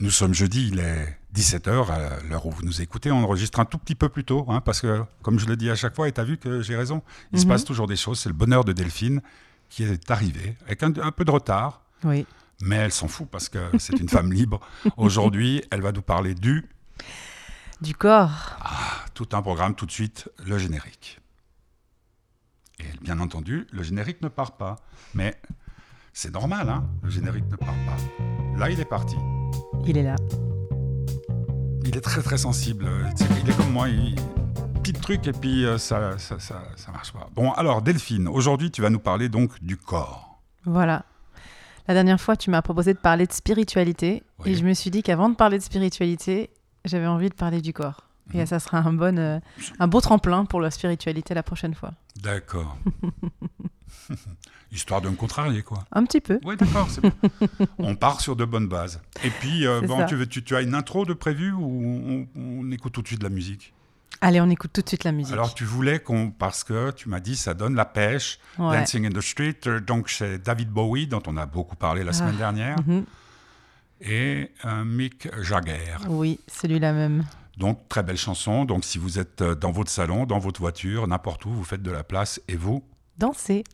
Nous 0.00 0.10
sommes 0.10 0.32
jeudi, 0.34 0.68
il 0.72 0.78
est 0.78 1.18
17h, 1.34 1.90
à 1.90 2.22
l'heure 2.28 2.46
où 2.46 2.50
vous 2.52 2.62
nous 2.62 2.80
écoutez. 2.82 3.10
On 3.10 3.22
enregistre 3.24 3.58
un 3.58 3.64
tout 3.64 3.78
petit 3.78 3.96
peu 3.96 4.08
plus 4.08 4.24
tôt, 4.24 4.46
hein, 4.48 4.60
parce 4.60 4.80
que, 4.80 5.02
comme 5.22 5.38
je 5.40 5.46
le 5.46 5.56
dis 5.56 5.70
à 5.70 5.74
chaque 5.74 5.94
fois, 5.96 6.08
et 6.08 6.12
tu 6.12 6.20
as 6.20 6.24
vu 6.24 6.36
que 6.38 6.62
j'ai 6.62 6.76
raison, 6.76 7.02
il 7.32 7.38
se 7.40 7.44
Mhm. 7.44 7.50
passe 7.50 7.64
toujours 7.64 7.88
des 7.88 7.96
choses. 7.96 8.20
C'est 8.20 8.28
le 8.28 8.34
bonheur 8.34 8.64
de 8.64 8.72
Delphine 8.72 9.20
qui 9.68 9.82
est 9.84 10.10
arrivé, 10.10 10.56
avec 10.66 10.82
un, 10.82 10.92
un 11.02 11.10
peu 11.10 11.24
de 11.24 11.30
retard, 11.32 11.82
Oui. 12.04 12.26
mais 12.62 12.76
elle 12.76 12.92
s'en 12.92 13.08
fout 13.08 13.28
parce 13.28 13.48
que 13.48 13.58
c'est 13.78 13.98
une 13.98 14.08
femme 14.08 14.32
libre. 14.32 14.60
Aujourd'hui, 14.96 15.62
elle 15.72 15.82
va 15.82 15.90
nous 15.92 16.02
parler 16.02 16.34
du. 16.34 16.68
Du 17.80 17.94
corps. 17.94 18.56
Tout 19.14 19.28
un 19.32 19.42
programme, 19.42 19.74
tout 19.74 19.86
de 19.86 19.90
suite, 19.92 20.28
le 20.46 20.58
générique. 20.58 21.20
Et 22.78 22.84
bien 23.02 23.18
entendu, 23.18 23.66
le 23.72 23.82
générique 23.82 24.22
ne 24.22 24.28
part 24.28 24.56
pas. 24.56 24.76
Mais 25.14 25.34
c'est 26.12 26.32
normal, 26.32 26.68
hein, 26.68 26.88
le 27.02 27.10
générique 27.10 27.50
ne 27.50 27.56
part 27.56 27.74
pas. 27.86 27.96
Là, 28.56 28.70
il 28.70 28.78
est 28.80 28.84
parti. 28.84 29.16
Il 29.86 29.96
est 29.96 30.02
là. 30.02 30.16
Il 31.84 31.96
est 31.96 32.00
très 32.00 32.20
très 32.22 32.36
sensible. 32.38 32.84
euh, 32.86 33.04
Il 33.42 33.50
est 33.50 33.56
comme 33.56 33.72
moi. 33.72 33.88
Il... 33.88 34.14
Petit 34.82 34.92
truc 34.92 35.26
et 35.26 35.32
puis 35.32 35.64
euh, 35.66 35.76
ça, 35.78 36.16
ça, 36.18 36.38
ça, 36.38 36.62
ça 36.76 36.92
marche 36.92 37.12
pas. 37.12 37.28
Bon, 37.34 37.52
alors 37.52 37.82
Delphine, 37.82 38.26
aujourd'hui 38.28 38.70
tu 38.70 38.80
vas 38.82 38.88
nous 38.90 38.98
parler 39.00 39.28
donc 39.28 39.62
du 39.62 39.76
corps. 39.76 40.40
Voilà. 40.64 41.04
La 41.88 41.94
dernière 41.94 42.20
fois, 42.20 42.36
tu 42.36 42.50
m'as 42.50 42.60
proposé 42.62 42.92
de 42.92 42.98
parler 42.98 43.26
de 43.26 43.32
spiritualité. 43.32 44.22
Oui. 44.40 44.50
Et 44.50 44.54
je 44.54 44.64
me 44.64 44.74
suis 44.74 44.90
dit 44.90 45.02
qu'avant 45.02 45.28
de 45.30 45.34
parler 45.34 45.58
de 45.58 45.62
spiritualité, 45.62 46.50
j'avais 46.84 47.06
envie 47.06 47.30
de 47.30 47.34
parler 47.34 47.60
du 47.62 47.72
corps. 47.72 48.02
Et 48.34 48.40
Mhm. 48.40 48.46
ça 48.46 48.58
sera 48.60 48.78
un, 48.78 48.92
bon, 48.92 49.18
euh, 49.18 49.40
un 49.78 49.88
beau 49.88 50.02
tremplin 50.02 50.44
pour 50.44 50.60
la 50.60 50.70
spiritualité 50.70 51.32
la 51.32 51.42
prochaine 51.42 51.72
fois. 51.74 51.92
D'accord. 52.22 52.76
Histoire 54.70 55.00
de 55.00 55.08
me 55.08 55.16
contrarier, 55.16 55.62
quoi. 55.62 55.84
Un 55.92 56.04
petit 56.04 56.20
peu. 56.20 56.38
Oui, 56.44 56.56
d'accord. 56.56 56.88
on 57.78 57.94
part 57.96 58.20
sur 58.20 58.36
de 58.36 58.44
bonnes 58.44 58.68
bases. 58.68 59.00
Et 59.24 59.30
puis, 59.30 59.66
euh, 59.66 59.80
bon, 59.80 60.04
tu, 60.06 60.14
veux- 60.14 60.26
tu, 60.26 60.44
tu 60.44 60.54
as 60.56 60.60
une 60.60 60.74
intro 60.74 61.06
de 61.06 61.14
prévu 61.14 61.52
ou 61.52 62.26
on, 62.36 62.40
on 62.40 62.70
écoute 62.70 62.92
tout 62.92 63.00
de 63.02 63.06
suite 63.08 63.20
de 63.20 63.24
la 63.24 63.30
musique? 63.30 63.72
Allez, 64.20 64.40
on 64.40 64.50
écoute 64.50 64.72
tout 64.74 64.82
de 64.82 64.88
suite 64.88 65.04
la 65.04 65.12
musique. 65.12 65.32
Alors, 65.32 65.54
tu 65.54 65.64
voulais 65.64 66.00
qu'on. 66.00 66.30
Parce 66.30 66.64
que 66.64 66.90
tu 66.90 67.08
m'as 67.08 67.20
dit, 67.20 67.36
ça 67.36 67.54
donne 67.54 67.74
la 67.76 67.84
pêche. 67.86 68.38
Ouais. 68.58 68.78
Dancing 68.78 69.06
in 69.06 69.10
the 69.10 69.20
Street. 69.22 69.56
euh, 69.66 69.80
Donc, 69.80 70.10
c'est 70.10 70.38
David 70.42 70.68
Bowie, 70.70 71.06
dont 71.06 71.22
on 71.26 71.36
a 71.38 71.46
beaucoup 71.46 71.76
parlé 71.76 72.02
la 72.04 72.10
Ah. 72.10 72.14
semaine 72.14 72.36
dernière, 72.36 72.76
Mhm. 72.86 73.04
et 74.00 74.50
euh, 74.64 74.84
Mick 74.84 75.28
Jagger. 75.42 75.96
Oui, 76.08 76.40
celui-là 76.46 76.92
même. 76.92 77.24
Donc, 77.56 77.88
très 77.88 78.02
belle 78.02 78.16
chanson. 78.18 78.64
Donc, 78.64 78.84
si 78.84 78.98
vous 78.98 79.18
êtes 79.18 79.42
dans 79.42 79.70
votre 79.72 79.90
salon, 79.90 80.26
dans 80.26 80.38
votre 80.38 80.60
voiture, 80.60 81.06
n'importe 81.08 81.44
où, 81.46 81.50
vous 81.50 81.64
faites 81.64 81.82
de 81.82 81.90
la 81.90 82.04
place 82.04 82.40
et 82.48 82.54
vous. 82.56 82.84
Danser. 83.18 83.64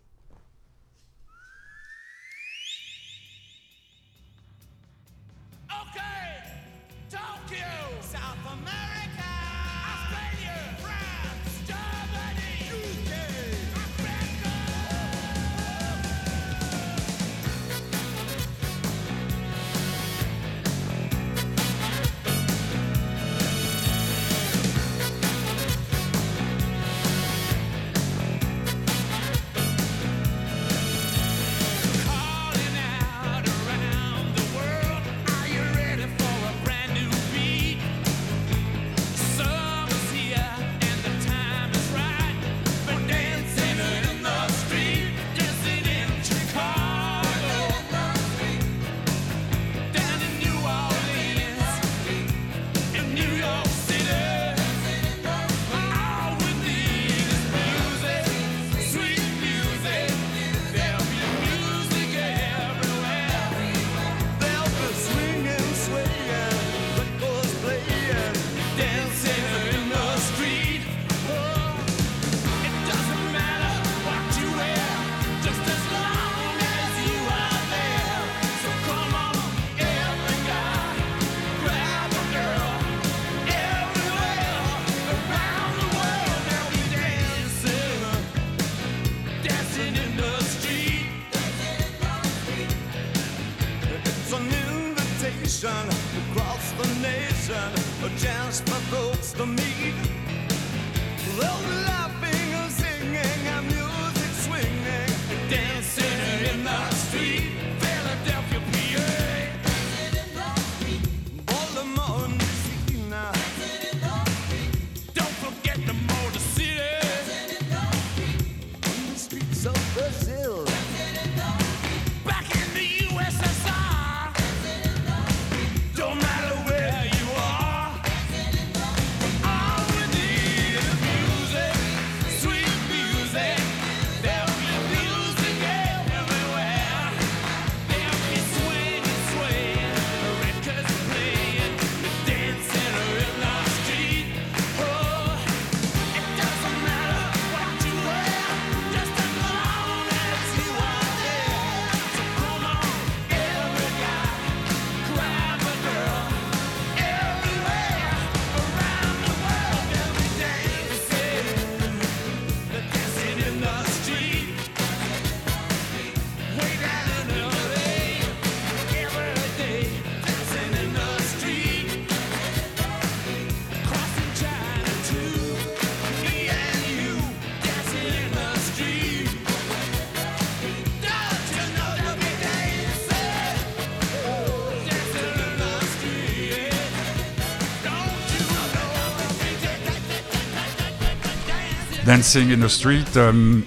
Dancing? 192.25 192.51
In 192.53 192.61
the 192.65 192.69
Street, 192.69 193.05
euh, 193.17 193.61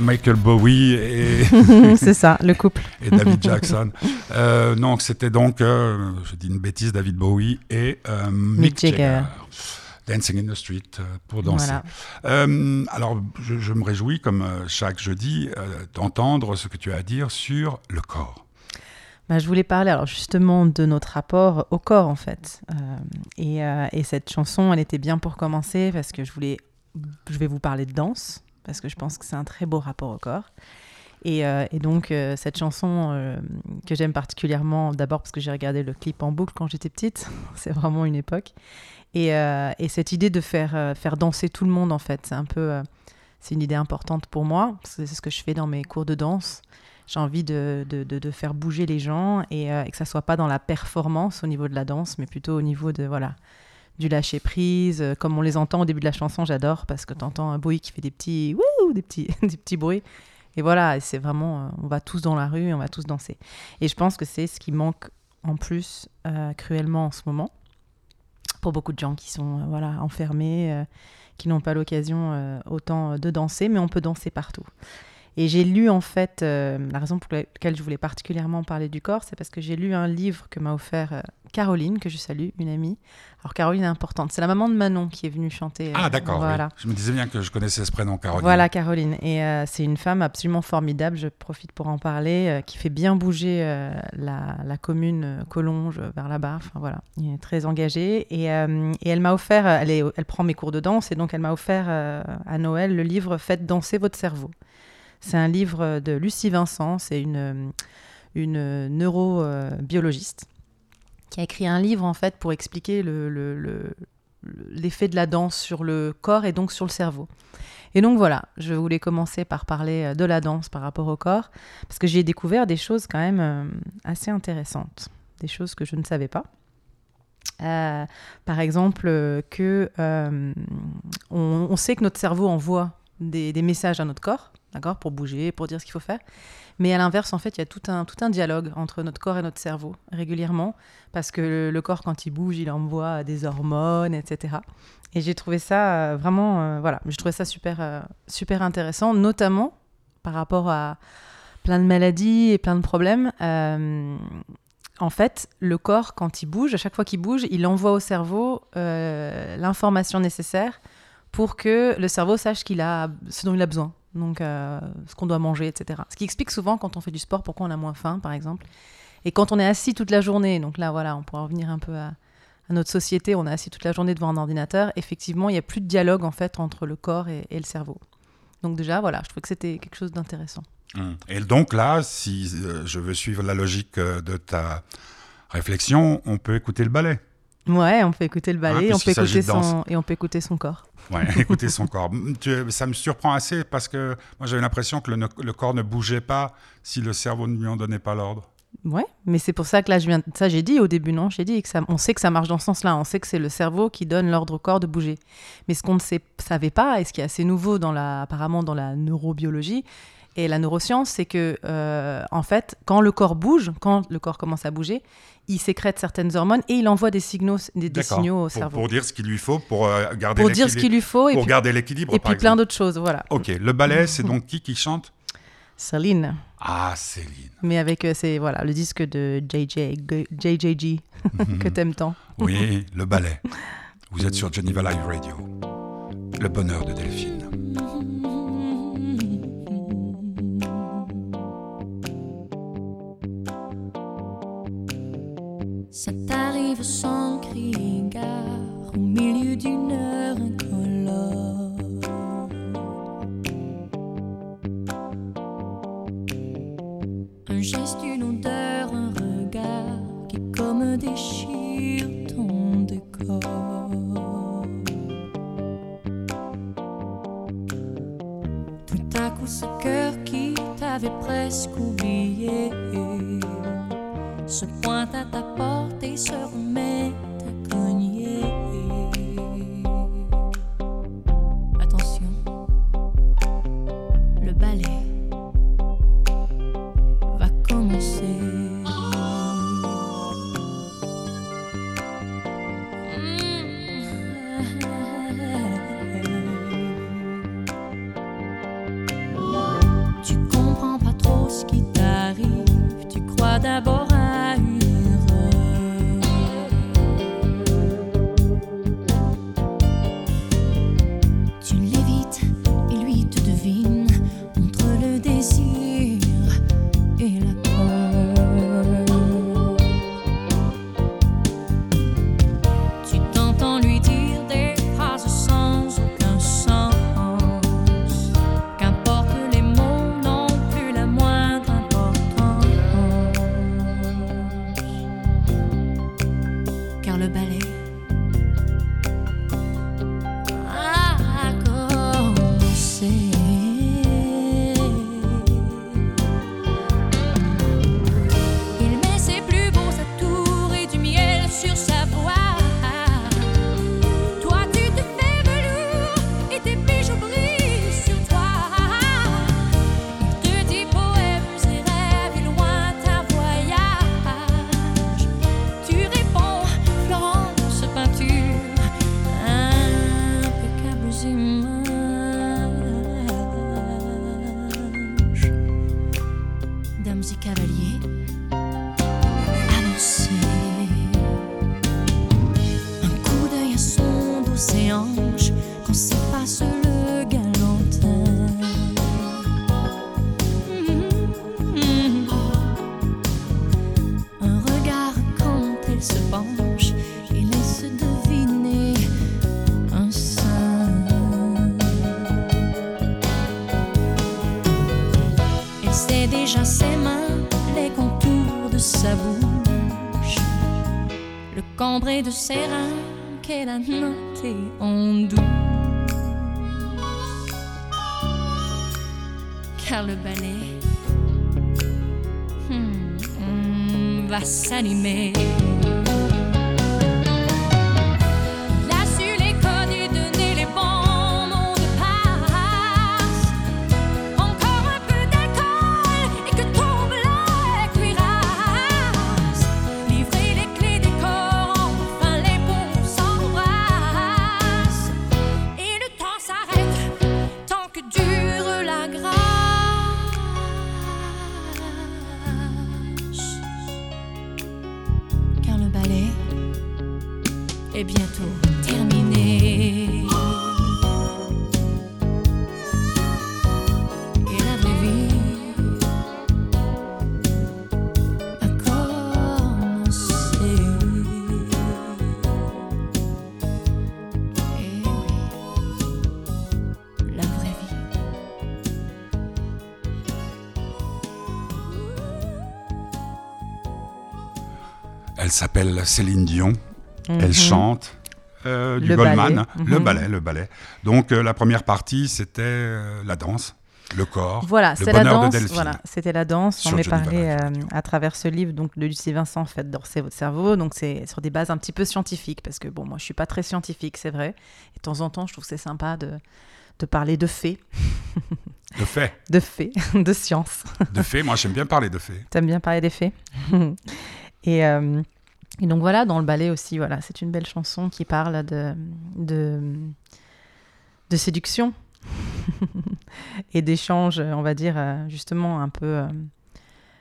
Michael 0.00 0.34
Bowie 0.34 0.94
et, 0.94 1.44
C'est 1.96 2.14
ça, 2.14 2.36
le 2.42 2.52
couple. 2.54 2.82
et 3.00 3.10
David 3.10 3.40
Jackson. 3.40 3.92
Euh, 4.32 4.74
non, 4.74 4.98
c'était 4.98 5.30
donc, 5.30 5.60
euh, 5.60 6.10
je 6.24 6.34
dis 6.34 6.48
une 6.48 6.58
bêtise, 6.58 6.92
David 6.92 7.14
Bowie 7.14 7.60
et 7.70 8.00
euh, 8.08 8.30
Mick, 8.32 8.60
Mick 8.60 8.80
Jagger. 8.80 8.96
Jagger. 8.96 9.22
Dancing 10.08 10.40
in 10.40 10.52
the 10.52 10.56
Street 10.56 10.82
euh, 10.98 11.02
pour 11.28 11.44
danser. 11.44 11.66
Voilà. 11.66 11.82
Euh, 12.24 12.84
alors, 12.90 13.22
je, 13.40 13.58
je 13.60 13.72
me 13.72 13.84
réjouis, 13.84 14.18
comme 14.18 14.44
chaque 14.66 14.98
jeudi, 14.98 15.48
d'entendre 15.94 16.56
ce 16.56 16.66
que 16.66 16.76
tu 16.76 16.92
as 16.92 16.96
à 16.96 17.02
dire 17.02 17.30
sur 17.30 17.78
le 17.90 18.00
corps. 18.00 18.44
Bah, 19.28 19.38
je 19.38 19.46
voulais 19.46 19.62
parler 19.62 19.90
alors 19.92 20.06
justement 20.06 20.66
de 20.66 20.84
notre 20.84 21.12
rapport 21.12 21.66
au 21.70 21.78
corps 21.78 22.08
en 22.08 22.16
fait. 22.16 22.60
Et, 23.38 23.60
et 23.92 24.02
cette 24.02 24.30
chanson, 24.30 24.72
elle 24.72 24.80
était 24.80 24.98
bien 24.98 25.16
pour 25.16 25.36
commencer 25.36 25.90
parce 25.94 26.12
que 26.12 26.24
je 26.24 26.32
voulais, 26.32 26.58
je 27.28 27.38
vais 27.38 27.46
vous 27.46 27.58
parler 27.58 27.86
de 27.86 27.92
danse 27.92 28.42
parce 28.64 28.80
que 28.80 28.88
je 28.88 28.96
pense 28.96 29.18
que 29.18 29.24
c'est 29.24 29.36
un 29.36 29.44
très 29.44 29.66
beau 29.66 29.78
rapport 29.78 30.10
au 30.10 30.18
corps. 30.18 30.50
Et, 31.24 31.46
euh, 31.46 31.64
donc 31.72 32.10
euh, 32.10 32.36
cette 32.36 32.58
chanson 32.58 33.10
euh, 33.12 33.36
que 33.86 33.94
j'aime 33.94 34.12
particulièrement, 34.12 34.92
d'abord 34.92 35.20
parce 35.22 35.32
que 35.32 35.40
j'ai 35.40 35.50
regardé 35.50 35.82
le 35.82 35.94
clip 35.94 36.22
en 36.22 36.32
boucle 36.32 36.52
quand 36.54 36.68
j'étais 36.68 36.90
petite, 36.90 37.30
c'est 37.54 37.72
vraiment 37.72 38.04
une 38.04 38.14
époque. 38.14 38.52
Et, 39.14 39.28
et 39.28 39.88
cette 39.88 40.10
idée 40.10 40.28
de 40.28 40.40
faire, 40.40 40.96
faire 40.96 41.16
danser 41.16 41.48
tout 41.48 41.64
le 41.64 41.70
monde 41.70 41.92
en 41.92 42.00
fait, 42.00 42.26
c'est 42.26 42.34
un 42.34 42.44
peu, 42.44 42.82
c'est 43.38 43.54
une 43.54 43.62
idée 43.62 43.76
importante 43.76 44.26
pour 44.26 44.44
moi. 44.44 44.76
C'est 44.82 45.06
ce 45.06 45.20
que 45.20 45.30
je 45.30 45.40
fais 45.40 45.54
dans 45.54 45.68
mes 45.68 45.84
cours 45.84 46.04
de 46.04 46.16
danse. 46.16 46.62
J'ai 47.06 47.20
envie 47.20 47.44
de, 47.44 47.86
de, 47.88 48.30
faire 48.32 48.54
bouger 48.54 48.86
les 48.86 48.98
gens 48.98 49.44
et, 49.52 49.66
et 49.68 49.90
que 49.92 49.96
ça 49.96 50.04
soit 50.04 50.22
pas 50.22 50.36
dans 50.36 50.48
la 50.48 50.58
performance 50.58 51.44
au 51.44 51.46
niveau 51.46 51.68
de 51.68 51.76
la 51.76 51.84
danse, 51.84 52.18
mais 52.18 52.26
plutôt 52.26 52.56
au 52.56 52.62
niveau 52.62 52.90
de 52.90 53.04
voilà 53.04 53.36
du 53.98 54.08
lâcher 54.08 54.40
prise, 54.40 55.00
euh, 55.00 55.14
comme 55.14 55.38
on 55.38 55.42
les 55.42 55.56
entend 55.56 55.80
au 55.80 55.84
début 55.84 56.00
de 56.00 56.04
la 56.04 56.12
chanson. 56.12 56.44
J'adore 56.44 56.86
parce 56.86 57.06
que 57.06 57.14
tu 57.14 57.24
entends 57.24 57.50
un 57.50 57.58
bruit 57.58 57.80
qui 57.80 57.92
fait 57.92 58.00
des 58.00 58.10
petits 58.10 58.54
wouh, 58.54 58.92
des 58.92 59.02
petits 59.02 59.28
des 59.42 59.56
petits 59.56 59.76
bruits. 59.76 60.02
Et 60.56 60.62
voilà, 60.62 61.00
c'est 61.00 61.18
vraiment, 61.18 61.66
euh, 61.66 61.68
on 61.82 61.86
va 61.86 62.00
tous 62.00 62.22
dans 62.22 62.34
la 62.34 62.46
rue, 62.46 62.72
on 62.72 62.78
va 62.78 62.88
tous 62.88 63.04
danser. 63.04 63.36
Et 63.80 63.88
je 63.88 63.94
pense 63.94 64.16
que 64.16 64.24
c'est 64.24 64.46
ce 64.46 64.60
qui 64.60 64.72
manque 64.72 65.08
en 65.42 65.56
plus 65.56 66.08
euh, 66.26 66.52
cruellement 66.54 67.06
en 67.06 67.10
ce 67.10 67.22
moment 67.26 67.50
pour 68.60 68.72
beaucoup 68.72 68.92
de 68.92 68.98
gens 68.98 69.14
qui 69.14 69.30
sont 69.30 69.66
voilà 69.68 70.02
enfermés, 70.02 70.86
qui 71.36 71.48
n'ont 71.48 71.60
pas 71.60 71.74
l'occasion 71.74 72.62
autant 72.64 73.18
de 73.18 73.28
danser, 73.28 73.68
mais 73.68 73.78
on 73.78 73.88
peut 73.88 74.00
danser 74.00 74.30
partout. 74.30 74.64
Et 75.36 75.48
j'ai 75.48 75.64
lu 75.64 75.90
en 75.90 76.00
fait, 76.00 76.40
la 76.40 76.98
raison 76.98 77.18
pour 77.18 77.30
laquelle 77.30 77.76
je 77.76 77.82
voulais 77.82 77.98
particulièrement 77.98 78.64
parler 78.64 78.88
du 78.88 79.02
corps, 79.02 79.22
c'est 79.22 79.36
parce 79.36 79.50
que 79.50 79.60
j'ai 79.60 79.76
lu 79.76 79.92
un 79.92 80.08
livre 80.08 80.46
que 80.48 80.60
m'a 80.60 80.72
offert 80.72 81.22
Caroline, 81.54 81.98
que 82.00 82.08
je 82.08 82.16
salue, 82.18 82.48
une 82.58 82.68
amie. 82.68 82.98
Alors 83.44 83.54
Caroline 83.54 83.84
est 83.84 83.86
importante, 83.86 84.32
c'est 84.32 84.40
la 84.40 84.46
maman 84.48 84.68
de 84.68 84.74
Manon 84.74 85.06
qui 85.08 85.26
est 85.26 85.28
venue 85.28 85.50
chanter. 85.50 85.90
euh, 85.90 85.94
Ah, 85.94 86.10
d'accord. 86.10 86.34
oui. 86.40 86.46
Voilà. 86.46 86.68
Je 86.76 86.88
me 86.88 86.94
disais 86.94 87.12
bien 87.12 87.28
que 87.28 87.40
je 87.42 87.50
connaissais 87.52 87.84
ce 87.84 87.92
prénom, 87.92 88.18
Caroline. 88.18 88.42
Voilà 88.42 88.68
Caroline. 88.68 89.14
Et 89.22 89.40
euh, 89.42 89.64
c'est 89.66 89.84
une 89.84 89.96
femme 89.96 90.20
absolument 90.22 90.62
formidable, 90.62 91.16
je 91.16 91.28
profite 91.28 91.70
pour 91.72 91.86
en 91.86 91.98
parler, 91.98 92.48
euh, 92.48 92.60
qui 92.62 92.76
fait 92.76 92.88
bien 92.88 93.14
bouger 93.14 93.60
euh, 93.62 93.92
la, 94.14 94.56
la 94.64 94.76
commune 94.76 95.44
Collonges 95.48 96.00
vers 96.16 96.28
là-bas. 96.28 96.54
Enfin 96.56 96.80
voilà, 96.80 97.02
elle 97.18 97.34
est 97.34 97.38
très 97.40 97.66
engagée. 97.66 98.26
Et, 98.34 98.46
et 98.46 99.08
elle 99.08 99.20
m'a 99.20 99.32
offert, 99.32 99.66
elle, 99.66 99.90
est- 99.90 100.02
elle 100.16 100.24
prend 100.24 100.42
mes 100.42 100.54
cours 100.54 100.72
de 100.72 100.80
danse, 100.80 101.12
et 101.12 101.14
donc 101.14 101.34
elle 101.34 101.40
m'a 101.40 101.52
offert 101.52 101.86
à 101.88 102.58
Noël 102.58 102.96
le 102.96 103.02
livre 103.04 103.36
Faites 103.38 103.64
danser 103.64 103.98
votre 103.98 104.18
cerveau. 104.18 104.50
C'est 105.20 105.36
un 105.36 105.48
livre 105.48 106.00
de 106.00 106.12
Lucie 106.12 106.50
Vincent, 106.50 106.98
c'est 106.98 107.20
une, 107.20 107.72
une 108.34 108.88
neurobiologiste 108.88 110.46
qui 111.34 111.40
a 111.40 111.42
écrit 111.42 111.66
un 111.66 111.80
livre 111.80 112.04
en 112.04 112.14
fait 112.14 112.36
pour 112.36 112.52
expliquer 112.52 113.02
le- 113.02 113.28
le- 113.28 113.96
l'effet 114.68 115.08
de 115.08 115.16
la 115.16 115.26
danse 115.26 115.56
sur 115.56 115.82
le 115.82 116.14
corps 116.20 116.44
et 116.44 116.52
donc 116.52 116.70
sur 116.70 116.84
le 116.86 116.90
cerveau. 116.92 117.26
Et 117.96 118.00
donc 118.02 118.18
voilà, 118.18 118.44
je 118.56 118.72
voulais 118.72 119.00
commencer 119.00 119.44
par 119.44 119.66
parler 119.66 120.04
euh, 120.04 120.14
de 120.14 120.24
la 120.24 120.40
danse 120.40 120.68
par 120.68 120.80
rapport 120.82 121.08
au 121.08 121.16
corps, 121.16 121.50
parce 121.88 121.98
que 121.98 122.06
j'ai 122.06 122.22
découvert 122.22 122.68
des 122.68 122.76
choses 122.76 123.08
quand 123.08 123.18
même 123.18 123.40
euh, 123.40 123.64
assez 124.04 124.30
intéressantes, 124.30 125.08
des 125.40 125.48
choses 125.48 125.74
que 125.74 125.84
je 125.84 125.96
ne 125.96 126.04
savais 126.04 126.28
pas. 126.28 126.44
Euh, 127.62 128.06
par 128.44 128.60
exemple, 128.60 129.08
que 129.50 129.90
on 131.30 131.76
sait 131.76 131.96
que 131.96 132.04
notre 132.04 132.20
cerveau 132.20 132.46
envoie 132.46 132.92
des, 133.30 133.62
messages 133.62 134.00
à 134.00 134.04
notre 134.04 134.20
corps, 134.20 134.52
d'accord, 134.72 134.96
pour 134.96 135.10
bouger, 135.10 135.52
pour 135.52 135.66
dire 135.66 135.80
ce 135.80 135.84
qu'il 135.84 135.92
faut 135.92 136.00
faire. 136.00 136.18
Mais 136.78 136.92
à 136.92 136.98
l'inverse, 136.98 137.32
en 137.32 137.38
fait, 137.38 137.56
il 137.56 137.60
y 137.60 137.62
a 137.62 137.66
tout 137.66 137.82
un, 137.88 138.04
tout 138.04 138.16
un 138.22 138.30
dialogue 138.30 138.72
entre 138.76 139.02
notre 139.02 139.20
corps 139.20 139.38
et 139.38 139.42
notre 139.42 139.60
cerveau 139.60 139.94
régulièrement, 140.10 140.74
parce 141.12 141.30
que 141.30 141.70
le, 141.72 141.82
corps, 141.82 142.02
quand 142.02 142.26
il 142.26 142.30
bouge, 142.30 142.58
il 142.58 142.70
envoie 142.70 143.24
des 143.24 143.44
hormones, 143.44 144.14
etc. 144.14 144.56
Et 145.14 145.20
j'ai 145.20 145.34
trouvé 145.34 145.58
ça 145.58 145.94
euh, 145.94 146.16
vraiment, 146.16 146.60
euh, 146.60 146.80
voilà, 146.80 147.00
j'ai 147.06 147.16
trouvé 147.16 147.32
ça 147.32 147.44
super, 147.44 147.76
euh, 147.80 148.00
super 148.26 148.62
intéressant, 148.62 149.14
notamment 149.14 149.74
par 150.22 150.34
rapport 150.34 150.68
à 150.68 150.96
plein 151.62 151.78
de 151.78 151.84
maladies 151.84 152.50
et 152.50 152.58
plein 152.58 152.74
de 152.74 152.80
problèmes. 152.80 153.32
En 155.00 155.10
fait, 155.10 155.48
le 155.58 155.76
corps, 155.76 156.14
quand 156.14 156.42
il 156.42 156.46
bouge, 156.46 156.72
à 156.74 156.76
chaque 156.76 156.94
fois 156.94 157.04
qu'il 157.04 157.20
bouge, 157.20 157.46
il 157.50 157.66
envoie 157.66 157.92
au 157.92 158.00
cerveau 158.00 158.62
l'information 158.74 160.20
nécessaire 160.20 160.80
pour 161.34 161.56
que 161.56 161.96
le 161.98 162.08
cerveau 162.08 162.36
sache 162.36 162.62
qu'il 162.62 162.80
a 162.80 163.10
ce 163.28 163.44
dont 163.44 163.54
il 163.54 163.60
a 163.62 163.66
besoin. 163.66 163.92
Donc, 164.14 164.40
euh, 164.40 164.80
ce 165.08 165.16
qu'on 165.16 165.26
doit 165.26 165.40
manger, 165.40 165.66
etc. 165.66 166.02
Ce 166.08 166.14
qui 166.14 166.22
explique 166.22 166.52
souvent 166.52 166.78
quand 166.78 166.96
on 166.96 167.00
fait 167.00 167.10
du 167.10 167.18
sport 167.18 167.42
pourquoi 167.42 167.66
on 167.66 167.70
a 167.72 167.76
moins 167.76 167.94
faim, 167.94 168.20
par 168.22 168.32
exemple. 168.32 168.64
Et 169.24 169.32
quand 169.32 169.50
on 169.50 169.58
est 169.58 169.66
assis 169.66 169.94
toute 169.94 170.12
la 170.12 170.20
journée, 170.20 170.60
donc 170.60 170.78
là, 170.78 170.92
voilà, 170.92 171.16
on 171.16 171.24
pourra 171.24 171.42
revenir 171.42 171.70
un 171.70 171.80
peu 171.80 171.96
à, 171.96 172.12
à 172.70 172.72
notre 172.72 172.88
société, 172.88 173.34
on 173.34 173.48
est 173.48 173.50
assis 173.50 173.68
toute 173.68 173.82
la 173.82 173.90
journée 173.90 174.14
devant 174.14 174.28
un 174.28 174.36
ordinateur, 174.36 174.92
effectivement, 174.94 175.48
il 175.48 175.52
n'y 175.54 175.58
a 175.58 175.62
plus 175.62 175.80
de 175.80 175.86
dialogue 175.86 176.22
en 176.22 176.30
fait 176.30 176.60
entre 176.60 176.86
le 176.86 176.94
corps 176.94 177.28
et, 177.28 177.46
et 177.50 177.58
le 177.58 177.64
cerveau. 177.64 177.98
Donc 178.62 178.76
déjà, 178.76 179.00
voilà, 179.00 179.20
je 179.24 179.28
trouvais 179.28 179.40
que 179.40 179.48
c'était 179.48 179.78
quelque 179.78 179.96
chose 179.96 180.12
d'intéressant. 180.12 180.62
Hum. 180.96 181.16
Et 181.28 181.40
donc 181.40 181.72
là, 181.72 182.04
si 182.04 182.48
euh, 182.62 182.86
je 182.86 183.00
veux 183.00 183.14
suivre 183.14 183.42
la 183.42 183.54
logique 183.54 183.98
euh, 183.98 184.20
de 184.20 184.36
ta 184.36 184.84
réflexion, 185.50 186.22
on 186.26 186.38
peut 186.38 186.54
écouter 186.54 186.84
le 186.84 186.90
ballet. 186.90 187.18
Ouais, 187.66 188.04
on 188.04 188.12
peut 188.12 188.24
écouter 188.24 188.52
le 188.52 188.58
ballet, 188.58 188.90
Hein, 188.92 188.96
on 188.96 188.98
peut 188.98 189.10
écouter 189.12 189.42
son 189.42 189.84
et 189.86 189.96
on 189.96 190.02
peut 190.02 190.12
écouter 190.12 190.40
son 190.40 190.56
corps. 190.56 190.84
Ouais, 191.10 191.26
écouter 191.40 191.68
son 191.68 191.86
corps. 191.88 192.10
Tu- 192.40 192.70
ça 192.70 192.86
me 192.86 192.92
surprend 192.92 193.32
assez 193.32 193.64
parce 193.64 193.88
que 193.88 194.16
moi 194.38 194.46
j'avais 194.46 194.62
l'impression 194.62 195.00
que 195.00 195.10
le, 195.10 195.52
corps 195.52 195.74
ne 195.74 195.82
bougeait 195.82 196.20
pas 196.20 196.52
si 196.82 197.00
le 197.00 197.12
cerveau 197.12 197.46
ne 197.46 197.56
lui 197.56 197.66
en 197.66 197.76
donnait 197.76 197.98
pas 197.98 198.14
l'ordre. 198.14 198.50
Ouais, 198.84 199.06
mais 199.24 199.38
c'est 199.38 199.52
pour 199.52 199.66
ça 199.66 199.82
que 199.82 199.90
là, 199.90 199.98
je 200.00 200.06
viens, 200.08 200.20
ça 200.34 200.48
j'ai 200.48 200.62
dit 200.62 200.80
au 200.80 200.88
début, 200.88 201.12
non 201.12 201.30
J'ai 201.30 201.44
dit 201.44 201.62
que 201.62 201.68
ça, 201.68 201.80
on 201.88 201.96
sait 201.96 202.12
que 202.12 202.20
ça 202.20 202.30
marche 202.30 202.48
dans 202.48 202.58
ce 202.58 202.64
sens-là. 202.66 202.96
On 202.96 203.04
sait 203.04 203.20
que 203.20 203.26
c'est 203.26 203.38
le 203.38 203.48
cerveau 203.48 203.88
qui 203.88 204.04
donne 204.04 204.30
l'ordre 204.30 204.54
au 204.54 204.58
corps 204.58 204.80
de 204.80 204.86
bouger. 204.88 205.16
Mais 205.68 205.74
ce 205.74 205.82
qu'on 205.82 205.94
ne 205.94 206.00
sait, 206.00 206.20
savait 206.38 206.70
pas, 206.70 207.00
et 207.00 207.04
ce 207.04 207.12
qui 207.12 207.20
est 207.20 207.24
assez 207.24 207.44
nouveau 207.44 207.78
dans 207.78 207.92
la, 207.92 208.22
apparemment 208.22 208.62
dans 208.62 208.74
la 208.74 208.96
neurobiologie 208.96 209.84
et 210.36 210.48
la 210.48 210.58
neuroscience, 210.58 211.10
c'est 211.10 211.26
que 211.26 211.58
euh, 211.64 212.24
en 212.30 212.42
fait, 212.42 212.76
quand 212.86 213.00
le 213.00 213.12
corps 213.12 213.36
bouge, 213.36 213.70
quand 213.80 214.02
le 214.10 214.18
corps 214.18 214.36
commence 214.38 214.66
à 214.66 214.70
bouger, 214.70 215.02
il 215.46 215.58
sécrète 215.60 215.98
certaines 215.98 216.36
hormones 216.36 216.62
et 216.68 216.74
il 216.74 216.88
envoie 216.88 217.10
des 217.10 217.20
signaux, 217.20 217.58
des, 217.74 218.02
signaux 218.02 218.42
au 218.44 218.48
cerveau 218.48 218.78
pour 218.78 218.88
dire 218.88 219.04
ce 219.04 219.12
qu'il 219.12 219.26
lui 219.26 219.38
faut 219.38 219.58
pour 219.58 219.86
euh, 219.86 220.06
garder 220.14 220.42
pour 220.42 220.50
dire 220.50 220.68
ce 220.68 220.74
l'équilibre. 220.74 220.80
qu'il 220.80 220.92
lui 220.92 221.00
faut 221.02 221.28
et 221.28 221.34
pour 221.34 221.42
puis, 221.42 221.50
garder 221.50 221.72
l'équilibre. 221.72 222.14
et 222.14 222.18
par 222.18 222.32
puis 222.32 222.38
plein 222.38 222.56
d'autres 222.56 222.74
choses. 222.74 222.98
Voilà. 222.98 223.24
Ok, 223.30 223.48
le 223.48 223.72
ballet, 223.72 224.06
c'est 224.08 224.22
donc 224.22 224.46
qui 224.46 224.60
qui 224.60 224.74
chante? 224.74 225.12
Céline. 225.76 226.34
Ah, 226.60 226.94
Céline. 226.96 227.50
Mais 227.62 227.78
avec 227.78 228.04
euh, 228.04 228.12
c'est 228.14 228.38
voilà 228.38 228.64
le 228.64 228.72
disque 228.72 229.02
de 229.02 229.40
JJ 229.40 229.96
JJG 230.40 231.00
que 231.60 231.68
t'aimes 231.68 231.94
tant. 231.94 232.14
Oui, 232.38 232.86
le 232.94 233.04
ballet. 233.04 233.40
Vous 234.10 234.26
êtes 234.26 234.34
sur 234.34 234.52
Geneva 234.52 234.82
Live 234.82 235.06
Radio. 235.06 235.36
Le 236.40 236.48
bonheur 236.48 236.84
de 236.84 236.92
Delphine. 236.92 237.43
Sans 246.84 247.38
crier 247.38 248.02
gare 248.08 248.92
au 248.94 248.98
milieu 248.98 249.56
d'une 249.56 249.90
heure 249.90 250.36
incolore. 250.36 251.72
Un 257.48 257.62
geste, 257.62 257.98
une 258.04 258.22
odeur, 258.22 258.92
un 258.92 259.10
regard 259.10 259.98
qui 260.28 260.36
comme 260.52 260.98
déchire 260.98 262.06
ton 262.28 262.82
décor. 262.82 263.40
Tout 268.86 269.18
à 269.18 269.30
coup, 269.30 269.46
ce 269.46 269.64
cœur 269.82 270.12
qui 270.24 270.52
t'avait 270.76 271.08
presque 271.22 271.70
oublié 271.78 272.70
se 274.54 274.66
pointe 274.82 275.12
à 275.16 275.24
ta 275.24 275.42
porte 275.42 276.00
et 276.04 276.16
se 276.16 276.30
remet 276.30 277.10
cambré 411.94 412.22
de 412.22 412.30
ses 412.30 412.54
reins 412.54 412.90
qu'elle 413.40 413.68
a 413.68 413.78
noté 413.78 414.52
en 414.80 415.28
douce. 415.28 415.38
Car 419.86 420.02
le 420.02 420.16
ballet 420.16 420.80
hmm, 422.68 424.26
va 424.26 424.40
s'animer. 424.40 425.33
S'appelle 485.74 486.06
Céline 486.06 486.44
Dion. 486.44 486.72
Mhm. 487.28 487.40
Elle 487.40 487.52
chante. 487.54 488.16
euh, 488.66 488.98
du 488.98 489.08
Le 489.08 489.16
Goldman, 489.16 489.36
ballet. 489.56 489.66
le 489.84 489.98
Mhm. 489.98 490.04
ballet, 490.04 490.28
le 490.28 490.40
ballet. 490.40 490.68
Donc 491.04 491.32
euh, 491.32 491.42
la 491.42 491.52
première 491.52 491.82
partie, 491.82 492.28
c'était 492.28 492.62
euh, 492.64 493.22
la 493.26 493.36
danse, 493.36 493.76
le 494.16 494.24
corps, 494.24 494.64
Voilà, 494.66 494.94
le 494.98 495.04
c'est 495.04 495.12
la 495.12 495.22
de 495.22 495.28
danse. 495.28 495.50
Delphine. 495.52 495.74
Voilà, 495.74 496.00
c'était 496.04 496.32
la 496.32 496.46
danse. 496.46 496.86
On 496.86 496.92
m'est 496.92 497.06
parlé 497.06 497.54
à 497.92 498.00
travers 498.00 498.34
ce 498.36 498.48
livre 498.48 498.72
donc 498.72 498.96
de 498.98 499.04
Lucie 499.04 499.32
Vincent, 499.34 499.66
Faites 499.66 499.90
danser 499.90 500.22
votre 500.22 500.34
cerveau. 500.34 500.76
Donc 500.76 500.94
c'est 500.94 501.26
sur 501.26 501.42
des 501.42 501.50
bases 501.50 501.68
un 501.68 501.76
petit 501.76 501.92
peu 501.92 502.06
scientifiques 502.06 502.62
parce 502.62 502.78
que 502.78 502.88
bon, 502.88 503.04
moi 503.04 503.18
je 503.18 503.24
suis 503.24 503.34
pas 503.34 503.44
très 503.46 503.62
scientifique, 503.62 504.16
c'est 504.16 504.30
vrai. 504.30 504.54
Et 504.94 504.96
de 504.96 505.02
temps 505.02 505.20
en 505.20 505.28
temps, 505.28 505.46
je 505.46 505.52
trouve 505.52 505.64
c'est 505.66 505.76
sympa 505.76 506.16
de 506.16 506.30
de 507.00 507.06
parler 507.06 507.36
de 507.36 507.46
faits, 507.48 507.78
De 508.98 509.04
fait, 509.04 509.32
de 509.50 509.60
faits, 509.60 509.92
de 510.14 510.32
science. 510.32 510.84
de 511.12 511.20
fait. 511.22 511.42
Moi, 511.42 511.56
j'aime 511.56 511.72
bien 511.72 511.84
parler 511.86 512.08
de 512.08 512.18
fait. 512.18 512.46
T'aimes 512.48 512.66
bien 512.66 512.80
parler 512.80 513.00
des 513.02 513.10
faits. 513.10 513.32
et, 514.64 514.80
et 515.80 515.86
donc 515.86 516.00
voilà, 516.00 516.24
dans 516.24 516.38
le 516.38 516.44
ballet 516.44 516.70
aussi, 516.70 516.98
voilà, 516.98 517.20
c'est 517.20 517.40
une 517.40 517.50
belle 517.50 517.66
chanson 517.66 518.08
qui 518.08 518.24
parle 518.24 518.62
de, 518.64 518.94
de, 519.36 519.80
de 521.30 521.36
séduction 521.36 521.92
et 523.72 523.82
d'échanges, 523.82 524.38
on 524.38 524.62
va 524.62 524.74
dire, 524.74 524.94
euh, 524.96 525.28
justement 525.28 525.80
un 525.80 525.88
peu 525.88 526.06
euh, 526.06 526.28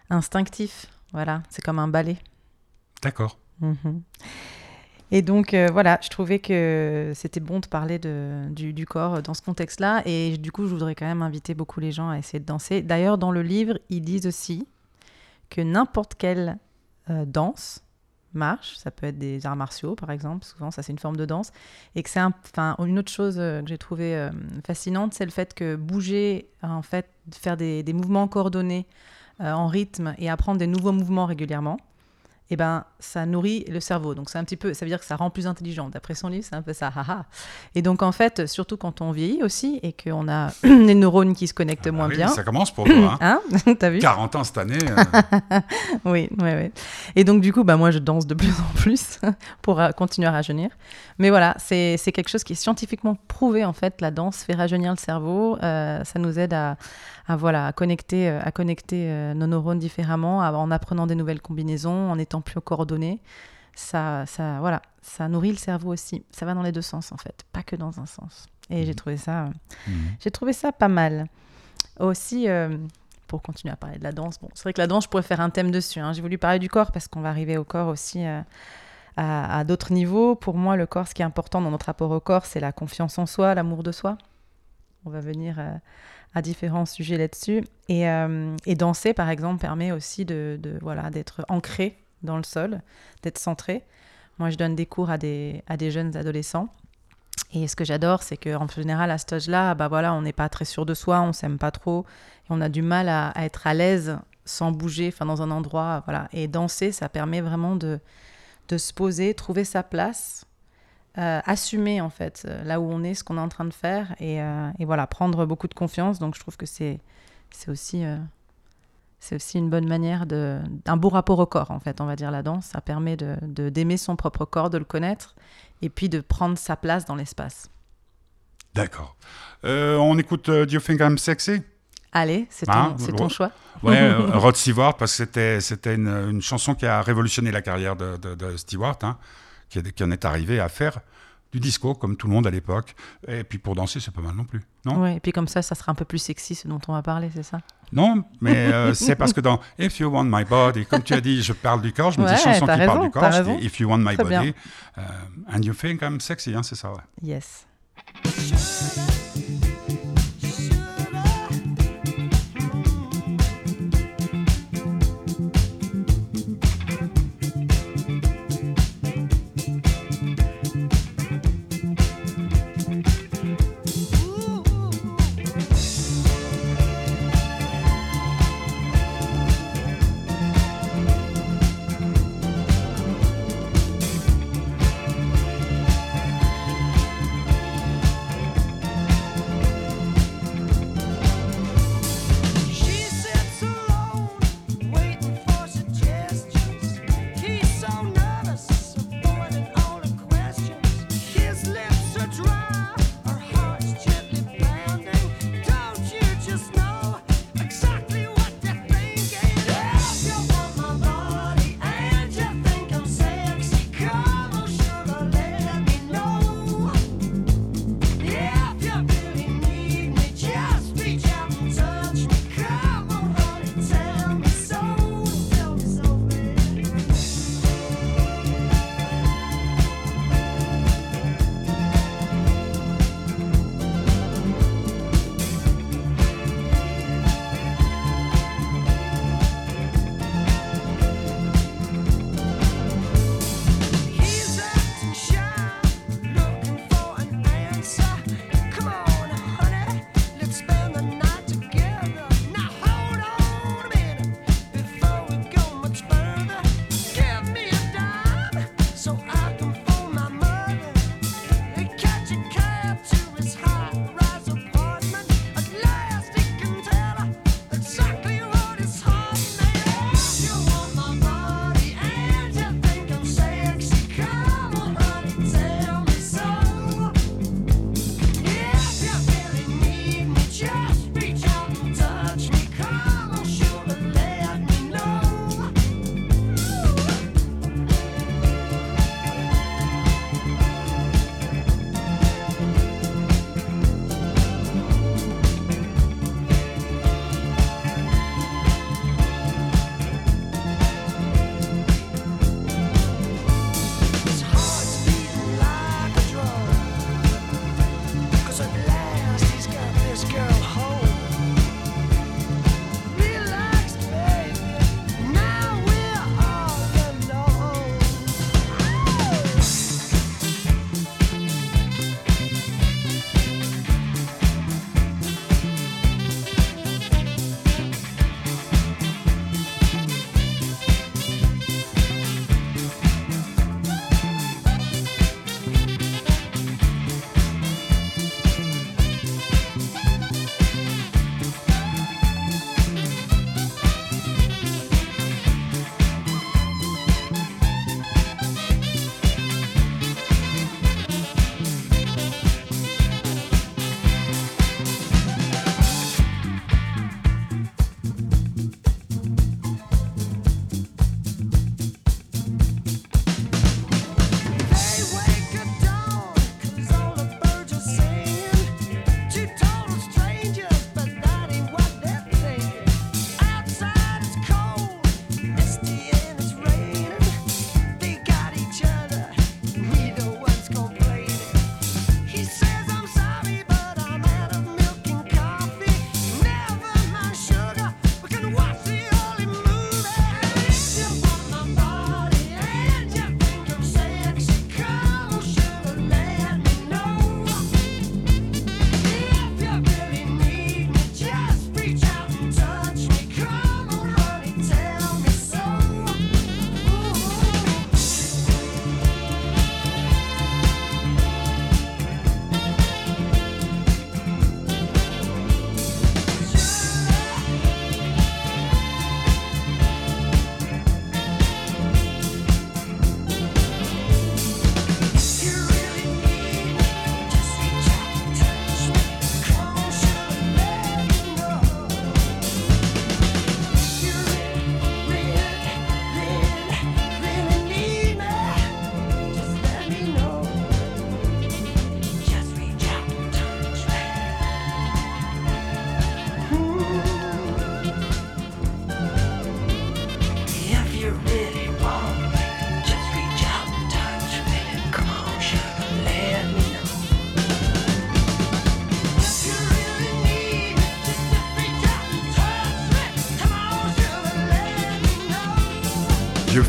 instinctifs. 0.10 0.88
Voilà, 1.14 1.44
c'est 1.50 1.64
comme 1.64 1.80
un 1.80 1.88
ballet. 1.88 2.18
D'accord. 3.02 3.38
Mhm. 3.60 4.02
Et 5.12 5.22
donc 5.22 5.54
euh, 5.54 5.68
voilà, 5.72 6.00
je 6.02 6.10
trouvais 6.10 6.40
que 6.40 7.12
c'était 7.14 7.40
bon 7.40 7.60
de 7.60 7.68
parler 7.68 8.00
de, 8.00 8.48
du, 8.50 8.74
du 8.74 8.88
corps 8.88 9.22
dans 9.22 9.36
ce 9.36 9.44
contexte-là. 9.44 10.02
Et 10.06 10.38
du 10.38 10.52
coup, 10.52 10.66
je 10.66 10.74
voudrais 10.74 10.96
quand 10.96 11.06
même 11.06 11.22
inviter 11.22 11.54
beaucoup 11.54 11.80
les 11.80 11.92
gens 11.92 12.10
à 12.10 12.18
essayer 12.18 12.40
de 12.40 12.46
danser. 12.46 12.82
D'ailleurs, 12.82 13.20
dans 13.20 13.32
le 13.32 13.44
livre, 13.44 13.78
ils 13.90 14.02
disent 14.02 14.26
aussi 14.26 14.68
que 15.52 15.62
n'importe 15.62 16.16
quelle 16.16 16.58
euh, 17.12 17.26
danse 17.26 17.84
marche. 18.34 18.78
Ça 18.78 18.92
peut 18.92 19.08
être 19.08 19.18
des 19.18 19.46
arts 19.46 19.56
martiaux, 19.56 19.96
par 19.96 20.12
exemple. 20.12 20.46
Souvent, 20.46 20.72
ça, 20.72 20.84
c'est 20.84 20.92
une 20.92 21.00
forme 21.00 21.18
de 21.18 21.26
danse. 21.26 21.52
Et 21.96 22.04
que 22.04 22.10
c'est 22.10 22.20
un... 22.20 22.34
Une 22.80 23.00
autre 23.00 23.12
chose 23.12 23.36
euh, 23.38 23.62
que 23.62 23.70
j'ai 23.70 23.78
trouvé 23.78 24.16
euh, 24.16 24.30
fascinante, 24.66 25.14
c'est 25.14 25.26
le 25.26 25.32
fait 25.32 25.54
que 25.54 25.76
bouger, 25.76 26.50
en 26.62 26.82
fait, 26.82 27.10
faire 27.32 27.58
des, 27.58 27.84
des 27.84 27.94
mouvements 27.94 28.28
coordonnés 28.28 28.86
euh, 29.42 29.52
en 29.52 29.68
rythme 29.68 30.14
et 30.20 30.30
apprendre 30.30 30.60
des 30.60 30.68
nouveaux 30.68 30.92
mouvements 30.92 31.26
régulièrement, 31.26 31.78
eh 32.50 32.56
ben, 32.56 32.84
ça 33.00 33.26
nourrit 33.26 33.66
le 33.70 33.80
cerveau. 33.80 34.14
Donc, 34.16 34.30
c'est 34.30 34.38
un 34.38 34.44
petit 34.44 34.58
peu, 34.58 34.74
ça 34.74 34.86
veut 34.86 34.90
dire 34.90 35.00
que 35.00 35.06
ça 35.06 35.16
rend 35.16 35.30
plus 35.30 35.48
intelligent. 35.48 35.90
D'après 35.90 36.14
son 36.14 36.28
livre, 36.28 36.46
c'est 36.48 36.56
un 36.56 36.62
peu 36.62 36.74
ça. 36.74 36.88
haha. 36.96 37.26
Et 37.74 37.82
donc, 37.82 38.04
en 38.04 38.12
fait, 38.12 38.46
surtout 38.48 38.78
quand 38.78 39.02
on 39.02 39.12
vieillit 39.12 39.42
aussi 39.44 39.80
et 39.82 39.94
qu'on 39.94 40.28
a 40.28 40.50
les 40.64 40.94
neurones 40.96 41.34
qui 41.36 41.48
se 41.48 41.54
connectent 41.54 41.88
Ah 41.88 41.92
bah 41.92 41.98
moins 41.98 42.08
oui, 42.10 42.18
bien. 42.18 42.28
Ça 42.28 42.44
commence 42.44 42.72
pour 42.72 42.86
toi. 42.86 43.18
Hein. 43.22 43.40
Hein? 43.66 43.74
T'as 43.80 43.90
vu? 43.90 44.00
40 44.00 44.36
ans 44.36 44.44
cette 44.44 44.58
année. 44.58 44.78
euh, 44.88 45.60
Oui, 46.06 46.30
oui, 46.40 46.50
oui. 46.56 46.72
Et 47.16 47.24
donc, 47.24 47.42
du 47.42 47.52
coup, 47.54 47.64
bah, 47.64 47.78
moi, 47.78 47.92
je 47.92 48.00
danse 48.00 48.28
de 48.28 48.34
plus 48.36 48.54
en 48.60 48.74
plus 48.76 49.20
pour 49.62 49.82
continuer 49.96 50.28
à 50.28 50.32
rajeunir. 50.32 50.70
Mais 51.20 51.30
voilà, 51.30 51.56
c'est 51.60 51.98
quelque 52.14 52.30
chose 52.30 52.44
qui 52.44 52.54
est 52.54 52.58
scientifiquement 52.58 53.18
prouvé, 53.28 53.64
en 53.66 53.74
fait. 53.74 54.02
La 54.02 54.12
danse 54.12 54.44
fait 54.44 54.54
rajeunir 54.54 54.92
le 54.92 54.98
cerveau. 54.98 55.58
Euh, 55.64 56.04
ça 56.04 56.20
nous 56.20 56.38
aide 56.40 56.54
à, 56.54 56.78
à, 57.28 57.36
voilà, 57.36 57.68
à 57.68 57.72
connecter, 57.72 58.30
euh, 58.30 58.40
à 58.44 58.52
connecter 58.52 59.08
nos 59.36 59.48
neurones 59.48 59.80
différemment, 59.80 60.40
en 60.40 60.72
apprenant 60.72 61.08
des 61.08 61.16
nouvelles 61.16 61.42
combinaisons, 61.42 62.12
en 62.12 62.18
étant 62.20 62.42
plus 62.44 62.62
coordonnés. 62.62 63.20
Ça, 63.76 64.26
ça, 64.28 64.60
voilà, 64.60 64.84
ça 65.02 65.28
nourrit 65.28 65.50
le 65.52 65.58
cerveau 65.58 65.92
aussi. 65.94 66.24
Ça 66.30 66.46
va 66.46 66.54
dans 66.54 66.62
les 66.62 66.72
deux 66.72 66.84
sens, 66.84 67.12
en 67.12 67.18
fait, 67.18 67.44
pas 67.52 67.64
que 67.64 67.76
dans 67.76 68.00
un 68.00 68.06
sens. 68.06 68.46
Et 68.70 68.86
j'ai 68.86 68.94
trouvé 68.94 69.18
ça... 69.18 69.46
euh, 69.46 69.50
mhm. 69.88 69.96
j'ai 70.20 70.30
trouvé 70.32 70.54
ça 70.54 70.72
pas 70.72 70.88
mal. 70.88 71.28
Aussi, 72.00 72.48
euh, 72.48 72.78
pour 73.28 73.42
continuer 73.42 73.74
à 73.74 73.76
parler 73.76 73.98
de 73.98 74.04
la 74.04 74.12
danse, 74.12 74.40
bon, 74.40 74.50
c'est 74.54 74.64
vrai 74.64 74.74
que 74.74 74.82
la 74.82 74.88
danse, 74.88 75.06
je 75.06 75.10
pourrais 75.10 75.24
faire 75.24 75.42
un 75.42 75.50
thème 75.50 75.72
dessus. 75.72 76.00
hein. 76.00 76.14
J'ai 76.14 76.22
voulu 76.22 76.38
parler 76.38 76.60
du 76.60 76.70
corps 76.70 76.92
parce 76.92 77.08
qu'on 77.08 77.22
va 77.22 77.30
arriver 77.30 77.58
au 77.58 77.64
corps 77.64 77.88
aussi 77.88 78.24
euh, 78.26 78.42
à, 79.18 79.60
à 79.60 79.64
d'autres 79.64 79.92
niveaux. 79.92 80.36
Pour 80.36 80.56
moi, 80.56 80.76
le 80.76 80.86
corps, 80.86 81.08
ce 81.08 81.16
qui 81.16 81.24
est 81.24 81.26
important 81.26 81.60
dans 81.62 81.72
notre 81.72 81.88
rapport 81.88 82.12
au 82.12 82.20
corps, 82.20 82.46
c'est 82.46 82.60
la 82.60 82.72
confiance 82.72 83.18
en 83.18 83.26
soi, 83.26 83.56
l'amour 83.56 83.82
de 83.84 83.92
soi. 83.92 84.18
On 85.06 85.10
va 85.10 85.20
venir 85.20 85.56
euh, 85.58 85.74
à 86.36 86.42
différents 86.42 86.86
sujets 86.86 87.18
là-dessus. 87.18 87.64
Et, 87.90 88.08
euh, 88.08 88.56
et 88.66 88.76
danser, 88.76 89.14
par 89.14 89.30
exemple, 89.30 89.60
permet 89.60 89.92
aussi 89.92 90.26
de, 90.26 90.60
de, 90.62 90.78
voilà, 90.82 91.10
d'être 91.10 91.44
ancré 91.50 91.98
dans 92.24 92.38
le 92.38 92.44
sol, 92.44 92.82
d'être 93.22 93.38
centré. 93.38 93.84
Moi, 94.40 94.50
je 94.50 94.58
donne 94.58 94.76
des 94.76 94.86
cours 94.86 95.10
à 95.10 95.18
des, 95.18 95.64
à 95.68 95.78
des 95.78 95.92
jeunes 95.92 96.16
adolescents. 96.18 96.70
Et 97.54 97.68
ce 97.68 97.76
que 97.76 97.86
j'adore, 97.86 98.24
c'est 98.24 98.38
qu'en 98.38 98.68
général, 98.68 99.12
à 99.12 99.18
cet 99.18 99.34
âge-là, 99.34 99.76
bah 99.76 99.88
voilà, 99.88 100.14
on 100.14 100.22
n'est 100.22 100.34
pas 100.34 100.50
très 100.50 100.66
sûr 100.66 100.86
de 100.86 100.94
soi, 100.94 101.22
on 101.22 101.34
s'aime 101.34 101.58
pas 101.58 101.72
trop, 101.72 102.06
et 102.46 102.48
on 102.50 102.62
a 102.62 102.70
du 102.70 102.82
mal 102.82 103.10
à, 103.10 103.32
être 103.38 103.68
à 103.68 103.74
l'aise 103.74 104.18
sans 104.46 104.72
bouger, 104.72 105.10
enfin 105.10 105.26
dans 105.26 105.42
un 105.42 105.52
endroit, 105.52 106.02
voilà. 106.06 106.28
Et 106.34 106.48
danser, 106.48 106.92
ça 106.92 107.10
permet 107.10 107.42
vraiment 107.42 107.76
de, 107.76 108.00
de 108.70 108.78
se 108.78 108.94
poser, 108.94 109.34
trouver 109.34 109.64
sa 109.64 109.84
place, 109.84 110.46
euh, 111.20 111.42
assumer 111.46 112.02
en 112.02 112.10
fait 112.10 112.44
euh, 112.48 112.64
là 112.64 112.80
où 112.82 112.92
on 112.92 113.04
est, 113.04 113.14
ce 113.14 113.24
qu'on 113.24 113.38
est 113.38 113.42
en 113.42 113.50
train 113.50 113.66
de 113.66 113.74
faire 113.74 114.16
et, 114.20 114.42
euh, 114.42 114.70
voilà, 114.80 115.06
prendre 115.06 115.46
beaucoup 115.46 115.68
de 115.68 115.76
confiance. 115.76 116.20
Donc 116.20 116.36
je 116.36 116.40
trouve 116.40 116.58
que 116.58 116.66
c'est 116.66 117.00
c'est 117.52 117.70
aussi, 117.70 118.04
c'est 119.24 119.36
aussi 119.38 119.58
une 119.58 119.70
bonne 119.70 119.88
manière 119.88 120.26
de, 120.26 120.60
d'un 120.86 120.98
beau 120.98 121.10
rapport 121.10 121.40
au 121.40 121.46
corps 121.46 121.72
en 121.72 121.80
fait, 121.80 122.02
on 122.02 122.06
va 122.06 122.16
dire 122.16 122.30
la 122.32 122.44
danse. 122.44 122.66
Ça 122.66 122.82
permet 122.82 123.16
de, 123.16 123.38
de- 123.42 123.70
d'aimer 123.70 123.98
son 123.98 124.16
propre 124.16 124.46
corps, 124.46 124.70
de 124.70 124.78
le 124.78 124.84
connaître 124.86 125.36
et 125.82 125.90
puis 125.90 126.10
de 126.10 126.20
prendre 126.22 126.58
sa 126.58 126.76
place 126.76 127.06
dans 127.06 127.16
l'espace. 127.16 127.70
D'accord. 128.74 129.16
Euh, 129.66 129.98
on 129.98 130.18
écoute 130.18 130.50
euh, 130.50 130.66
Do 130.66 130.74
You 130.74 130.80
Think 130.82 131.00
I'm 131.00 131.18
Sexy? 131.18 131.62
Allez, 132.12 132.48
c'est 132.50 132.66
ton, 132.66 132.96
c'est 132.98 133.12
ouais. 133.12 133.18
ton 133.18 133.30
choix. 133.30 133.52
Ouais, 133.82 133.98
euh, 134.02 134.38
Rod 134.38 134.56
Stewart, 134.56 134.98
parce 134.98 135.12
que 135.14 135.18
c'était, 135.18 135.62
c'était 135.62 135.96
une, 135.96 136.08
une 136.08 136.42
chanson 136.42 136.76
qui 136.76 136.86
a 136.86 137.02
révolutionné 137.02 137.52
la 137.52 137.62
carrière 137.62 137.96
de, 137.96 138.18
de- 138.18 138.36
de 138.36 138.58
Stewart, 138.58 138.98
hein, 139.04 139.18
qui, 139.70 139.82
qui 139.82 140.04
en 140.04 140.12
est 140.12 140.26
arrivé 140.26 140.60
à 140.60 140.70
faire 140.70 141.00
du 141.52 141.60
disco, 141.60 141.94
comme 141.94 142.18
tout 142.18 142.28
le 142.28 142.34
monde 142.34 142.48
à 142.48 142.52
l'époque. 142.52 142.96
Et 143.28 143.44
puis 143.44 143.58
pour 143.60 143.76
danser, 143.76 144.00
c'est 144.00 144.14
pas 144.14 144.22
mal 144.22 144.36
non 144.36 144.44
plus. 144.46 144.62
Non, 144.86 145.02
Ouais, 145.02 145.16
et 145.16 145.20
puis 145.20 145.32
comme 145.32 145.48
ça, 145.48 145.62
ça 145.62 145.76
sera 145.76 145.92
un 145.92 145.96
peu 145.96 146.06
plus 146.06 146.18
sexy 146.20 146.56
ce 146.56 146.68
dont 146.68 146.80
on 146.88 146.94
va 146.94 147.02
parler, 147.04 147.30
c'est 147.34 147.44
ça? 147.44 147.60
Non 147.94 148.24
mais 148.42 148.56
euh, 148.74 148.94
c'est 148.94 149.16
parce 149.16 149.34
que 149.34 149.42
dans 149.42 149.60
If 149.80 150.00
You 150.00 150.10
Want 150.10 150.26
My 150.26 150.44
Body, 150.44 150.86
comme 150.86 151.04
tu 151.04 151.14
as 151.14 151.22
dit, 151.22 151.42
je 151.44 151.54
parle 151.54 151.82
du 151.82 151.94
corps, 151.94 152.12
je 152.12 152.20
me 152.20 152.28
dis 152.28 152.36
chanson 152.36 152.62
qui 152.62 152.66
t'as 152.66 152.78
parle 152.78 152.90
raison, 152.90 153.04
du 153.04 153.10
corps, 153.12 153.32
je 153.32 153.38
raison. 153.38 153.58
dis 153.58 153.66
If 153.66 153.80
You 153.80 153.90
Want 153.90 153.98
My 154.00 154.16
Très 154.16 154.24
Body, 154.24 154.54
euh, 154.98 155.02
and 155.54 155.62
You 155.62 155.74
Think 155.74 156.02
I'm 156.02 156.20
Sexy, 156.20 156.54
hein, 156.56 156.64
c'est 156.64 156.76
ça, 156.76 156.92
ouais. 156.92 156.98
Yes. 157.22 157.66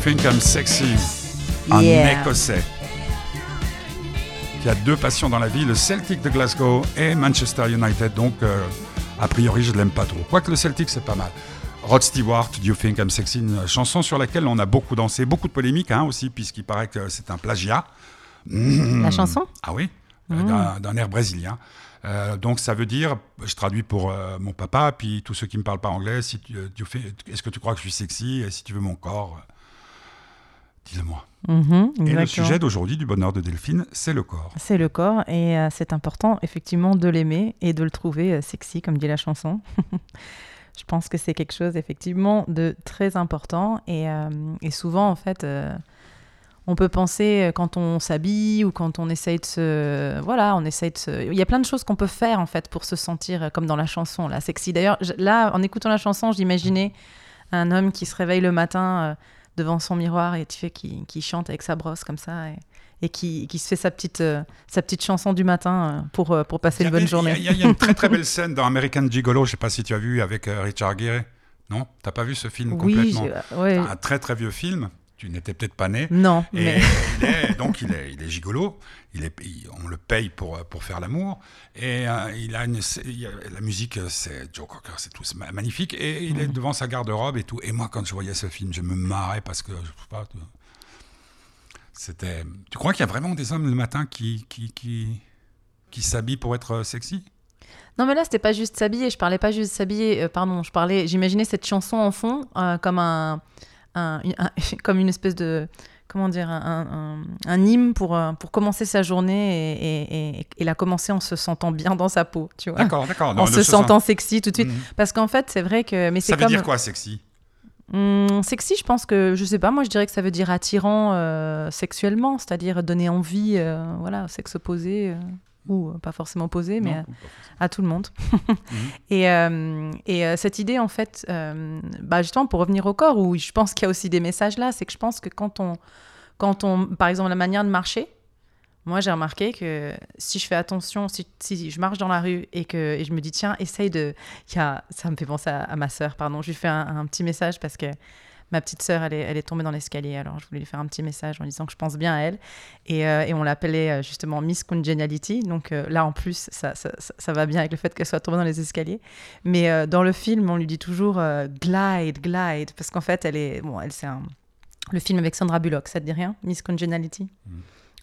Think 0.05 0.23
I'm 0.23 0.39
Sexy, 0.39 0.93
un 1.71 1.81
Yeah. 1.81 2.21
Écossais 2.21 2.63
qui 4.61 4.69
a 4.69 4.75
deux 4.75 4.95
passions 4.95 5.29
dans 5.29 5.39
la 5.39 5.47
vie, 5.47 5.65
le 5.65 5.73
Celtic 5.73 6.21
de 6.21 6.29
Glasgow 6.29 6.83
et 6.95 7.15
Manchester 7.15 7.71
United. 7.71 8.13
Donc, 8.13 8.33
euh, 8.43 8.63
a 9.19 9.27
priori, 9.27 9.63
je 9.63 9.71
ne 9.71 9.77
l'aime 9.77 9.89
pas 9.89 10.05
trop. 10.05 10.19
Quoique 10.29 10.51
le 10.51 10.55
Celtic, 10.55 10.89
c'est 10.91 11.03
pas 11.03 11.15
mal. 11.15 11.31
Rod 11.81 12.03
Stewart, 12.03 12.51
Do 12.59 12.63
You 12.63 12.75
Think 12.75 12.99
I'm 12.99 13.09
Sexy, 13.09 13.39
une 13.39 13.67
chanson 13.67 14.03
sur 14.03 14.19
laquelle 14.19 14.45
on 14.47 14.59
a 14.59 14.67
beaucoup 14.67 14.95
dansé, 14.95 15.25
beaucoup 15.25 15.47
de 15.47 15.53
polémiques 15.53 15.89
hein, 15.89 16.03
aussi, 16.03 16.29
puisqu'il 16.29 16.65
paraît 16.65 16.87
que 16.87 17.09
c'est 17.09 17.31
un 17.31 17.37
plagiat. 17.39 17.83
La 18.47 19.09
chanson? 19.09 19.47
Ah 19.63 19.73
oui, 19.73 19.89
euh, 20.31 20.79
d'un- 20.79 20.95
air 20.97 21.09
brésilien. 21.09 21.57
Euh, 22.05 22.37
donc 22.37 22.59
ça 22.59 22.75
veut 22.75 22.85
dire, 22.85 23.17
je 23.43 23.55
traduis 23.55 23.81
pour 23.81 24.11
euh, 24.11 24.37
mon 24.39 24.53
papa, 24.53 24.91
puis 24.91 25.23
tous 25.23 25.33
ceux 25.33 25.47
qui 25.47 25.57
me 25.57 25.63
parlent 25.63 25.81
pas 25.81 25.89
anglais, 25.89 26.21
si 26.21 26.37
tu, 26.37 26.55
tu 26.75 26.85
fais, 26.85 27.01
est-ce 27.31 27.41
que 27.41 27.49
tu 27.49 27.59
crois 27.59 27.73
que 27.73 27.79
je 27.79 27.83
suis 27.83 27.91
sexy? 27.91 28.43
Et 28.45 28.51
si 28.51 28.63
tu 28.63 28.73
veux 28.73 28.79
mon 28.81 28.93
corps, 28.93 29.41
dis-le-moi. 30.85 31.25
Mhm, 31.47 31.93
Et 32.07 32.13
le 32.13 32.25
sujet 32.25 32.57
d'aujourd'hui 32.57 32.97
du 32.97 33.05
bonheur 33.05 33.31
de 33.31 33.39
Delphine, 33.41 33.85
c'est 33.91 34.13
le 34.13 34.23
corps. 34.23 34.51
C'est 34.57 34.77
le 34.77 34.89
corps 34.89 35.23
et 35.27 35.57
euh, 35.59 35.67
c'est 35.71 35.93
important 35.93 36.39
effectivement 36.41 36.95
de 36.95 37.07
l'aimer 37.07 37.55
et 37.61 37.73
de 37.73 37.83
le 37.83 37.91
trouver 37.91 38.33
euh, 38.33 38.41
sexy 38.41 38.81
comme 38.81 38.97
dit 38.97 39.07
la 39.07 39.17
chanson. 39.17 39.61
Je 40.77 40.83
pense 40.85 41.07
que 41.07 41.17
c'est 41.17 41.33
quelque 41.33 41.53
chose 41.53 41.77
effectivement 41.77 42.45
de 42.47 42.75
très 42.83 43.15
important 43.15 43.79
et, 43.87 44.09
euh, 44.09 44.29
et 44.61 44.71
souvent 44.71 45.09
en 45.09 45.15
fait 45.15 45.47
on 46.67 46.75
peut 46.75 46.89
penser 46.89 47.51
quand 47.55 47.77
on 47.77 47.99
s'habille 47.99 48.65
ou 48.65 48.73
quand 48.73 48.99
on 48.99 49.07
essaye 49.07 49.37
de 49.37 49.45
se 49.45 50.19
voilà 50.21 50.53
on 50.57 50.65
essaye 50.65 50.91
de 50.91 50.97
se... 50.97 51.27
il 51.31 51.37
y 51.37 51.41
a 51.41 51.45
plein 51.45 51.59
de 51.59 51.65
choses 51.65 51.85
qu'on 51.85 51.95
peut 51.95 52.07
faire 52.07 52.41
en 52.41 52.45
fait 52.45 52.67
pour 52.67 52.83
se 52.83 52.97
sentir 52.97 53.51
comme 53.53 53.67
dans 53.67 53.77
la 53.77 53.85
chanson 53.85 54.27
là 54.27 54.41
sexy. 54.41 54.73
D'ailleurs 54.73 54.97
là 55.17 55.51
en 55.55 55.61
écoutant 55.61 55.87
la 55.87 55.97
chanson 55.97 56.33
j'imaginais 56.33 56.91
un 57.53 57.71
homme 57.71 57.93
qui 57.93 58.05
se 58.05 58.13
réveille 58.13 58.41
le 58.41 58.51
matin 58.51 59.15
devant 59.57 59.79
son 59.79 59.95
miroir 59.95 60.35
et 60.35 60.45
tu 60.45 60.57
fais 60.57 60.69
qui, 60.69 61.05
qui 61.07 61.21
chante 61.21 61.49
avec 61.49 61.61
sa 61.61 61.75
brosse 61.75 62.03
comme 62.03 62.17
ça 62.17 62.49
et, 62.49 62.55
et 63.01 63.09
qui, 63.09 63.47
qui 63.47 63.59
se 63.59 63.67
fait 63.67 63.75
sa 63.75 63.91
petite, 63.91 64.21
euh, 64.21 64.43
sa 64.67 64.81
petite 64.81 65.03
chanson 65.03 65.33
du 65.33 65.43
matin 65.43 66.03
euh, 66.05 66.07
pour, 66.13 66.31
euh, 66.31 66.43
pour 66.43 66.59
passer 66.59 66.83
une 66.83 66.89
bonne 66.91 67.07
journée. 67.07 67.33
Il 67.37 67.43
y, 67.43 67.49
a- 67.49 67.51
il 67.51 67.57
y 67.59 67.63
a 67.63 67.67
une 67.67 67.75
très 67.75 67.93
très 67.93 68.09
belle 68.15 68.25
scène 68.25 68.53
dans 68.53 68.65
American 68.65 69.07
Gigolo, 69.09 69.45
je 69.45 69.51
sais 69.51 69.57
pas 69.57 69.69
si 69.69 69.83
tu 69.83 69.93
as 69.93 69.97
vu 69.97 70.21
avec 70.21 70.47
Richard 70.47 70.97
Gere. 70.97 71.23
Non? 71.69 71.87
T'as 72.03 72.11
pas 72.11 72.23
vu 72.23 72.35
ce 72.35 72.47
film 72.47 72.73
oui, 72.73 73.11
complètement? 73.13 73.61
ouais. 73.61 73.77
Un 73.77 73.95
très 73.95 74.19
très 74.19 74.35
vieux 74.35 74.51
film. 74.51 74.89
Tu 75.17 75.29
n'étais 75.29 75.53
peut-être 75.53 75.73
pas 75.75 75.87
né. 75.87 76.07
non, 76.11 76.43
Et 76.53 76.63
mais 76.65 76.81
il 77.19 77.25
est, 77.25 77.53
donc 77.57 77.81
il 77.81 77.91
est, 77.93 78.11
il 78.11 78.21
est 78.21 78.27
gigolo, 78.29 78.77
il 79.13 79.23
est, 79.23 79.33
il- 79.41 79.65
on 79.81 79.87
le 79.87 79.95
paye 79.95 80.29
pour, 80.29 80.57
pour 80.65 80.83
faire 80.83 80.99
l'amour, 80.99 81.39
et 81.73 82.05
euh, 82.07 82.35
il 82.35 82.53
a 82.55 82.65
une, 82.65 82.81
il 83.05 83.25
a- 83.25 83.49
la 83.49 83.61
musique, 83.61 83.97
c'est 84.09 84.53
Joe 84.53 84.67
Cocker, 84.67 84.91
c'est 84.97 85.13
tout 85.13 85.23
magnifique, 85.53 85.93
et 85.93 86.23
il 86.25 86.39
est 86.41 86.47
devant 86.47 86.73
sa 86.73 86.87
garde-robe 86.87 87.37
et 87.37 87.43
tout. 87.43 87.59
Et 87.63 87.71
moi, 87.71 87.87
quand 87.89 88.05
je 88.05 88.13
voyais 88.13 88.33
ce 88.33 88.47
film, 88.47 88.73
je 88.73 88.81
me 88.81 88.93
marrais 88.93 89.39
parce 89.39 89.61
que, 89.61 89.71
je 89.71 89.87
sais 89.87 90.07
pas, 90.09 90.25
tu- 90.29 90.37
c'était... 91.93 92.43
Tu 92.69 92.77
crois 92.77 92.91
qu'il 92.93 92.99
y 93.01 93.03
a 93.03 93.11
vraiment 93.11 93.35
des 93.35 93.53
hommes 93.53 93.65
le 93.69 93.75
matin 93.75 94.05
qui, 94.05 94.45
qui, 94.49 94.71
qui, 94.73 95.21
qui 95.91 96.01
s'habillent 96.01 96.35
pour 96.37 96.55
être 96.55 96.71
euh, 96.71 96.83
sexy? 96.83 97.23
Non, 97.97 98.05
mais 98.05 98.13
là 98.15 98.25
c'était 98.25 98.39
pas 98.39 98.51
juste 98.51 98.75
s'habiller. 98.77 99.09
Je 99.09 99.17
parlais 99.17 99.37
pas 99.37 99.51
juste 99.51 99.71
s'habiller. 99.71 100.23
euh, 100.23 100.27
pardon, 100.27 100.61
je 100.63 100.71
parlais. 100.71 101.07
J'imaginais 101.07 101.45
cette 101.45 101.65
chanson 101.65 101.95
en 101.95 102.11
fond 102.11 102.41
euh, 102.57 102.77
comme 102.77 102.99
un, 102.99 103.41
un- 103.95 104.21
un- 104.37 104.49
comme 104.83 104.99
une 104.99 105.09
espèce 105.09 105.35
de 105.35 105.67
comment 106.07 106.29
dire 106.29 106.49
un, 106.49 107.23
hymne 107.47 107.93
pour 107.93 108.15
euh, 108.15 108.31
pour 108.33 108.51
commencer 108.51 108.85
sa 108.85 109.01
journée 109.01 109.73
et, 109.73 110.37
et, 110.39 110.47
et- 110.57 110.63
la 110.63 110.75
commencer 110.75 111.11
en 111.11 111.19
se 111.19 111.35
sentant 111.35 111.71
bien 111.71 111.95
dans 111.95 112.09
sa 112.09 112.25
peau, 112.25 112.49
tu 112.57 112.69
vois. 112.69 112.79
D'accord, 112.79 113.07
d'accord. 113.07 113.29
En 113.29 113.33
Non, 113.33 113.45
se 113.47 113.63
sentant 113.63 113.99
sexy 113.99 114.41
tout 114.41 114.51
de 114.51 114.55
suite. 114.55 114.67
Mhm. 114.69 114.79
Parce 114.95 115.11
qu'en 115.11 115.27
fait, 115.27 115.49
c'est 115.49 115.61
vrai 115.63 115.83
que. 115.83 116.09
Mais 116.11 116.21
c'est 116.21 116.33
Ça 116.33 116.35
veut 116.35 116.43
comme. 116.43 116.49
dire 116.51 116.63
quoi, 116.63 116.77
sexy? 116.77 117.21
Hum, 117.93 118.41
sexy, 118.43 118.75
je 118.79 118.83
pense 118.83 119.05
que, 119.05 119.33
je 119.35 119.45
sais 119.45 119.59
pas, 119.59 119.69
moi 119.69 119.83
je 119.83 119.89
dirais 119.89 120.07
que 120.07 120.11
ça 120.11 120.23
veut 120.23 120.31
dire 120.31 120.49
attirant 120.49 121.11
euh, 121.13 121.69
sexuellement, 121.69 122.39
c'est-à-dire 122.39 122.81
donner 122.81 123.09
envie, 123.09 123.55
euh, 123.57 123.83
voilà, 123.99 124.27
sexe 124.27 124.55
opposé, 124.55 125.11
euh, 125.11 125.15
ou 125.67 125.89
euh, 125.89 125.97
pas 125.97 126.11
forcément 126.11 126.45
opposé, 126.45 126.79
mais 126.81 126.95
Non, 126.95 127.05
à, 127.59 127.69
tout 127.69 127.81
le 127.81 127.87
monde. 127.87 128.07
Mhm. 128.47 128.55
Et, 129.09 129.29
euh, 129.29 129.91
et 130.05 130.25
euh, 130.25 130.35
cette 130.37 130.59
idée, 130.59 130.79
en 130.79 130.87
fait, 130.87 131.25
euh, 131.29 131.79
bah, 132.01 132.21
justement, 132.21 132.47
pour 132.47 132.59
revenir 132.59 132.85
au 132.85 132.93
corps, 132.93 133.17
où 133.17 133.35
je 133.37 133.51
pense 133.51 133.73
qu'il 133.73 133.85
y 133.85 133.87
a 133.87 133.89
aussi 133.89 134.09
des 134.09 134.19
messages 134.19 134.57
là, 134.57 134.71
c'est 134.71 134.85
que 134.85 134.91
je 134.91 134.97
pense 134.97 135.19
que 135.19 135.29
quand 135.29 135.59
on, 135.59 135.73
quand 136.37 136.63
on, 136.63 136.85
par 136.87 137.07
exemple, 137.07 137.29
la 137.29 137.35
manière 137.35 137.63
de 137.63 137.69
marcher, 137.69 138.07
moi 138.85 138.99
j'ai 139.01 139.11
remarqué 139.11 139.51
que 139.53 139.93
si 140.17 140.37
je 140.39 140.47
fais 140.47 140.55
attention, 140.55 141.07
si, 141.07 141.27
si 141.39 141.71
je 141.71 141.79
marche 141.79 141.97
dans 141.97 142.07
la 142.07 142.21
rue 142.21 142.47
et 142.53 142.65
que 142.65 142.95
et 142.99 143.03
je 143.03 143.13
me 143.13 143.21
dis, 143.21 143.31
tiens, 143.31 143.55
essaye 143.59 143.89
de. 143.89 144.13
Y 144.53 144.59
a, 144.59 144.83
ça 144.89 145.09
me 145.09 145.15
fait 145.15 145.25
penser 145.25 145.49
à, 145.49 145.61
à 145.63 145.75
ma 145.75 145.89
sœur, 145.89 146.15
pardon. 146.15 146.41
Je 146.41 146.47
lui 146.47 146.55
fais 146.55 146.67
un, 146.67 146.97
un 146.97 147.05
petit 147.05 147.23
message 147.23 147.59
parce 147.59 147.77
que 147.77 147.87
ma 148.51 148.61
petite 148.61 148.81
sœur, 148.81 149.03
elle 149.03 149.13
est, 149.13 149.47
tombée 149.47 149.63
dans 149.63 149.71
l'escalier. 149.71 150.15
Alors 150.15 150.39
je 150.39 150.47
voulais 150.47 150.59
lui 150.59 150.65
faire 150.65 150.79
un 150.79 150.85
petit 150.85 151.03
message 151.03 151.41
en 151.41 151.45
disant 151.45 151.65
que 151.65 151.71
je 151.71 151.77
pense 151.77 151.97
bien 151.97 152.15
à 152.15 152.19
elle. 152.19 152.39
Et, 152.85 153.07
euh, 153.07 153.25
on 153.33 153.43
l'appelait 153.43 153.91
euh, 153.91 154.01
justement 154.01 154.41
Miss 154.41 154.63
Congeniality. 154.63 155.41
Donc 155.41 155.71
euh, 155.71 155.85
là, 155.89 156.05
en 156.05 156.11
plus, 156.11 156.49
ça, 156.51 156.73
va 157.33 157.45
bien 157.45 157.59
avec 157.59 157.71
le 157.71 157.77
fait 157.77 157.93
qu'elle 157.93 158.05
soit 158.05 158.19
tombée 158.19 158.37
dans 158.37 158.43
les 158.43 158.59
escaliers. 158.59 159.01
Mais 159.43 159.87
dans 159.87 160.03
le 160.03 160.11
film, 160.11 160.49
on 160.49 160.57
lui 160.57 160.67
dit 160.67 160.79
toujours 160.79 161.21
glide, 161.61 162.21
glide. 162.21 162.71
Parce 162.75 162.89
qu'en 162.91 163.01
fait, 163.01 163.25
elle 163.25 163.35
est. 163.35 163.61
Bon, 163.61 163.79
elle, 163.79 163.91
c'est 163.91 164.07
un. 164.07 164.21
Le 164.91 164.99
film 164.99 165.17
avec 165.17 165.33
Sandra 165.33 165.57
Bullock, 165.57 165.87
ça 165.87 165.99
te 165.99 166.05
dit 166.05 166.13
rien 166.13 166.35
Miss 166.43 166.61
Congeniality? 166.61 167.27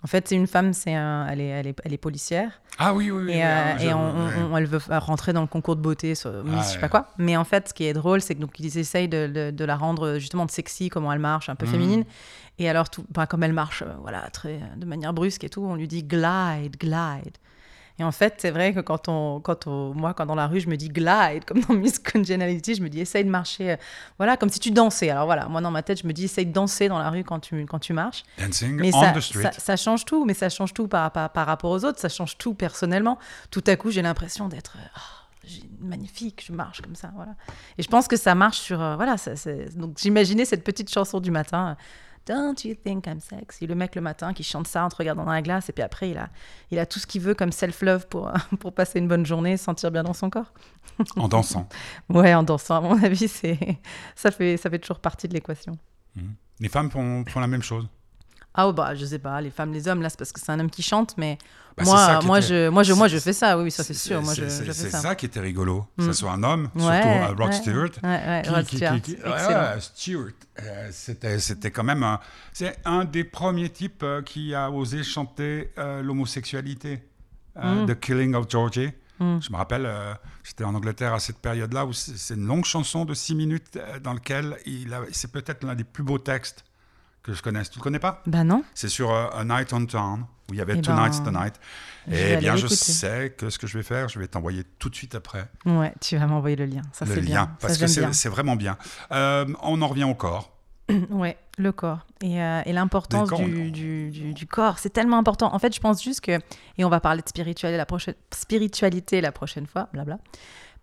En 0.05 0.09
fait, 0.09 0.27
c'est 0.27 0.35
une 0.35 0.49
femme, 0.49 0.73
c'est 0.73 0.95
un, 0.95 1.27
elle, 1.29 1.41
est, 1.41 1.47
elle, 1.49 1.67
est, 1.69 1.79
elle 1.85 1.93
est 1.93 1.97
policière. 1.99 2.61
Ah 2.79 2.93
oui, 2.93 3.11
oui, 3.13 3.23
oui. 3.25 3.31
Et, 3.33 3.35
oui, 3.37 3.43
euh, 3.43 3.73
ah, 3.79 3.83
et 3.83 3.89
je- 3.89 3.95
on- 3.95 3.99
on- 3.99 4.27
ouais. 4.27 4.33
on- 4.51 4.57
elle 4.57 4.67
veut 4.67 4.81
rentrer 4.99 5.33
dans 5.33 5.43
le 5.43 5.47
concours 5.47 5.77
de 5.77 5.81
beauté, 5.81 6.15
sur 6.17 6.31
Ah, 6.31 6.43
je 6.61 6.63
sais 6.67 6.75
ouais. 6.75 6.81
pas 6.81 6.89
quoi. 6.89 7.07
Mais 7.19 7.37
en 7.37 7.45
fait, 7.45 7.69
ce 7.69 7.75
qui 7.75 7.85
est 7.85 7.93
drôle, 7.93 8.21
c'est 8.21 8.35
que 8.35 8.41
donc 8.41 8.59
ils 8.59 8.79
essayent 8.79 9.09
de, 9.09 9.29
de- 9.29 9.51
de 9.53 9.65
la 9.65 9.77
rendre 9.77 10.19
justement 10.19 10.45
de 10.45 10.51
sexy, 10.51 10.89
comment 10.89 11.13
elle 11.13 11.21
marche, 11.21 11.49
un 11.49 11.55
peu 11.55 11.67
Mhm. 11.67 11.73
féminine. 11.73 12.05
Et 12.59 12.69
alors, 12.69 12.91
tout, 12.91 13.05
bah, 13.11 13.27
comme 13.27 13.45
elle 13.45 13.53
marche, 13.53 13.83
euh, 13.83 13.93
voilà, 14.01 14.23
très 14.31 14.61
de 14.77 14.85
manière 14.87 15.13
brusque 15.13 15.45
et 15.45 15.49
tout, 15.49 15.63
on 15.65 15.77
lui 15.77 15.87
dit 15.87 16.03
glide, 16.03 16.77
glide. 16.79 17.37
Et 17.99 18.05
en 18.05 18.11
fait, 18.13 18.35
c'est 18.39 18.51
vrai 18.51 18.73
que 18.73 18.81
quand 18.81 19.09
on, 19.09 19.41
quand 19.41 19.67
on, 19.67 19.93
moi, 19.95 20.15
quand 20.15 20.25
dans 20.27 20.35
la 20.35 20.47
rue, 20.47 20.61
je 20.61 20.69
me 20.69 20.77
dis 20.77 20.89
glide, 20.89 21.45
comme 21.47 21.61
dans 21.61 21.75
Miss 21.75 21.99
Congeniality, 21.99 22.75
je 22.77 22.83
me 22.83 22.89
dis 22.89 23.01
essaye 23.01 23.25
de 23.25 23.29
marcher, 23.31 23.73
euh, 23.73 23.77
voilà, 24.19 24.37
comme 24.37 24.49
si 24.49 24.59
tu 24.61 24.71
dansais. 24.71 25.11
Alors 25.11 25.27
voilà, 25.27 25.47
moi 25.49 25.61
dans 25.61 25.71
ma 25.71 25.83
tête, 25.83 26.01
je 26.01 26.07
me 26.07 26.13
dis 26.13 26.25
essaye 26.25 26.47
de 26.47 26.53
danser 26.53 26.89
dans 26.89 26.99
la 26.99 27.11
rue 27.11 27.23
quand 27.23 27.39
tu, 27.41 27.65
quand 27.67 27.79
tu 27.79 27.93
marches. 27.93 28.25
Dancing 28.39 28.77
Mais 28.77 28.95
on 28.95 29.01
ça, 29.01 29.13
the 29.13 29.21
street. 29.21 29.43
ça, 29.43 29.53
ça 29.53 29.77
change 29.77 30.05
tout, 30.05 30.25
mais 30.25 30.35
ça 30.35 30.49
change 30.49 30.73
tout 30.73 30.89
par, 30.89 31.11
par, 31.13 31.31
par 31.31 31.47
rapport 31.47 31.71
aux 31.71 31.85
autres, 31.85 31.99
ça 32.01 32.09
change 32.09 32.39
tout 32.39 32.55
personnellement. 32.55 33.19
Tout 33.51 33.63
à 33.67 33.77
coup, 33.77 33.91
j'ai 33.91 34.03
l'impression 34.03 34.49
d'être 34.49 34.77
euh, 34.79 34.99
j'ai- 35.45 35.63
magnifique, 35.81 36.45
je 36.47 36.53
marche 36.53 36.81
comme 36.81 36.95
ça, 36.95 37.11
voilà. 37.15 37.33
Et 37.79 37.83
je 37.83 37.89
pense 37.89 38.09
que 38.09 38.17
ça 38.17 38.35
marche 38.35 38.59
sur, 38.59 38.81
euh, 38.81 38.97
voilà, 38.97 39.17
ça, 39.19 39.33
donc 39.77 39.99
j'imaginais 39.99 40.45
cette 40.47 40.65
petite 40.65 40.91
chanson 40.91 41.21
du 41.21 41.31
matin. 41.31 41.71
euh, 41.71 41.75
Don't 42.27 42.55
you 42.65 42.75
think 42.75 43.07
I'm 43.07 43.21
sexy? 43.21 43.67
Le 43.67 43.75
mec 43.75 43.95
le 43.95 44.01
matin 44.01 44.33
qui 44.33 44.43
chante 44.45 44.69
ça 44.69 44.85
en 44.85 44.89
te 44.89 44.97
regardant 44.97 45.25
dans 45.25 45.33
la 45.33 45.43
glace, 45.43 45.69
et 45.69 45.73
puis 45.73 45.83
après, 45.83 46.11
il 46.11 46.19
a, 46.19 46.29
il 46.71 46.79
a 46.79 46.87
tout 46.87 46.99
ce 46.99 47.07
qu'il 47.07 47.21
veut 47.21 47.35
comme 47.35 47.51
self-love 47.53 48.07
pour, 48.09 48.31
pour 48.61 48.73
passer 48.73 48.99
une 49.01 49.09
bonne 49.09 49.27
journée, 49.27 49.57
se 49.57 49.65
sentir 49.65 49.91
bien 49.91 50.05
dans 50.05 50.13
son 50.13 50.31
corps. 50.31 50.53
En 51.17 51.29
dansant. 51.29 51.69
Ouais, 52.09 52.35
en 52.35 52.43
dansant, 52.43 52.77
à 52.77 52.81
mon 52.81 53.03
avis, 53.03 53.29
c'est, 53.29 53.59
ça, 54.15 54.31
fait, 54.31 54.57
ça 54.57 54.71
fait 54.71 54.79
toujours 54.79 55.01
partie 55.01 55.27
de 55.27 55.35
l'équation. 55.35 55.77
Les 56.61 56.69
femmes 56.69 56.91
font, 56.91 57.25
font 57.27 57.41
la 57.41 57.47
même 57.47 57.63
chose. 57.63 57.89
Ah, 58.55 58.69
oh, 58.69 58.73
bah, 58.73 58.95
je 58.95 59.05
sais 59.07 59.19
pas, 59.19 59.41
les 59.41 59.51
femmes, 59.51 59.73
les 59.73 59.89
hommes, 59.89 60.03
là, 60.03 60.11
c'est 60.11 60.19
parce 60.19 60.31
que 60.33 60.39
c'est 60.41 60.53
un 60.53 60.61
homme 60.61 60.69
qui 60.71 60.83
chante, 60.83 61.15
mais 61.17 61.39
Bah, 61.79 61.85
ça 61.87 61.91
moi, 61.91 62.21
moi, 62.23 62.39
était- 62.39 62.49
je, 62.49 62.69
moi, 62.69 62.83
je, 62.83 62.93
moi, 62.93 63.09
je 63.09 63.19
fais 63.19 63.33
ça, 63.33 63.57
oui, 63.59 63.71
ça 63.71 63.83
c'est 63.83 63.95
sûr, 63.95 64.21
moi, 64.23 64.35
je, 64.35 64.47
c'est- 64.49 64.67
je 64.67 64.73
C'est 64.73 64.85
fais 64.85 64.91
ça. 64.91 64.99
ça 65.01 65.15
qui 65.15 65.25
était 65.25 65.41
rigolo, 65.41 65.87
que 65.97 66.03
Mm. 66.03 66.07
ce 66.09 66.13
soit 66.13 66.33
un 66.33 66.43
homme, 66.43 66.69
Ouais, 66.75 66.83
surtout 67.03 67.43
Rod 67.43 67.49
ouais, 67.49 67.53
Stewart. 67.53 67.91
Ouais, 68.03 68.43
Rod 68.49 69.81
Stewart, 69.81 70.33
euh, 70.63 70.89
c'était, 70.93 71.39
c'était 71.39 71.71
quand 71.71 71.85
même 71.85 72.03
un, 72.03 72.21
c'est 72.53 72.77
un 72.85 73.05
des 73.05 73.25
premiers 73.25 73.71
types 73.71 74.03
euh, 74.03 74.23
qui 74.23 74.55
a 74.55 74.71
osé 74.71 75.03
chanter 75.03 75.73
euh, 75.79 76.03
l'homosexualité. 76.03 77.03
euh, 77.59 77.83
Mm. 77.85 77.87
The 77.87 78.01
Killing 78.01 78.35
of 78.35 78.47
Georgie. 78.49 78.93
Mm. 79.19 79.39
Je 79.43 79.53
me 79.53 79.57
rappelle, 79.59 79.87
j'étais 80.43 80.65
en 80.65 80.75
Angleterre 80.75 81.13
à 81.13 81.21
cette 81.21 81.37
période-là 81.39 81.85
où 81.85 81.93
c'est, 81.93 82.35
une 82.35 82.47
longue 82.47 82.65
chanson 82.65 83.05
de 83.05 83.13
six 83.15 83.35
minutes 83.35 83.79
dans 84.03 84.15
laquelle 84.15 84.57
il 84.65 84.89
c'est 85.13 85.31
peut-être 85.31 85.63
l'un 85.65 85.75
des 85.75 85.85
plus 85.85 86.03
beaux 86.03 86.19
textes 86.19 86.65
que 87.23 87.33
je 87.33 87.43
connaisse. 87.43 87.71
Tu 87.71 87.79
le 87.79 87.83
connais 87.83 87.99
pas? 87.99 88.23
Bah 88.27 88.45
non, 88.45 88.65
C'est 88.75 88.89
sur 88.89 89.11
euh, 89.13 89.29
A 89.33 89.45
Night 89.45 89.73
on 89.73 89.87
Town 89.87 90.25
où 90.51 90.55
il 90.55 90.59
y 90.59 90.61
avait 90.61 90.77
Eh 90.77 90.83
Tonight's 90.83 91.21
ben, 91.21 91.33
the 91.33 91.35
Night. 91.35 91.55
Eh 92.11 92.37
bien, 92.37 92.57
je 92.57 92.67
sais 92.67 93.33
que 93.39 93.49
ce 93.49 93.59
que 93.59 93.67
je 93.69 93.79
vais 93.79 93.85
faire, 93.85 94.09
je 94.09 94.19
vais 94.19 94.27
t'envoyer 94.27 94.65
tout 94.79 94.91
de 94.91 94.95
suite 94.97 95.15
après. 95.15 95.47
Ouais, 95.65 95.93
tu 96.01 96.17
vas 96.17 96.27
m'envoyer 96.27 96.57
le 96.57 96.67
lien, 96.67 96.83
ça 96.93 97.05
le 97.05 97.15
c'est 97.15 97.21
lien, 97.21 97.27
bien, 97.27 97.57
parce 97.61 97.75
ça 97.75 97.87
que 97.87 98.13
c'est, 98.13 98.29
vraiment 98.29 98.57
bien. 98.57 98.77
Euh, 99.13 99.47
on 99.63 99.81
en 99.83 99.87
revient 99.89 100.05
au 100.05 100.15
corps. 100.15 100.51
Ouais, 101.11 101.39
le 101.59 101.71
corps. 101.71 102.05
Et, 102.23 102.43
euh, 102.43 102.61
et 102.67 102.73
l'importance 102.73 103.31
du, 103.33 103.71
du, 103.71 104.11
du- 104.11 104.35
du 104.35 104.47
corps, 104.47 104.79
c'est 104.81 104.91
tellement 104.91 105.17
important. 105.19 105.55
En 105.55 105.59
fait, 105.61 105.73
je 105.75 105.81
pense 105.81 106.03
juste 106.03 106.21
que, 106.23 106.33
et 106.77 106.85
on 106.85 106.89
va 106.89 106.99
parler 107.01 107.23
de 107.23 107.29
spiritualité 107.29 107.77
la 107.77 107.87
prochaine, 107.87 108.15
spiritualité 108.35 109.21
la 109.21 109.31
prochaine 109.33 109.67
fois, 109.67 109.89
blabla, 109.93 110.19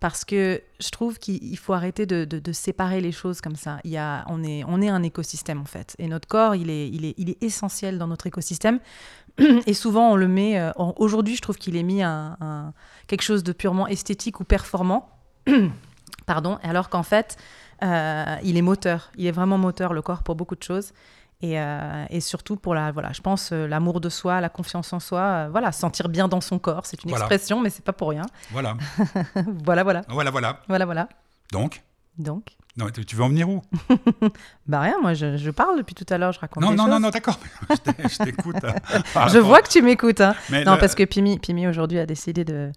parce 0.00 0.24
que 0.24 0.62
je 0.80 0.90
trouve 0.90 1.18
qu'il 1.18 1.42
il 1.44 1.56
faut 1.58 1.72
arrêter 1.74 2.06
de, 2.06 2.52
séparer 2.52 3.00
les 3.00 3.12
choses 3.12 3.40
comme 3.40 3.56
ça. 3.56 3.78
Il 3.84 3.90
y 3.90 3.98
a, 3.98 4.24
on, 4.28 4.42
est, 4.42 4.64
on 4.66 4.80
est 4.82 4.88
un 4.88 5.02
écosystème 5.02 5.60
en 5.60 5.64
fait, 5.66 5.94
et 5.98 6.08
notre 6.08 6.26
corps, 6.26 6.54
il 6.56 6.70
est, 6.70 6.88
il 6.88 7.04
est, 7.04 7.14
il 7.18 7.30
est 7.30 7.42
essentiel 7.42 7.98
dans 7.98 8.06
notre 8.08 8.26
écosystème. 8.26 8.80
Et 9.66 9.74
souvent, 9.74 10.10
on 10.10 10.16
le 10.16 10.26
met. 10.28 10.58
euh, 10.58 10.72
Aujourd'hui, 10.96 11.36
je 11.36 11.40
trouve 11.40 11.56
qu'il 11.56 11.76
est 11.76 11.82
mis 11.84 12.02
un- 12.02 12.72
quelque 13.06 13.22
chose 13.22 13.44
de 13.44 13.52
purement 13.52 13.86
esthétique 13.86 14.40
ou 14.40 14.44
performant. 14.44 15.08
Pardon. 16.26 16.58
Alors 16.62 16.88
qu'en 16.88 17.04
fait, 17.04 17.36
Euh, 17.82 18.36
il 18.44 18.58
est 18.58 18.62
moteur. 18.62 19.10
Il 19.16 19.24
est 19.26 19.30
vraiment 19.32 19.56
moteur, 19.56 19.94
le 19.94 20.02
corps, 20.02 20.22
pour 20.22 20.34
beaucoup 20.34 20.54
de 20.54 20.62
choses. 20.62 20.92
Et, 21.42 21.58
euh, 21.58 22.04
et 22.10 22.20
surtout 22.20 22.56
pour 22.56 22.74
la, 22.74 22.92
voilà, 22.92 23.12
je 23.14 23.22
pense, 23.22 23.50
euh, 23.52 23.66
l'amour 23.66 24.00
de 24.02 24.10
soi, 24.10 24.42
la 24.42 24.50
confiance 24.50 24.92
en 24.92 25.00
soi, 25.00 25.20
euh, 25.20 25.48
voilà, 25.50 25.72
se 25.72 25.80
sentir 25.80 26.10
bien 26.10 26.28
dans 26.28 26.42
son 26.42 26.58
corps. 26.58 26.84
C'est 26.84 27.02
une 27.02 27.08
Voilà. 27.10 27.24
expression, 27.24 27.60
mais 27.60 27.70
c'est 27.70 27.84
pas 27.84 27.94
pour 27.94 28.10
rien. 28.10 28.26
Voilà, 28.52 28.76
voilà, 29.64 29.82
voilà, 29.82 30.02
voilà, 30.08 30.30
voilà. 30.30 30.60
voilà, 30.68 30.84
voilà. 30.84 31.08
Donc, 31.52 31.82
Donc, 32.18 32.56
non, 32.76 32.86
tu 32.90 33.16
veux 33.16 33.24
en 33.24 33.28
venir 33.30 33.48
où? 33.48 33.62
Bah 34.66 34.80
rien, 34.80 34.96
moi 35.00 35.14
je, 35.14 35.36
je 35.38 35.50
parle 35.50 35.78
depuis 35.78 35.94
tout 35.94 36.04
à 36.12 36.18
l'heure, 36.18 36.32
je 36.32 36.40
raconte 36.40 36.62
Non, 36.62 36.70
des 36.72 36.76
non, 36.76 36.84
non, 36.86 36.92
choses. 36.96 37.02
non, 37.02 37.08
d'accord. 37.10 37.38
Je 37.98 38.22
t'écoute. 38.24 38.56
Ah, 39.14 39.28
Je 39.28 39.38
vois 39.38 39.62
que 39.62 39.68
tu 39.68 39.80
m'écoutes. 39.82 40.20
Hein. 40.20 40.34
Non, 40.50 40.74
le- 40.74 40.78
parce 40.78 40.94
que 40.94 41.04
Pimi, 41.04 41.38
Pimi 41.38 41.66
aujourd'hui 41.66 41.98
a 41.98 42.06
décidé 42.06 42.44
de, 42.44 42.70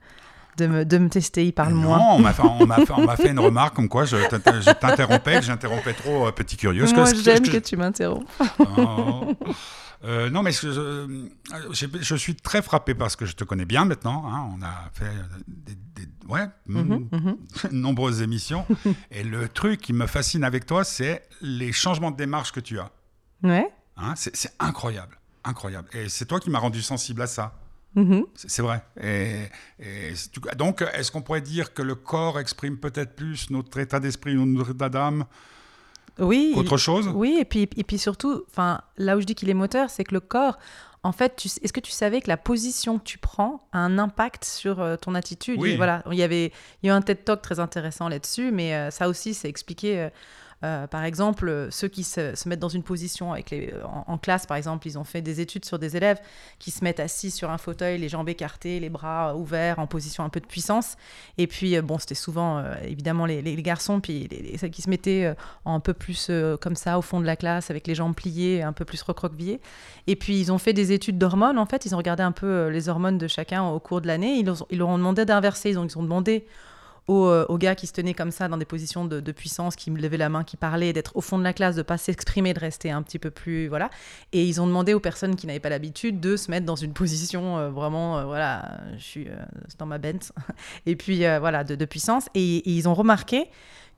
de, 0.57 0.67
me, 0.67 0.85
de 0.85 0.97
me 0.97 1.09
tester, 1.09 1.45
il 1.45 1.51
parle 1.53 1.73
non, 1.73 1.81
moins. 1.81 1.99
on 2.11 2.19
m'a 2.19 2.33
fait, 2.33 2.43
on 2.43 2.65
m'a 2.65 2.85
fait, 2.85 2.97
m'a 3.05 3.15
fait 3.17 3.29
une 3.31 3.39
remarque 3.49 3.75
comme 3.75 3.89
quoi 3.89 4.05
je 4.05 4.17
t'inter- 4.29 4.61
je 4.61 4.71
t'interrompais, 4.71 5.39
que 5.39 5.45
j'interrompais 5.45 5.93
trop, 5.93 6.27
euh, 6.27 6.31
petit 6.31 6.57
curieux. 6.57 6.85
Moi, 6.93 7.05
j'aime 7.13 7.41
que 7.43 7.51
que- 7.51 7.57
tu 7.57 7.75
m'interromps. 7.77 8.25
Oh. 8.59 9.33
Euh, 10.05 10.29
non, 10.29 10.43
mais 10.43 10.51
je, 10.51 10.69
je- 11.71 11.87
je- 12.01 12.15
suis 12.15 12.35
très 12.35 12.61
frappé 12.61 12.93
parce 12.93 13.15
que 13.15 13.25
je 13.25 13.35
te 13.35 13.45
connais 13.45 13.63
bien 13.63 13.85
maintenant. 13.85 14.25
hein. 14.29 14.49
On 14.53 14.61
a 14.61 14.89
fait 14.93 15.05
euh, 15.05 15.39
des, 15.47 15.75
des- 15.75 16.09
ouais, 16.27 16.45
Mhm, 16.67 17.07
mhm. 17.11 17.37
nombreuses 17.71 18.21
émissions. 18.21 18.65
Et 19.11 19.23
le 19.23 19.47
truc 19.47 19.79
qui 19.79 19.93
me 19.93 20.05
fascine 20.05 20.43
avec 20.43 20.65
toi, 20.65 20.83
c'est 20.83 21.23
les 21.41 21.71
changements 21.71 22.11
de 22.11 22.17
démarche 22.17 22.51
que 22.51 22.59
tu 22.59 22.79
as. 22.79 22.89
Ouais. 23.43 23.65
hein. 23.95 24.13
c'est 24.17 24.35
c'est 24.35 24.51
incroyable, 24.59 25.17
incroyable. 25.45 25.87
Et 25.93 26.09
c'est 26.09 26.25
toi 26.25 26.41
qui 26.41 26.49
m'as 26.49 26.59
rendu 26.59 26.81
sensible 26.81 27.21
à 27.21 27.27
ça. 27.27 27.53
Mhm. 27.95 28.25
C'est 28.35 28.61
vrai. 28.61 28.83
Et, 29.01 29.35
et 29.79 30.15
c'est- 30.15 30.31
donc, 30.57 30.83
est-ce 30.93 31.11
qu'on 31.11 31.21
pourrait 31.21 31.41
dire 31.41 31.73
que 31.73 31.81
le 31.81 31.95
corps 31.95 32.39
exprime 32.39 32.77
peut-être 32.77 33.15
plus 33.15 33.49
notre 33.49 33.77
état 33.79 33.99
d'esprit 33.99 34.35
notre 34.35 34.71
état 34.71 34.89
d'âme 34.89 35.25
Oui. 36.19 36.51
qu'autre 36.55 36.77
chose? 36.77 37.07
Oui, 37.13 37.37
et 37.39 37.45
puis, 37.45 37.69
et 37.75 37.83
puis 37.83 37.97
surtout, 37.97 38.43
là 38.97 39.17
où 39.17 39.21
je 39.21 39.25
dis 39.25 39.35
qu'il 39.35 39.49
est 39.49 39.53
moteur, 39.55 39.89
c'est 39.89 40.03
que 40.03 40.13
le 40.13 40.19
corps, 40.19 40.57
en 41.03 41.11
fait, 41.11 41.43
est-ce 41.61 41.73
que 41.73 41.79
tu 41.81 41.91
savais 41.91 42.21
que 42.21 42.29
la 42.29 42.37
position 42.37 42.97
que 42.97 43.03
tu 43.03 43.17
prends 43.17 43.67
a 43.73 43.79
un 43.79 43.97
impact 43.99 44.45
sur 44.45 44.79
euh, 44.79 44.95
ton 44.95 45.15
attitude? 45.15 45.59
Oui. 45.59 45.71
Et 45.71 45.77
voilà, 45.77 46.01
il 46.11 46.17
y 46.17 46.23
avait 46.23 46.51
il 46.81 46.87
y 46.87 46.89
a 46.89 46.93
eu 46.93 46.95
un 46.95 47.01
TED 47.01 47.25
Talk 47.25 47.41
très 47.41 47.59
intéressant 47.59 48.07
là-dessus, 48.07 48.51
mais 48.51 48.73
euh, 48.73 48.89
ça 48.89 49.09
aussi, 49.09 49.33
c'est 49.33 49.49
expliqué. 49.49 49.99
euh, 49.99 50.09
euh, 50.63 50.87
par 50.87 51.03
exemple, 51.03 51.67
ceux 51.71 51.87
qui 51.87 52.03
se, 52.03 52.47
mettent 52.47 52.59
dans 52.59 52.69
une 52.69 52.83
position 52.83 53.33
avec 53.33 53.49
les, 53.51 53.73
en, 53.83 54.17
classe, 54.17 54.45
par 54.45 54.57
exemple, 54.57 54.87
ils 54.87 54.97
ont 54.97 55.03
fait 55.03 55.21
des 55.21 55.41
études 55.41 55.65
sur 55.65 55.79
des 55.79 55.97
élèves 55.97 56.19
qui 56.59 56.71
se 56.71 56.83
mettent 56.83 56.99
assis 56.99 57.31
sur 57.31 57.49
un 57.51 57.57
fauteuil, 57.57 57.97
les 57.97 58.09
jambes 58.09 58.29
écartées, 58.29 58.79
les 58.79 58.89
bras 58.89 59.31
euh, 59.31 59.37
ouverts, 59.37 59.79
en 59.79 59.87
position 59.87 60.23
un 60.23 60.29
peu 60.29 60.39
de 60.39 60.45
puissance. 60.45 60.95
Et 61.37 61.47
puis, 61.47 61.75
euh, 61.75 61.81
bon, 61.81 61.99
c'était 61.99 62.15
souvent 62.15 62.63
évidemment 62.83 63.25
les, 63.25 63.41
garçons, 63.63 64.01
puis 64.01 64.27
qui 64.27 64.81
se 64.81 64.89
mettaient 64.89 65.33
un 65.65 65.79
peu 65.79 65.93
plus 65.93 66.29
comme 66.59 66.75
ça 66.75 66.97
au 66.97 67.01
fond 67.01 67.21
de 67.21 67.25
la 67.25 67.35
classe, 67.35 67.69
avec 67.69 67.87
les 67.87 67.95
jambes 67.95 68.15
pliées, 68.15 68.61
un 68.61 68.73
peu 68.73 68.83
plus 68.83 69.01
recroquevillées. 69.01 69.61
Et 70.07 70.15
puis, 70.15 70.39
ils 70.39 70.51
ont 70.51 70.57
fait 70.57 70.73
des 70.73 70.91
études 70.91 71.17
d'hormones, 71.17 71.57
en 71.57 71.65
fait. 71.65 71.85
Ils 71.85 71.93
ont 71.93 71.97
regardé 71.97 72.23
un 72.23 72.31
peu 72.31 72.67
les 72.67 72.89
hormones 72.89 73.17
de 73.17 73.27
chacun 73.27 73.63
au 73.63 73.79
cours 73.79 74.01
de 74.01 74.07
l'année. 74.07 74.37
Ils, 74.37 74.51
ils 74.69 74.77
leur 74.79 74.89
ont 74.89 74.97
demandé 74.97 75.25
d'inverser. 75.25 75.69
Ils 75.69 75.79
ils 75.83 75.97
ont 75.97 76.03
demandé 76.03 76.45
aux, 77.07 77.25
euh, 77.27 77.57
gars 77.57 77.75
qui 77.75 77.87
se 77.87 77.93
tenaient 77.93 78.13
comme 78.13 78.31
ça 78.31 78.47
dans 78.47 78.57
des 78.57 78.65
positions 78.65 79.05
de, 79.05 79.31
puissance, 79.31 79.75
qui 79.75 79.91
me 79.91 79.99
levaient 79.99 80.17
la 80.17 80.29
main, 80.29 80.43
qui 80.43 80.57
parlaient, 80.57 80.93
d'être 80.93 81.15
au 81.15 81.21
fond 81.21 81.37
de 81.37 81.43
la 81.43 81.53
classe, 81.53 81.75
de 81.75 81.81
pas 81.81 81.97
s'exprimer, 81.97 82.53
de 82.53 82.59
rester 82.59 82.91
un 82.91 83.01
petit 83.01 83.19
peu 83.19 83.31
plus 83.31 83.67
voilà. 83.67 83.89
Et 84.31 84.43
ils 84.45 84.61
ont 84.61 84.67
demandé 84.67 84.93
aux 84.93 84.99
personnes 84.99 85.35
qui 85.35 85.47
n'avaient 85.47 85.59
pas 85.59 85.69
l'habitude 85.69 86.19
de 86.19 86.37
se 86.37 86.51
mettre 86.51 86.65
dans 86.65 86.75
une 86.75 86.93
position 86.93 87.57
euh, 87.57 87.69
vraiment 87.69 88.17
euh, 88.17 88.25
voilà, 88.25 88.79
je 88.97 89.03
suis 89.03 89.27
dans 89.79 89.85
ma 89.85 89.97
Benz 89.97 90.31
et 90.85 90.95
puis 90.95 91.19
voilà 91.39 91.63
de, 91.63 91.85
puissance. 91.85 92.27
Et 92.35 92.69
ils 92.69 92.87
ont 92.87 92.93
remarqué 92.93 93.49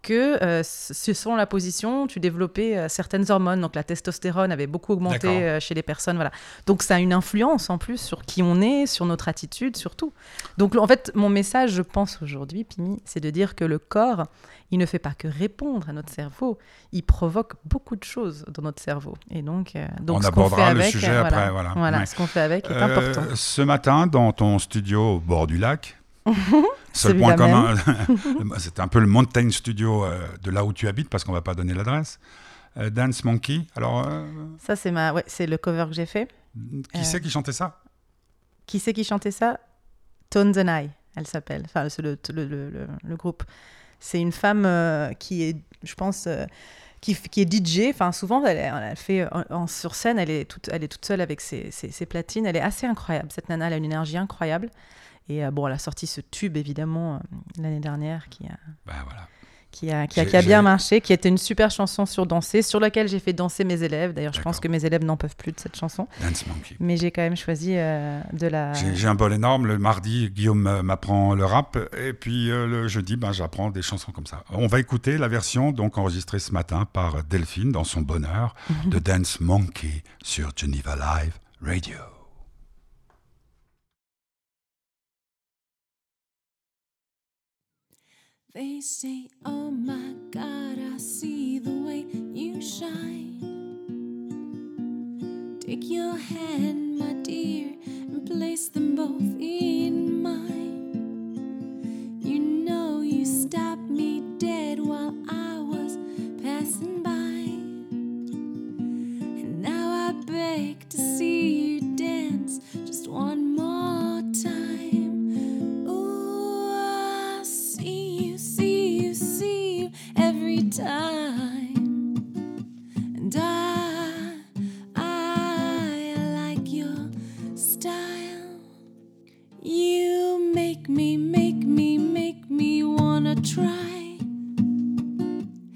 que 0.05 0.41
euh, 0.43 0.61
selon 0.63 1.35
la 1.35 1.47
position, 1.47 2.05
tu 2.05 2.19
développais 2.19 2.77
euh, 2.77 2.87
certaines 2.87 3.29
hormones. 3.31 3.59
Donc 3.59 3.75
la 3.75 3.83
testostérone 3.83 4.51
avait 4.51 4.67
beaucoup 4.67 4.93
augmenté 4.93 5.27
euh, 5.27 5.59
chez 5.59 5.73
les 5.73 5.81
personnes. 5.81 6.15
Voilà. 6.15 6.31
Donc 6.67 6.83
ça 6.83 6.95
a 6.95 6.99
une 6.99 7.11
influence 7.11 7.69
en 7.71 7.79
plus 7.79 7.99
sur 7.99 8.21
qui 8.21 8.43
on 8.43 8.61
est, 8.61 8.85
sur 8.85 9.05
notre 9.05 9.27
attitude, 9.27 9.75
surtout. 9.75 10.13
Donc 10.57 10.75
en 10.75 10.85
fait, 10.85 11.11
mon 11.15 11.29
message, 11.29 11.71
je 11.71 11.81
pense 11.81 12.19
aujourd'hui, 12.21 12.63
Pimi, 12.63 13.01
c'est 13.03 13.19
de 13.19 13.31
dire 13.31 13.55
que 13.55 13.65
le 13.65 13.79
corps, 13.79 14.25
il 14.71 14.77
ne 14.77 14.85
fait 14.85 14.99
pas 14.99 15.13
que 15.17 15.27
répondre 15.27 15.89
à 15.89 15.93
notre 15.93 16.13
cerveau, 16.13 16.57
il 16.91 17.03
provoque 17.03 17.53
beaucoup 17.65 17.95
de 17.95 18.03
choses 18.03 18.45
dans 18.47 18.61
notre 18.61 18.81
cerveau. 18.81 19.15
Et 19.31 19.41
donc, 19.41 19.75
euh, 19.75 19.87
donc 20.01 20.19
On 20.19 20.21
ce 20.21 20.27
abordera 20.27 20.67
fait 20.67 20.73
le 20.73 20.79
avec, 20.81 20.91
sujet 20.91 21.15
après, 21.15 21.49
Voilà, 21.49 21.73
voilà. 21.75 21.99
Ouais. 21.99 22.05
ce 22.05 22.15
qu'on 22.15 22.27
fait 22.27 22.41
avec 22.41 22.69
est 22.69 22.77
important. 22.77 23.23
Ce 23.33 23.61
matin, 23.63 24.05
dans 24.05 24.31
ton 24.33 24.59
studio 24.59 25.15
au 25.15 25.19
bord 25.19 25.47
du 25.47 25.57
lac, 25.57 25.97
seul 26.93 27.17
point 27.17 27.35
commun, 27.35 27.75
c'est 28.57 28.79
un 28.79 28.87
peu 28.87 28.99
le 28.99 29.07
Mountain 29.07 29.49
Studio 29.51 30.05
euh, 30.05 30.27
de 30.41 30.51
là 30.51 30.65
où 30.65 30.73
tu 30.73 30.87
habites, 30.87 31.09
parce 31.09 31.23
qu'on 31.23 31.33
va 31.33 31.41
pas 31.41 31.53
donner 31.53 31.73
l'adresse. 31.73 32.19
Euh, 32.77 32.89
Dance 32.89 33.23
Monkey. 33.23 33.61
Alors, 33.75 34.07
euh, 34.07 34.25
Ça, 34.59 34.75
c'est 34.75 34.91
ma, 34.91 35.13
ouais, 35.13 35.23
c'est 35.27 35.47
le 35.47 35.57
cover 35.57 35.85
que 35.87 35.93
j'ai 35.93 36.05
fait. 36.05 36.27
qui 36.93 37.05
c'est 37.05 37.21
qui 37.21 37.29
chantait 37.29 37.51
ça? 37.53 37.81
Qui 38.65 38.79
c'est 38.79 38.93
qui 38.93 39.03
chantait 39.03 39.31
ça? 39.31 39.59
Tones 40.29 40.57
and 40.57 40.67
I, 40.85 40.89
elle 41.15 41.27
s'appelle. 41.27 41.63
Enfin, 41.65 41.87
c'est 41.89 42.01
le, 42.01 42.17
le, 42.33 42.87
le, 43.03 43.15
groupe. 43.15 43.43
C'est 43.99 44.19
une 44.19 44.31
femme 44.31 44.67
qui 45.19 45.43
est, 45.43 45.57
je 45.83 45.93
pense, 45.95 46.27
qui, 46.99 47.15
qui 47.15 47.41
est 47.41 47.53
DJ. 47.53 47.89
Enfin, 47.91 48.11
souvent, 48.11 48.43
elle, 48.45 48.95
fait 48.97 49.25
en, 49.31 49.43
en- 49.51 49.67
sur 49.67 49.95
scène, 49.95 50.17
elle 50.19 50.31
est 50.31 50.45
toute, 50.49 50.67
elle 50.69 50.83
est 50.83 50.87
toute 50.87 51.05
seule 51.05 51.21
avec 51.21 51.39
ses, 51.41 51.69
ses- 51.71 51.91
ses 51.91 52.05
platines. 52.05 52.45
Elle 52.45 52.57
est 52.57 52.61
assez 52.61 52.87
incroyable. 52.87 53.29
Cette 53.31 53.47
nana, 53.47 53.67
elle 53.67 53.73
a 53.73 53.77
une 53.77 53.85
énergie 53.85 54.17
incroyable. 54.17 54.69
Et 55.29 55.43
euh, 55.45 55.51
bon, 55.51 55.67
elle 55.67 55.73
a 55.73 55.79
sorti 55.79 56.05
ce 56.07 56.21
tube, 56.21 56.55
évidemment, 56.57 57.15
euh, 57.15 57.19
l'année 57.61 57.79
dernière, 57.79 58.29
qui 58.29 58.45
a, 58.45 58.57
voilà. 58.85 59.27
qui 59.71 59.89
a, 59.91 60.05
qui 60.05 60.19
a, 60.19 60.23
J'ai- 60.23 60.29
qui 60.29 60.37
a 60.37 60.41
bien 60.43 60.61
marché, 60.61 61.01
qui 61.01 61.13
était 61.13 61.29
une 61.29 61.39
super 61.39 61.71
chanson 61.71 62.05
sur 62.05 62.27
danser, 62.27 62.61
sur 62.61 62.79
laquelle 62.79 63.07
j'ai 63.07 63.19
fait 63.19 63.33
danser 63.33 63.63
mes 63.63 63.81
élèves. 63.81 64.13
D'ailleurs, 64.13 64.33
je 64.33 64.41
pense 64.41 64.59
que 64.59 64.67
mes 64.67 64.85
élèves 64.85 65.03
n'en 65.03 65.17
peuvent 65.17 65.35
plus 65.35 65.51
de 65.51 65.59
cette 65.59 65.75
chanson. 65.75 66.07
Dance 66.21 66.45
Monkey. 66.45 66.75
Mais 66.79 66.95
j'ai 66.97 67.09
quand 67.09 67.23
même 67.23 67.35
choisi 67.35 67.73
euh, 67.75 68.21
de 68.33 68.45
la. 68.45 68.73
J'ai 68.73 69.07
un 69.07 69.15
bol 69.15 69.33
énorme. 69.33 69.65
Le 69.65 69.79
mardi, 69.79 70.29
Guillaume 70.29 70.81
m'apprend 70.83 71.33
le 71.33 71.43
rap. 71.43 71.75
Et 71.97 72.13
puis 72.13 72.51
euh, 72.51 72.67
le 72.67 72.87
jeudi, 72.87 73.15
ben, 73.17 73.31
j'apprends 73.31 73.71
des 73.71 73.81
chansons 73.81 74.11
comme 74.11 74.27
ça. 74.27 74.43
On 74.51 74.67
va 74.67 74.79
écouter 74.79 75.17
la 75.17 75.27
version 75.27 75.71
donc 75.71 75.97
enregistrée 75.97 76.37
ce 76.39 76.51
matin 76.51 76.85
par 76.93 77.23
Delphine 77.23 77.71
dans 77.71 77.83
son 77.83 78.01
bonheur 78.01 78.53
de 78.85 78.99
Dance 78.99 79.39
Monkey 79.41 80.03
sur 80.23 80.51
Geneva 80.55 80.95
Live 80.95 81.33
Radio. 81.63 81.97
They 88.55 88.79
say, 88.79 89.27
Oh 89.43 89.69
my 89.69 90.13
God, 90.31 90.79
I 90.79 90.97
see 90.97 91.59
the 91.59 91.73
way 91.73 92.05
you 92.33 92.61
shine. 92.61 93.41
Take 95.59 95.89
your 95.89 96.15
hand, 96.15 96.97
my 96.97 97.15
dear, 97.21 97.73
and 97.85 98.25
place 98.25 98.69
them 98.69 98.95
both 98.95 99.35
in 99.41 100.23
mine. 100.23 100.93
You 102.21 102.39
know 102.39 103.01
you 103.01 103.25
stopped 103.25 103.89
me 103.89 104.23
dead 104.37 104.79
while 104.79 105.13
I 105.27 105.59
was 105.59 105.97
passing 106.41 107.03
by. 107.03 107.11
And 109.41 109.61
now 109.61 109.89
I 110.07 110.13
beg 110.25 110.87
to 110.91 110.97
see 110.97 111.73
you 111.73 111.97
dance 111.97 112.61
just 112.85 113.09
one 113.09 113.53
more 113.53 114.21
time. 114.41 114.74
Time. 120.71 122.15
And 123.15 123.35
I, 123.37 124.39
I 124.95 126.15
like 126.39 126.71
your 126.71 127.09
style. 127.55 128.59
You 129.61 130.51
make 130.53 130.87
me, 130.89 131.17
make 131.17 131.63
me, 131.63 131.97
make 131.97 132.49
me 132.49 132.83
wanna 132.83 133.35
try. 133.35 134.17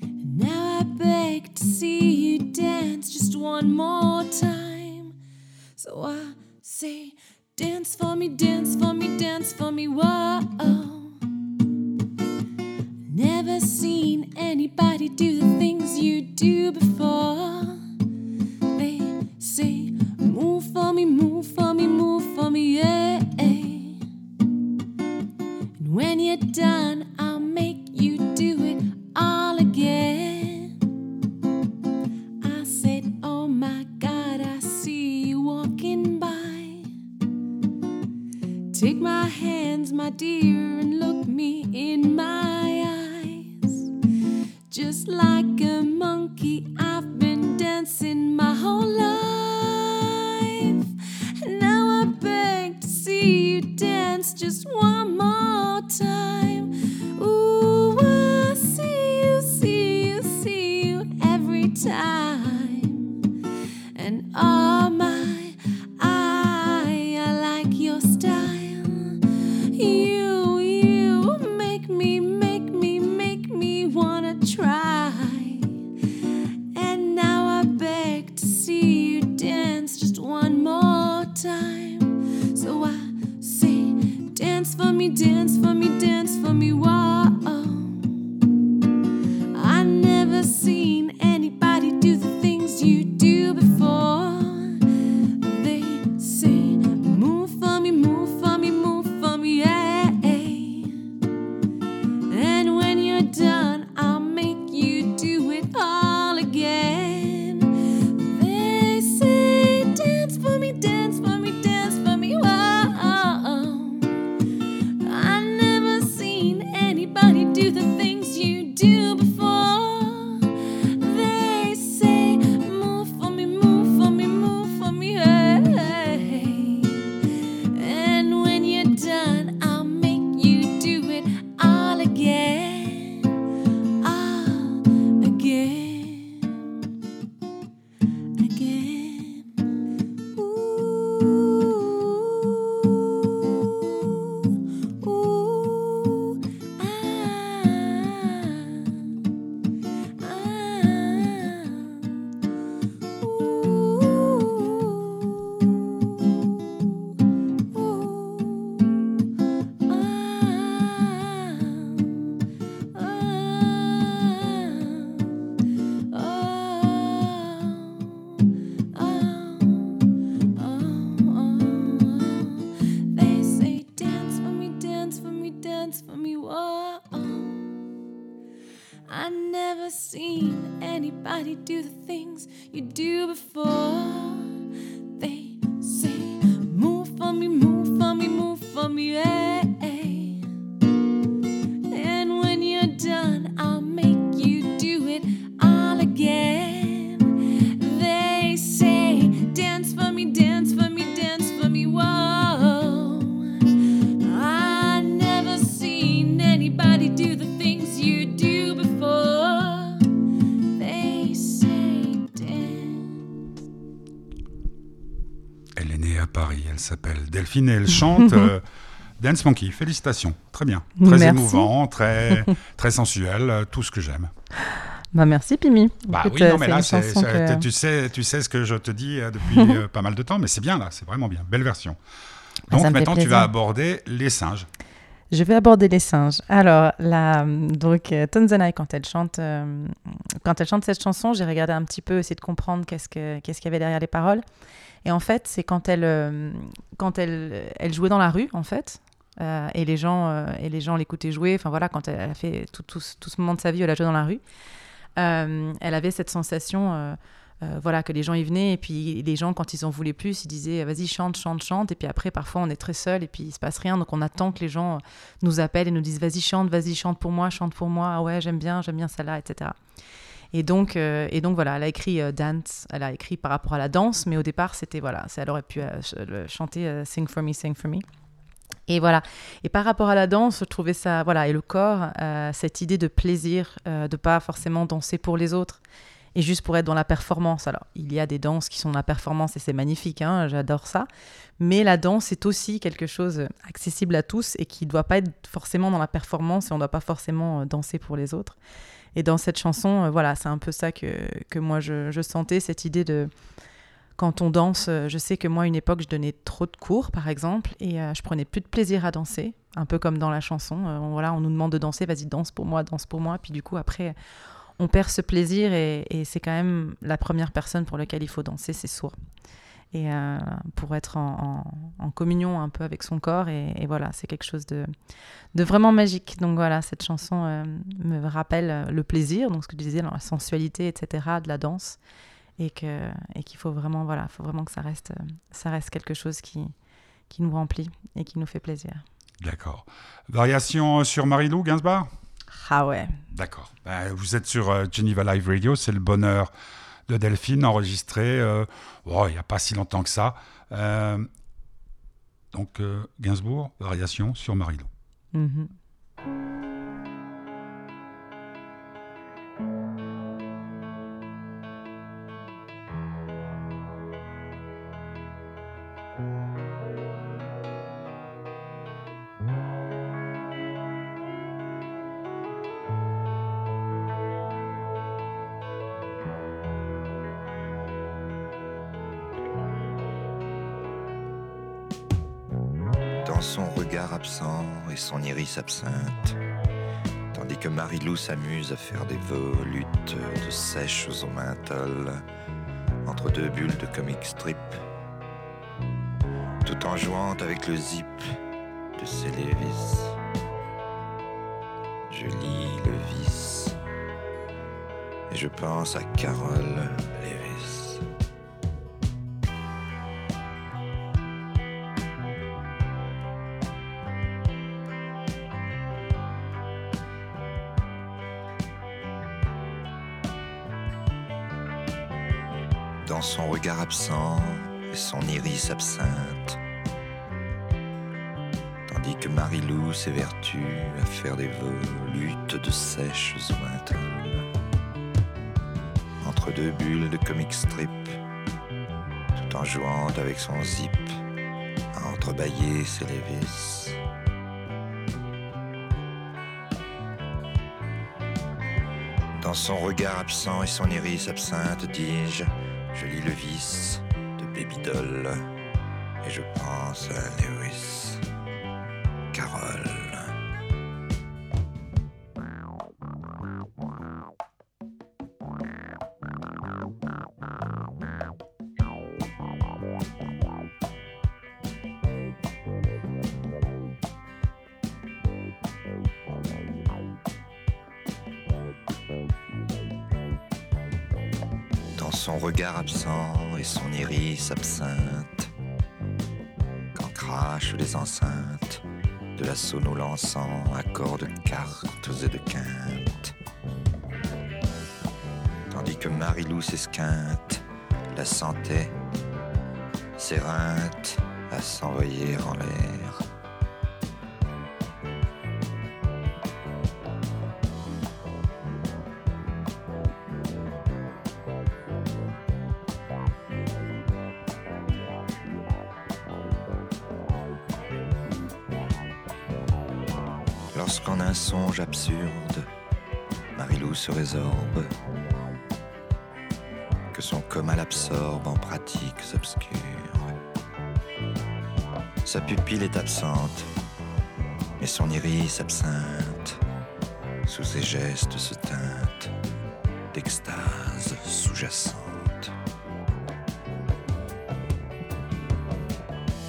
And 0.01 0.37
now 0.37 0.79
I 0.79 0.83
beg 0.83 1.55
to 1.55 1.63
see 1.63 2.13
you 2.13 2.51
dance 2.51 3.11
just 3.11 3.35
one 3.35 3.73
more 3.73 3.98
Delphine 217.29 217.69
elle 217.69 217.87
chante 217.87 218.33
euh, 218.33 218.59
Dance 219.21 219.43
Monkey. 219.45 219.71
Félicitations, 219.71 220.33
très 220.51 220.65
bien. 220.65 220.83
Très 221.03 221.17
Merci. 221.17 221.25
émouvant, 221.27 221.87
très, 221.87 222.43
très 222.77 222.91
sensuel, 222.91 223.49
euh, 223.49 223.65
tout 223.65 223.83
ce 223.83 223.91
que 223.91 224.01
j'aime. 224.01 224.29
Bah 225.11 225.25
merci 225.25 225.57
Pimi. 225.57 225.89
Bah 226.07 226.21
Écoute, 226.25 226.39
oui, 226.39 226.47
non, 226.47 226.53
euh, 226.53 226.57
mais 226.59 226.67
là, 226.67 226.81
que- 226.81 227.59
tu, 227.59 227.71
sais, 227.71 228.09
tu 228.11 228.21
sais 228.23 228.41
ce 228.41 228.49
que 228.49 228.63
je 228.63 228.75
te 228.75 228.91
dis 228.91 229.19
euh, 229.19 229.31
depuis 229.31 229.87
pas 229.91 230.01
mal 230.01 230.13
de 230.15 230.21
temps, 230.21 230.37
mais 230.37 230.47
c'est 230.47 230.61
bien 230.61 230.77
là, 230.77 230.87
c'est 230.91 231.05
vraiment 231.05 231.27
bien. 231.27 231.41
Belle 231.49 231.63
version. 231.63 231.95
Bah, 232.69 232.77
Donc 232.77 232.81
ça 232.81 232.89
maintenant, 232.91 233.15
tu 233.15 233.27
vas 233.27 233.41
aborder 233.41 234.01
les 234.05 234.29
singes. 234.29 234.67
Je 235.31 235.43
vais 235.43 235.53
aborder 235.55 235.87
les 235.87 235.99
singes. 235.99 236.41
Alors, 236.49 236.91
la, 236.97 237.45
donc, 237.45 238.11
quand 238.11 238.93
elle 238.93 239.05
chante, 239.05 239.37
euh, 239.37 239.85
quand 240.43 240.59
elle 240.59 240.67
chante 240.67 240.85
cette 240.85 241.03
chanson, 241.03 241.33
j'ai 241.33 241.45
regardé 241.45 241.71
un 241.71 241.83
petit 241.83 242.01
peu, 242.01 242.17
essayer 242.17 242.35
de 242.35 242.41
comprendre 242.41 242.83
qu'est-ce 242.85 243.07
que, 243.07 243.39
qu'est-ce 243.39 243.61
qu'il 243.61 243.67
y 243.67 243.71
avait 243.71 243.79
derrière 243.79 243.99
les 243.99 244.07
paroles. 244.07 244.41
Et 245.05 245.11
en 245.11 245.19
fait, 245.19 245.47
c'est 245.47 245.63
quand 245.63 245.89
elle, 245.89 246.03
euh, 246.03 246.51
quand 246.97 247.17
elle, 247.17 247.71
elle 247.77 247.93
jouait 247.93 248.09
dans 248.09 248.17
la 248.17 248.29
rue, 248.29 248.49
en 248.53 248.63
fait, 248.63 249.01
euh, 249.41 249.69
et 249.73 249.85
les 249.85 249.97
gens, 249.97 250.29
euh, 250.29 250.47
et 250.59 250.69
les 250.69 250.81
gens 250.81 250.95
l'écoutaient 250.95 251.31
jouer. 251.31 251.55
Enfin 251.55 251.69
voilà, 251.69 251.89
quand 251.89 252.07
elle, 252.07 252.19
a 252.19 252.33
fait 252.33 252.65
tout, 252.71 252.83
tout, 252.83 253.01
tout 253.19 253.29
ce 253.29 253.39
moment 253.39 253.53
de 253.55 253.61
sa 253.61 253.71
vie, 253.71 253.81
elle 253.81 253.89
a 253.89 253.95
joué 253.95 254.05
dans 254.05 254.11
la 254.11 254.25
rue. 254.25 254.39
elle 255.15 255.93
avait 255.93 256.11
cette 256.11 256.29
sensation. 256.29 257.17
voilà, 257.81 258.03
que 258.03 258.13
les 258.13 258.23
gens 258.23 258.33
y 258.33 258.43
venaient, 258.43 258.73
et 258.73 258.77
puis 258.77 259.21
les 259.21 259.35
gens, 259.35 259.53
quand 259.53 259.73
ils 259.73 259.85
en 259.85 259.89
voulaient 259.89 260.13
plus, 260.13 260.45
ils 260.45 260.47
disaient 260.47 260.83
vas-y, 260.85 261.07
chante, 261.07 261.37
chante, 261.37 261.63
chante. 261.63 261.91
Et 261.91 261.95
puis 261.95 262.07
après, 262.07 262.31
parfois, 262.31 262.61
on 262.61 262.69
est 262.69 262.77
très 262.77 262.93
seul, 262.93 263.23
et 263.23 263.27
puis 263.27 263.43
il 263.43 263.51
se 263.51 263.59
passe 263.59 263.77
rien. 263.79 263.97
Donc 263.97 264.13
on 264.13 264.21
attend 264.21 264.51
que 264.51 264.59
les 264.59 264.69
gens 264.69 264.99
nous 265.43 265.59
appellent 265.59 265.87
et 265.87 265.91
nous 265.91 266.01
disent 266.01 266.19
vas-y, 266.19 266.41
chante, 266.41 266.69
vas-y, 266.69 266.95
chante 266.95 267.19
pour 267.19 267.31
moi, 267.31 267.49
chante 267.49 267.73
pour 267.73 267.89
moi. 267.89 268.13
Ah 268.15 268.21
ouais, 268.21 268.41
j'aime 268.41 268.59
bien, 268.59 268.81
j'aime 268.81 268.97
bien 268.97 269.07
celle-là, 269.07 269.39
etc. 269.39 269.71
Et 270.53 270.63
donc, 270.63 270.95
euh, 270.95 271.27
et 271.31 271.41
donc 271.41 271.55
voilà, 271.55 271.77
elle 271.77 271.83
a 271.83 271.87
écrit 271.87 272.21
euh, 272.21 272.31
Dance, 272.31 272.87
elle 272.91 273.03
a 273.03 273.11
écrit 273.11 273.37
par 273.37 273.51
rapport 273.51 273.73
à 273.73 273.77
la 273.77 273.87
danse, 273.87 274.25
mais 274.25 274.35
au 274.35 274.43
départ, 274.43 274.73
c'était 274.73 274.99
voilà, 274.99 275.25
elle 275.37 275.49
aurait 275.49 275.61
pu 275.61 275.79
euh, 275.81 276.47
chanter 276.47 277.03
Sing 277.05 277.27
for 277.27 277.43
me, 277.43 277.53
sing 277.53 277.75
for 277.75 277.89
me. 277.89 277.99
Et 278.87 278.99
voilà. 278.99 279.21
Et 279.63 279.69
par 279.69 279.85
rapport 279.85 280.09
à 280.09 280.15
la 280.15 280.25
danse, 280.25 280.59
je 280.59 280.65
trouvais 280.65 280.93
ça, 280.93 281.23
voilà, 281.23 281.47
et 281.47 281.53
le 281.53 281.61
corps, 281.61 282.07
cette 282.53 282.81
idée 282.81 282.97
de 282.97 283.07
plaisir, 283.07 283.77
de 283.85 284.17
pas 284.17 284.39
forcément 284.39 284.87
danser 284.87 285.19
pour 285.19 285.37
les 285.37 285.53
autres, 285.53 285.81
et 286.33 286.41
juste 286.41 286.63
pour 286.63 286.75
être 286.75 286.85
dans 286.85 286.95
la 286.95 287.03
performance. 287.03 287.67
Alors, 287.67 287.85
il 287.93 288.11
y 288.11 288.19
a 288.19 288.25
des 288.25 288.39
danses 288.39 288.67
qui 288.67 288.79
sont 288.79 288.89
dans 288.89 288.97
la 288.97 289.03
performance 289.03 289.55
et 289.55 289.59
c'est 289.59 289.73
magnifique, 289.73 290.23
hein, 290.23 290.47
j'adore 290.47 290.87
ça. 290.87 291.07
Mais 291.59 291.83
la 291.83 291.97
danse 291.97 292.31
est 292.31 292.47
aussi 292.47 292.79
quelque 292.79 293.05
chose 293.05 293.47
accessible 293.67 294.15
à 294.15 294.23
tous 294.23 294.55
et 294.57 294.65
qui 294.65 294.85
ne 294.85 294.89
doit 294.89 295.03
pas 295.03 295.17
être 295.17 295.47
forcément 295.47 295.91
dans 295.91 295.99
la 295.99 296.07
performance 296.07 296.69
et 296.69 296.71
on 296.71 296.77
ne 296.77 296.79
doit 296.79 296.87
pas 296.87 296.99
forcément 296.99 297.67
danser 297.67 297.99
pour 297.99 298.17
les 298.17 298.33
autres. 298.33 298.57
Et 299.15 299.23
dans 299.23 299.37
cette 299.37 299.57
chanson, 299.57 300.03
euh, 300.03 300.09
voilà, 300.09 300.35
c'est 300.35 300.49
un 300.49 300.57
peu 300.57 300.71
ça 300.71 300.91
que, 300.91 301.07
que 301.49 301.59
moi 301.59 301.79
je, 301.79 302.21
sentais, 302.21 302.59
cette 302.59 302.85
idée 302.85 303.03
de 303.03 303.29
quand 304.15 304.41
on 304.41 304.49
danse, 304.49 304.87
euh, 304.89 305.07
je 305.07 305.17
sais 305.17 305.37
que 305.37 305.47
moi, 305.47 305.65
une 305.65 305.75
époque, 305.75 306.01
je 306.01 306.07
donnais 306.07 306.33
trop 306.43 306.65
de 306.65 306.75
cours, 306.77 307.09
par 307.11 307.29
exemple, 307.29 307.71
et 307.79 308.01
euh, 308.01 308.13
je 308.13 308.21
prenais 308.21 308.43
plus 308.43 308.59
de 308.61 308.67
plaisir 308.67 309.05
à 309.05 309.11
danser, 309.11 309.53
un 309.77 309.85
peu 309.85 309.97
comme 309.97 310.17
dans 310.17 310.29
la 310.29 310.41
chanson. 310.41 310.75
On, 310.75 311.11
voilà, 311.11 311.33
on 311.33 311.39
nous 311.39 311.49
demande 311.49 311.71
de 311.71 311.77
danser, 311.77 312.05
vas-y, 312.05 312.25
danse 312.25 312.51
pour 312.51 312.65
moi, 312.65 312.83
danse 312.83 313.05
pour 313.05 313.21
moi. 313.21 313.37
Puis 313.37 313.53
du 313.53 313.63
coup, 313.63 313.77
après, 313.77 314.15
on 314.77 314.89
perd 314.89 315.09
ce 315.09 315.21
plaisir 315.21 315.71
et, 315.71 316.05
et 316.09 316.25
c'est 316.25 316.41
quand 316.41 316.51
même 316.51 316.95
la 317.01 317.17
première 317.17 317.51
personne 317.51 317.85
pour 317.85 317.97
laquelle 317.97 318.21
il 318.21 318.29
faut 318.29 318.43
danser, 318.43 318.73
c'est 318.73 318.87
soi. 318.87 319.11
Et 319.93 320.11
euh, 320.13 320.37
pour 320.75 320.95
être 320.95 321.17
en, 321.17 321.63
en- 321.99 322.05
en 322.05 322.11
communion 322.11 322.61
un 322.61 322.69
peu 322.69 322.83
avec 322.83 323.01
son 323.03 323.19
corps. 323.19 323.49
Et, 323.49 323.73
et 323.75 323.87
voilà, 323.87 324.11
c'est 324.13 324.27
quelque 324.27 324.43
chose 324.45 324.65
de, 324.67 324.85
de 325.55 325.63
vraiment 325.63 325.91
magique. 325.91 326.37
Donc 326.39 326.55
voilà, 326.55 326.81
cette 326.83 327.03
chanson 327.03 327.43
euh, 327.45 327.63
me 327.97 328.23
rappelle 328.27 328.69
euh, 328.69 328.85
le 328.91 329.03
plaisir, 329.03 329.49
donc 329.49 329.63
ce 329.63 329.67
que 329.67 329.75
tu 329.75 329.83
disais, 329.83 330.01
la 330.03 330.19
sensualité, 330.19 330.87
etc., 330.87 331.27
de 331.43 331.47
la 331.47 331.57
danse. 331.57 331.97
Et 332.61 332.71
qu'il 332.71 333.57
faut 333.57 333.71
vraiment 333.71 334.03
voilà 334.03 334.27
faut 334.27 334.43
vraiment 334.43 334.65
que 334.65 334.71
ça 334.73 334.81
reste 334.81 335.13
ça 335.49 335.69
reste 335.69 335.89
quelque 335.91 336.13
chose 336.13 336.41
qui 336.41 336.67
qui 337.29 337.41
nous 337.41 337.51
remplit 337.51 337.89
et 338.17 338.25
qui 338.25 338.37
nous 338.37 338.45
fait 338.45 338.59
plaisir 338.59 338.91
D'accord. 339.45 339.85
Variation 340.27 341.05
sur 341.05 341.25
Marilou 341.25 341.63
Gainsbourg? 341.63 342.05
Ah 342.69 342.85
ouais. 342.85 343.07
D'accord. 343.31 343.71
Ben, 343.85 344.11
vous 344.13 344.35
êtes 344.35 344.45
sur 344.45 344.91
Geneva 344.91 345.23
Live 345.33 345.47
Radio, 345.47 345.75
c'est 345.75 345.93
le 345.93 346.01
bonheur 346.01 346.51
de 347.09 347.17
Delphine, 347.17 347.65
enregistré 347.65 348.39
euh, 348.39 348.65
oh, 349.05 349.25
il 349.27 349.33
n'y 349.33 349.37
a 349.37 349.43
pas 349.43 349.59
si 349.59 349.73
longtemps 349.73 350.03
que 350.03 350.09
ça. 350.09 350.35
Euh, 350.71 351.17
donc, 352.53 352.79
euh, 352.79 353.03
Gainsbourg, 353.19 353.71
variation 353.79 354.33
sur 354.35 354.55
Marilou. 354.55 354.85
Mhm. 355.33 355.67
Dans 355.67 355.69
tandis 387.33 387.57
que 387.57 387.69
Marilou 387.69 388.15
s'amuse 388.15 388.71
à 388.71 388.75
faire 388.75 389.03
des 389.05 389.17
volutes 389.17 390.15
de 390.45 390.51
sèches 390.51 391.07
au 391.23 391.27
menthol 391.27 392.11
entre 393.07 393.31
deux 393.31 393.49
bulles 393.49 393.77
de 393.77 393.87
comic 393.87 394.17
strip, 394.21 394.57
tout 396.65 396.85
en 396.85 396.95
jouant 396.95 397.35
avec 397.41 397.67
le 397.67 397.75
zip 397.75 398.05
de 399.01 399.05
ses 399.05 399.31
Lévis. 399.31 399.97
Je 402.11 402.25
lis 402.25 402.77
le 402.85 403.17
vice 403.17 403.75
et 405.31 405.35
je 405.35 405.47
pense 405.47 405.95
à 405.95 406.03
Carole 406.15 406.89
regard 423.59 423.81
absent 423.81 424.41
et 424.89 424.95
son 424.95 425.19
iris 425.21 425.69
absinthe. 425.69 426.57
Tandis 428.87 429.15
que 429.17 429.27
Marilou 429.27 429.91
s'évertue 429.91 430.77
à 431.01 431.05
faire 431.05 431.35
des 431.35 431.49
volutes 431.49 432.55
de 432.55 432.71
sèches 432.71 433.35
menthol. 433.49 433.97
Entre 436.25 436.53
deux 436.53 436.71
bulles 436.71 437.09
de 437.09 437.17
comic 437.17 437.51
strip, 437.51 437.89
tout 439.35 439.57
en 439.57 439.65
jouant 439.65 440.07
avec 440.17 440.39
son 440.39 440.61
zip, 440.63 440.91
à 441.95 442.13
entrebâiller 442.13 442.85
ses 442.85 443.05
lévis. 443.05 443.93
Dans 449.41 449.53
son 449.53 449.77
regard 449.77 450.19
absent 450.19 450.63
et 450.63 450.67
son 450.67 450.89
iris 450.89 451.27
absinthe, 451.27 451.91
dis-je, 451.91 452.45
je 452.99 453.05
lis 453.05 453.21
le 453.21 453.31
vice 453.31 454.01
de 454.39 454.45
Baby 454.47 454.77
Doll 454.83 455.29
et 456.25 456.29
je 456.29 456.41
pense 456.55 457.09
à 457.11 457.41
Lewis. 457.41 458.28
Quand 486.95 487.13
crachent 487.13 487.75
les 487.75 487.95
enceintes 487.95 488.81
de 489.37 489.45
la 489.45 489.53
sono 489.55 489.93
lançant 489.93 490.63
accords 490.75 491.19
de 491.19 491.27
cartes 491.45 492.09
et 492.23 492.29
de 492.29 492.39
quintes. 492.39 493.35
Tandis 495.69 495.97
que 495.97 496.09
Marilou 496.09 496.61
s'esquinte, 496.61 497.63
la 498.17 498.25
sentait, 498.25 498.91
s'éreinte 500.17 501.17
à 501.51 501.61
s'envoyer 501.61 502.35
en 502.37 502.53
l'air. 502.53 502.98
Marilou 523.57 523.93
se 523.93 524.11
résorbe, 524.11 524.85
que 527.13 527.21
son 527.21 527.41
coma 527.41 527.75
l'absorbe 527.75 528.47
en 528.47 528.53
pratiques 528.53 529.23
obscures. 529.35 529.77
Sa 532.23 532.39
pupille 532.39 532.83
est 532.83 532.95
absente, 532.95 533.65
mais 534.79 534.87
son 534.87 535.09
iris 535.09 535.59
absinthe, 535.59 536.59
sous 537.45 537.63
ses 537.63 537.81
gestes 537.81 538.37
se 538.37 538.53
teinte 538.53 539.29
d'extase 540.13 541.17
sous-jacente. 541.25 542.51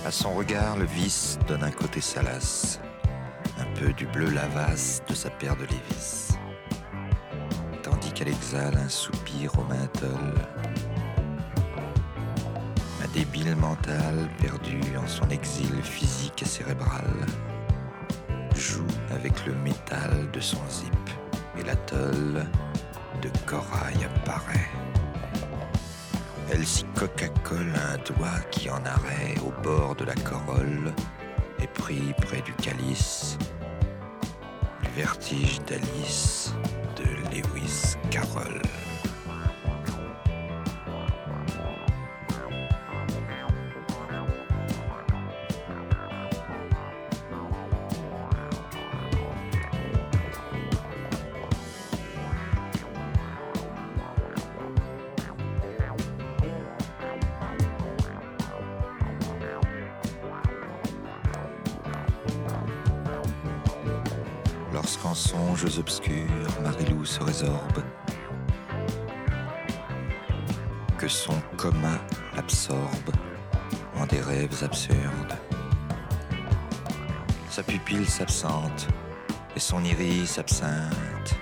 À 0.06 0.12
son 0.12 0.34
regard, 0.34 0.76
le 0.76 0.84
vice 0.84 1.38
donne 1.48 1.64
un 1.64 1.72
côté 1.72 2.00
salace 2.00 2.80
du 3.88 4.06
bleu 4.06 4.28
lavasse 4.30 5.02
de 5.08 5.14
sa 5.14 5.30
paire 5.30 5.56
de 5.56 5.62
Lévis, 5.62 6.28
tandis 7.82 8.12
qu'elle 8.12 8.28
exhale 8.28 8.76
un 8.76 8.88
soupir 8.88 9.58
au 9.58 9.62
menthol. 9.62 10.34
Ma 13.00 13.06
débile 13.14 13.56
mentale, 13.56 14.28
perdue 14.38 14.96
en 15.02 15.06
son 15.06 15.28
exil 15.30 15.82
physique 15.82 16.42
et 16.42 16.46
cérébral, 16.46 17.10
joue 18.54 18.86
avec 19.12 19.46
le 19.46 19.54
métal 19.54 20.30
de 20.30 20.40
son 20.40 20.60
zip 20.68 20.92
et 21.58 21.62
l'atoll 21.62 22.44
de 23.22 23.30
corail 23.46 24.04
apparaît. 24.04 24.68
Elle 26.52 26.66
s'y 26.66 26.84
coca-colle 26.96 27.72
un 27.92 27.96
doigt 28.12 28.40
qui 28.50 28.68
en 28.68 28.84
arrêt 28.84 29.36
au 29.46 29.62
bord 29.62 29.94
de 29.94 30.04
la 30.04 30.14
corolle 30.16 30.92
et 31.62 31.66
pris 31.66 32.12
près 32.20 32.42
du 32.42 32.52
calice 32.54 33.38
vertige 35.00 35.60
d'Alice 35.66 36.52
de 36.96 37.04
Lewis 37.30 37.96
Carroll. 38.10 38.69
Lorsqu'en 65.10 65.56
songes 65.56 65.78
obscurs 65.80 66.60
Marilou 66.62 67.04
se 67.04 67.20
résorbe, 67.20 67.82
que 70.98 71.08
son 71.08 71.34
coma 71.56 71.98
l'absorbe 72.36 73.10
en 73.96 74.06
des 74.06 74.20
rêves 74.20 74.62
absurdes. 74.62 75.36
Sa 77.50 77.64
pupille 77.64 78.06
s'absente 78.06 78.86
et 79.56 79.58
son 79.58 79.82
iris 79.82 80.38
absinthe, 80.38 81.34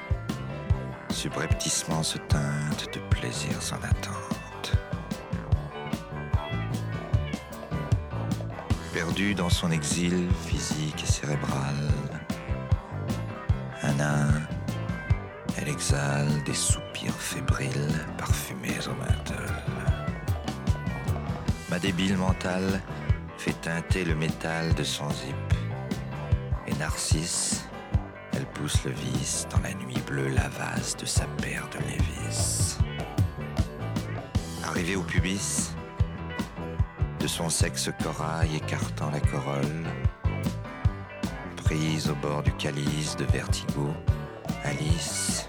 subrepticement 1.10 2.02
se 2.02 2.16
teinte 2.16 2.88
de 2.94 3.00
plaisirs 3.10 3.60
en 3.72 3.84
attente. 3.84 4.78
Perdu 8.94 9.34
dans 9.34 9.50
son 9.50 9.70
exil 9.70 10.26
physique 10.46 11.04
et 11.04 11.12
cérébral, 11.12 11.76
Elle 15.56 15.68
exhale 15.68 16.42
des 16.44 16.54
soupirs 16.54 17.14
fébriles 17.14 18.06
parfumés 18.16 18.78
au 18.86 18.94
menthol. 18.94 19.50
Ma 21.68 21.78
débile 21.78 22.16
mentale 22.16 22.80
fait 23.36 23.60
teinter 23.60 24.04
le 24.04 24.14
métal 24.14 24.74
de 24.74 24.84
son 24.84 25.10
zip. 25.10 25.34
Et 26.66 26.74
Narcisse, 26.74 27.68
elle 28.32 28.46
pousse 28.46 28.84
le 28.84 28.92
vice 28.92 29.46
dans 29.50 29.60
la 29.60 29.74
nuit 29.74 30.00
bleue 30.06 30.28
lavasse 30.28 30.96
de 30.96 31.06
sa 31.06 31.24
paire 31.42 31.68
de 31.72 31.78
Lévis. 31.90 32.78
Arrivé 34.64 34.96
au 34.96 35.02
pubis, 35.02 35.72
de 37.18 37.26
son 37.26 37.50
sexe 37.50 37.90
corail 38.02 38.56
écartant 38.56 39.10
la 39.10 39.20
corolle, 39.20 39.84
prise 41.68 42.08
au 42.08 42.14
bord 42.14 42.42
du 42.42 42.52
calice 42.52 43.14
de 43.16 43.26
vertigo, 43.26 43.92
Alice 44.64 45.46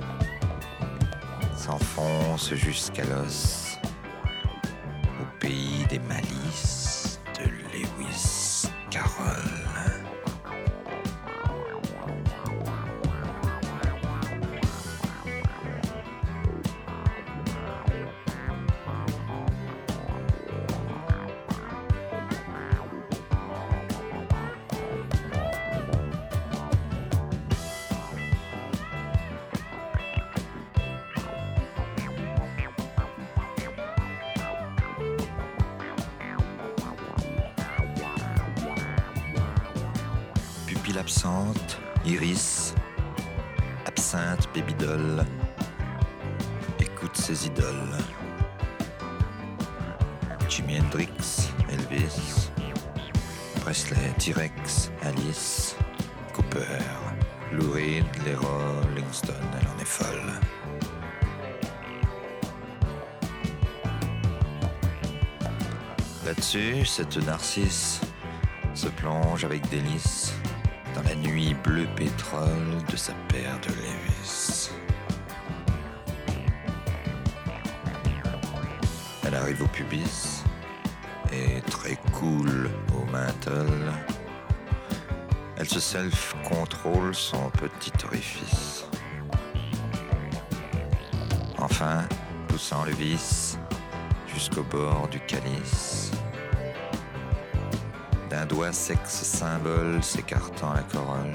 s'enfonce 1.55 2.53
jusqu'à 2.55 3.05
l'os 3.05 3.77
au 5.21 5.39
pays 5.39 5.85
des 5.89 5.99
malices 5.99 6.38
Absente, 40.99 41.79
iris, 42.05 42.75
absinthe, 43.85 44.49
babydoll, 44.53 45.25
écoute 46.77 47.15
ses 47.15 47.47
idoles. 47.47 47.95
Jimi 50.49 50.77
Hendrix, 50.77 51.49
Elvis, 51.69 52.51
Presley, 53.61 54.13
T-Rex, 54.17 54.91
Alice, 55.03 55.77
Cooper, 56.33 56.83
Lou 57.53 57.71
Reed, 57.71 58.05
les 58.25 58.35
Rolling 58.35 59.11
Stones, 59.13 59.35
elle 59.61 59.67
en 59.69 59.81
est 59.81 59.85
folle. 59.85 60.33
Là-dessus, 66.25 66.85
cette 66.85 67.15
narcisse 67.25 68.01
se 68.75 68.89
plonge 68.89 69.45
avec 69.45 69.67
délice 69.69 70.33
nuit 71.23 71.55
bleu 71.63 71.87
pétrole 71.95 72.83
de 72.89 72.95
sa 72.95 73.13
paire 73.27 73.59
de 73.61 73.69
Lévis. 73.81 74.71
Elle 79.25 79.35
arrive 79.35 79.61
au 79.63 79.67
pubis 79.67 80.43
et 81.31 81.61
très 81.69 81.97
cool 82.13 82.69
au 82.95 83.05
menthol. 83.11 83.93
Elle 85.57 85.67
se 85.67 85.79
self-contrôle 85.79 87.13
son 87.13 87.49
petit 87.51 87.91
orifice. 88.05 88.85
Enfin, 91.57 92.05
poussant 92.47 92.85
le 92.85 92.93
vis 92.93 93.57
jusqu'au 94.33 94.63
bord 94.63 95.07
du 95.09 95.19
calice, 95.19 96.11
d'un 98.39 98.45
doigt 98.45 98.71
sexe 98.71 99.23
symbole 99.23 100.01
s'écartant 100.01 100.73
la 100.73 100.83
corolle. 100.83 101.33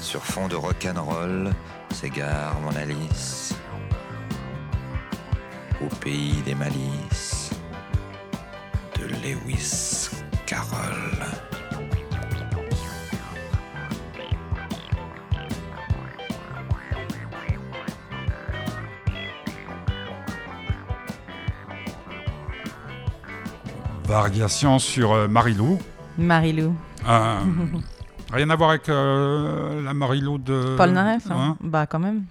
Sur 0.00 0.24
fond 0.24 0.48
de 0.48 0.56
rock'n'roll 0.56 1.50
s'égare 1.92 2.58
mon 2.60 2.74
Alice 2.74 3.54
au 5.84 5.94
pays 5.96 6.40
des 6.46 6.54
malices 6.54 7.50
de 8.98 9.04
Lewis 9.04 9.95
Variation 24.16 24.78
sur 24.78 25.12
euh, 25.12 25.28
Marilou. 25.28 25.78
Marilou. 26.16 26.74
Euh, 27.06 27.38
rien 28.32 28.48
à 28.48 28.56
voir 28.56 28.70
avec 28.70 28.88
euh, 28.88 29.82
la 29.82 29.92
Marilou 29.92 30.38
de. 30.38 30.74
Paul 30.78 30.92
Naref, 30.92 31.30
hein. 31.30 31.36
Hein 31.38 31.56
Bah 31.60 31.86
quand 31.86 31.98
même. 31.98 32.24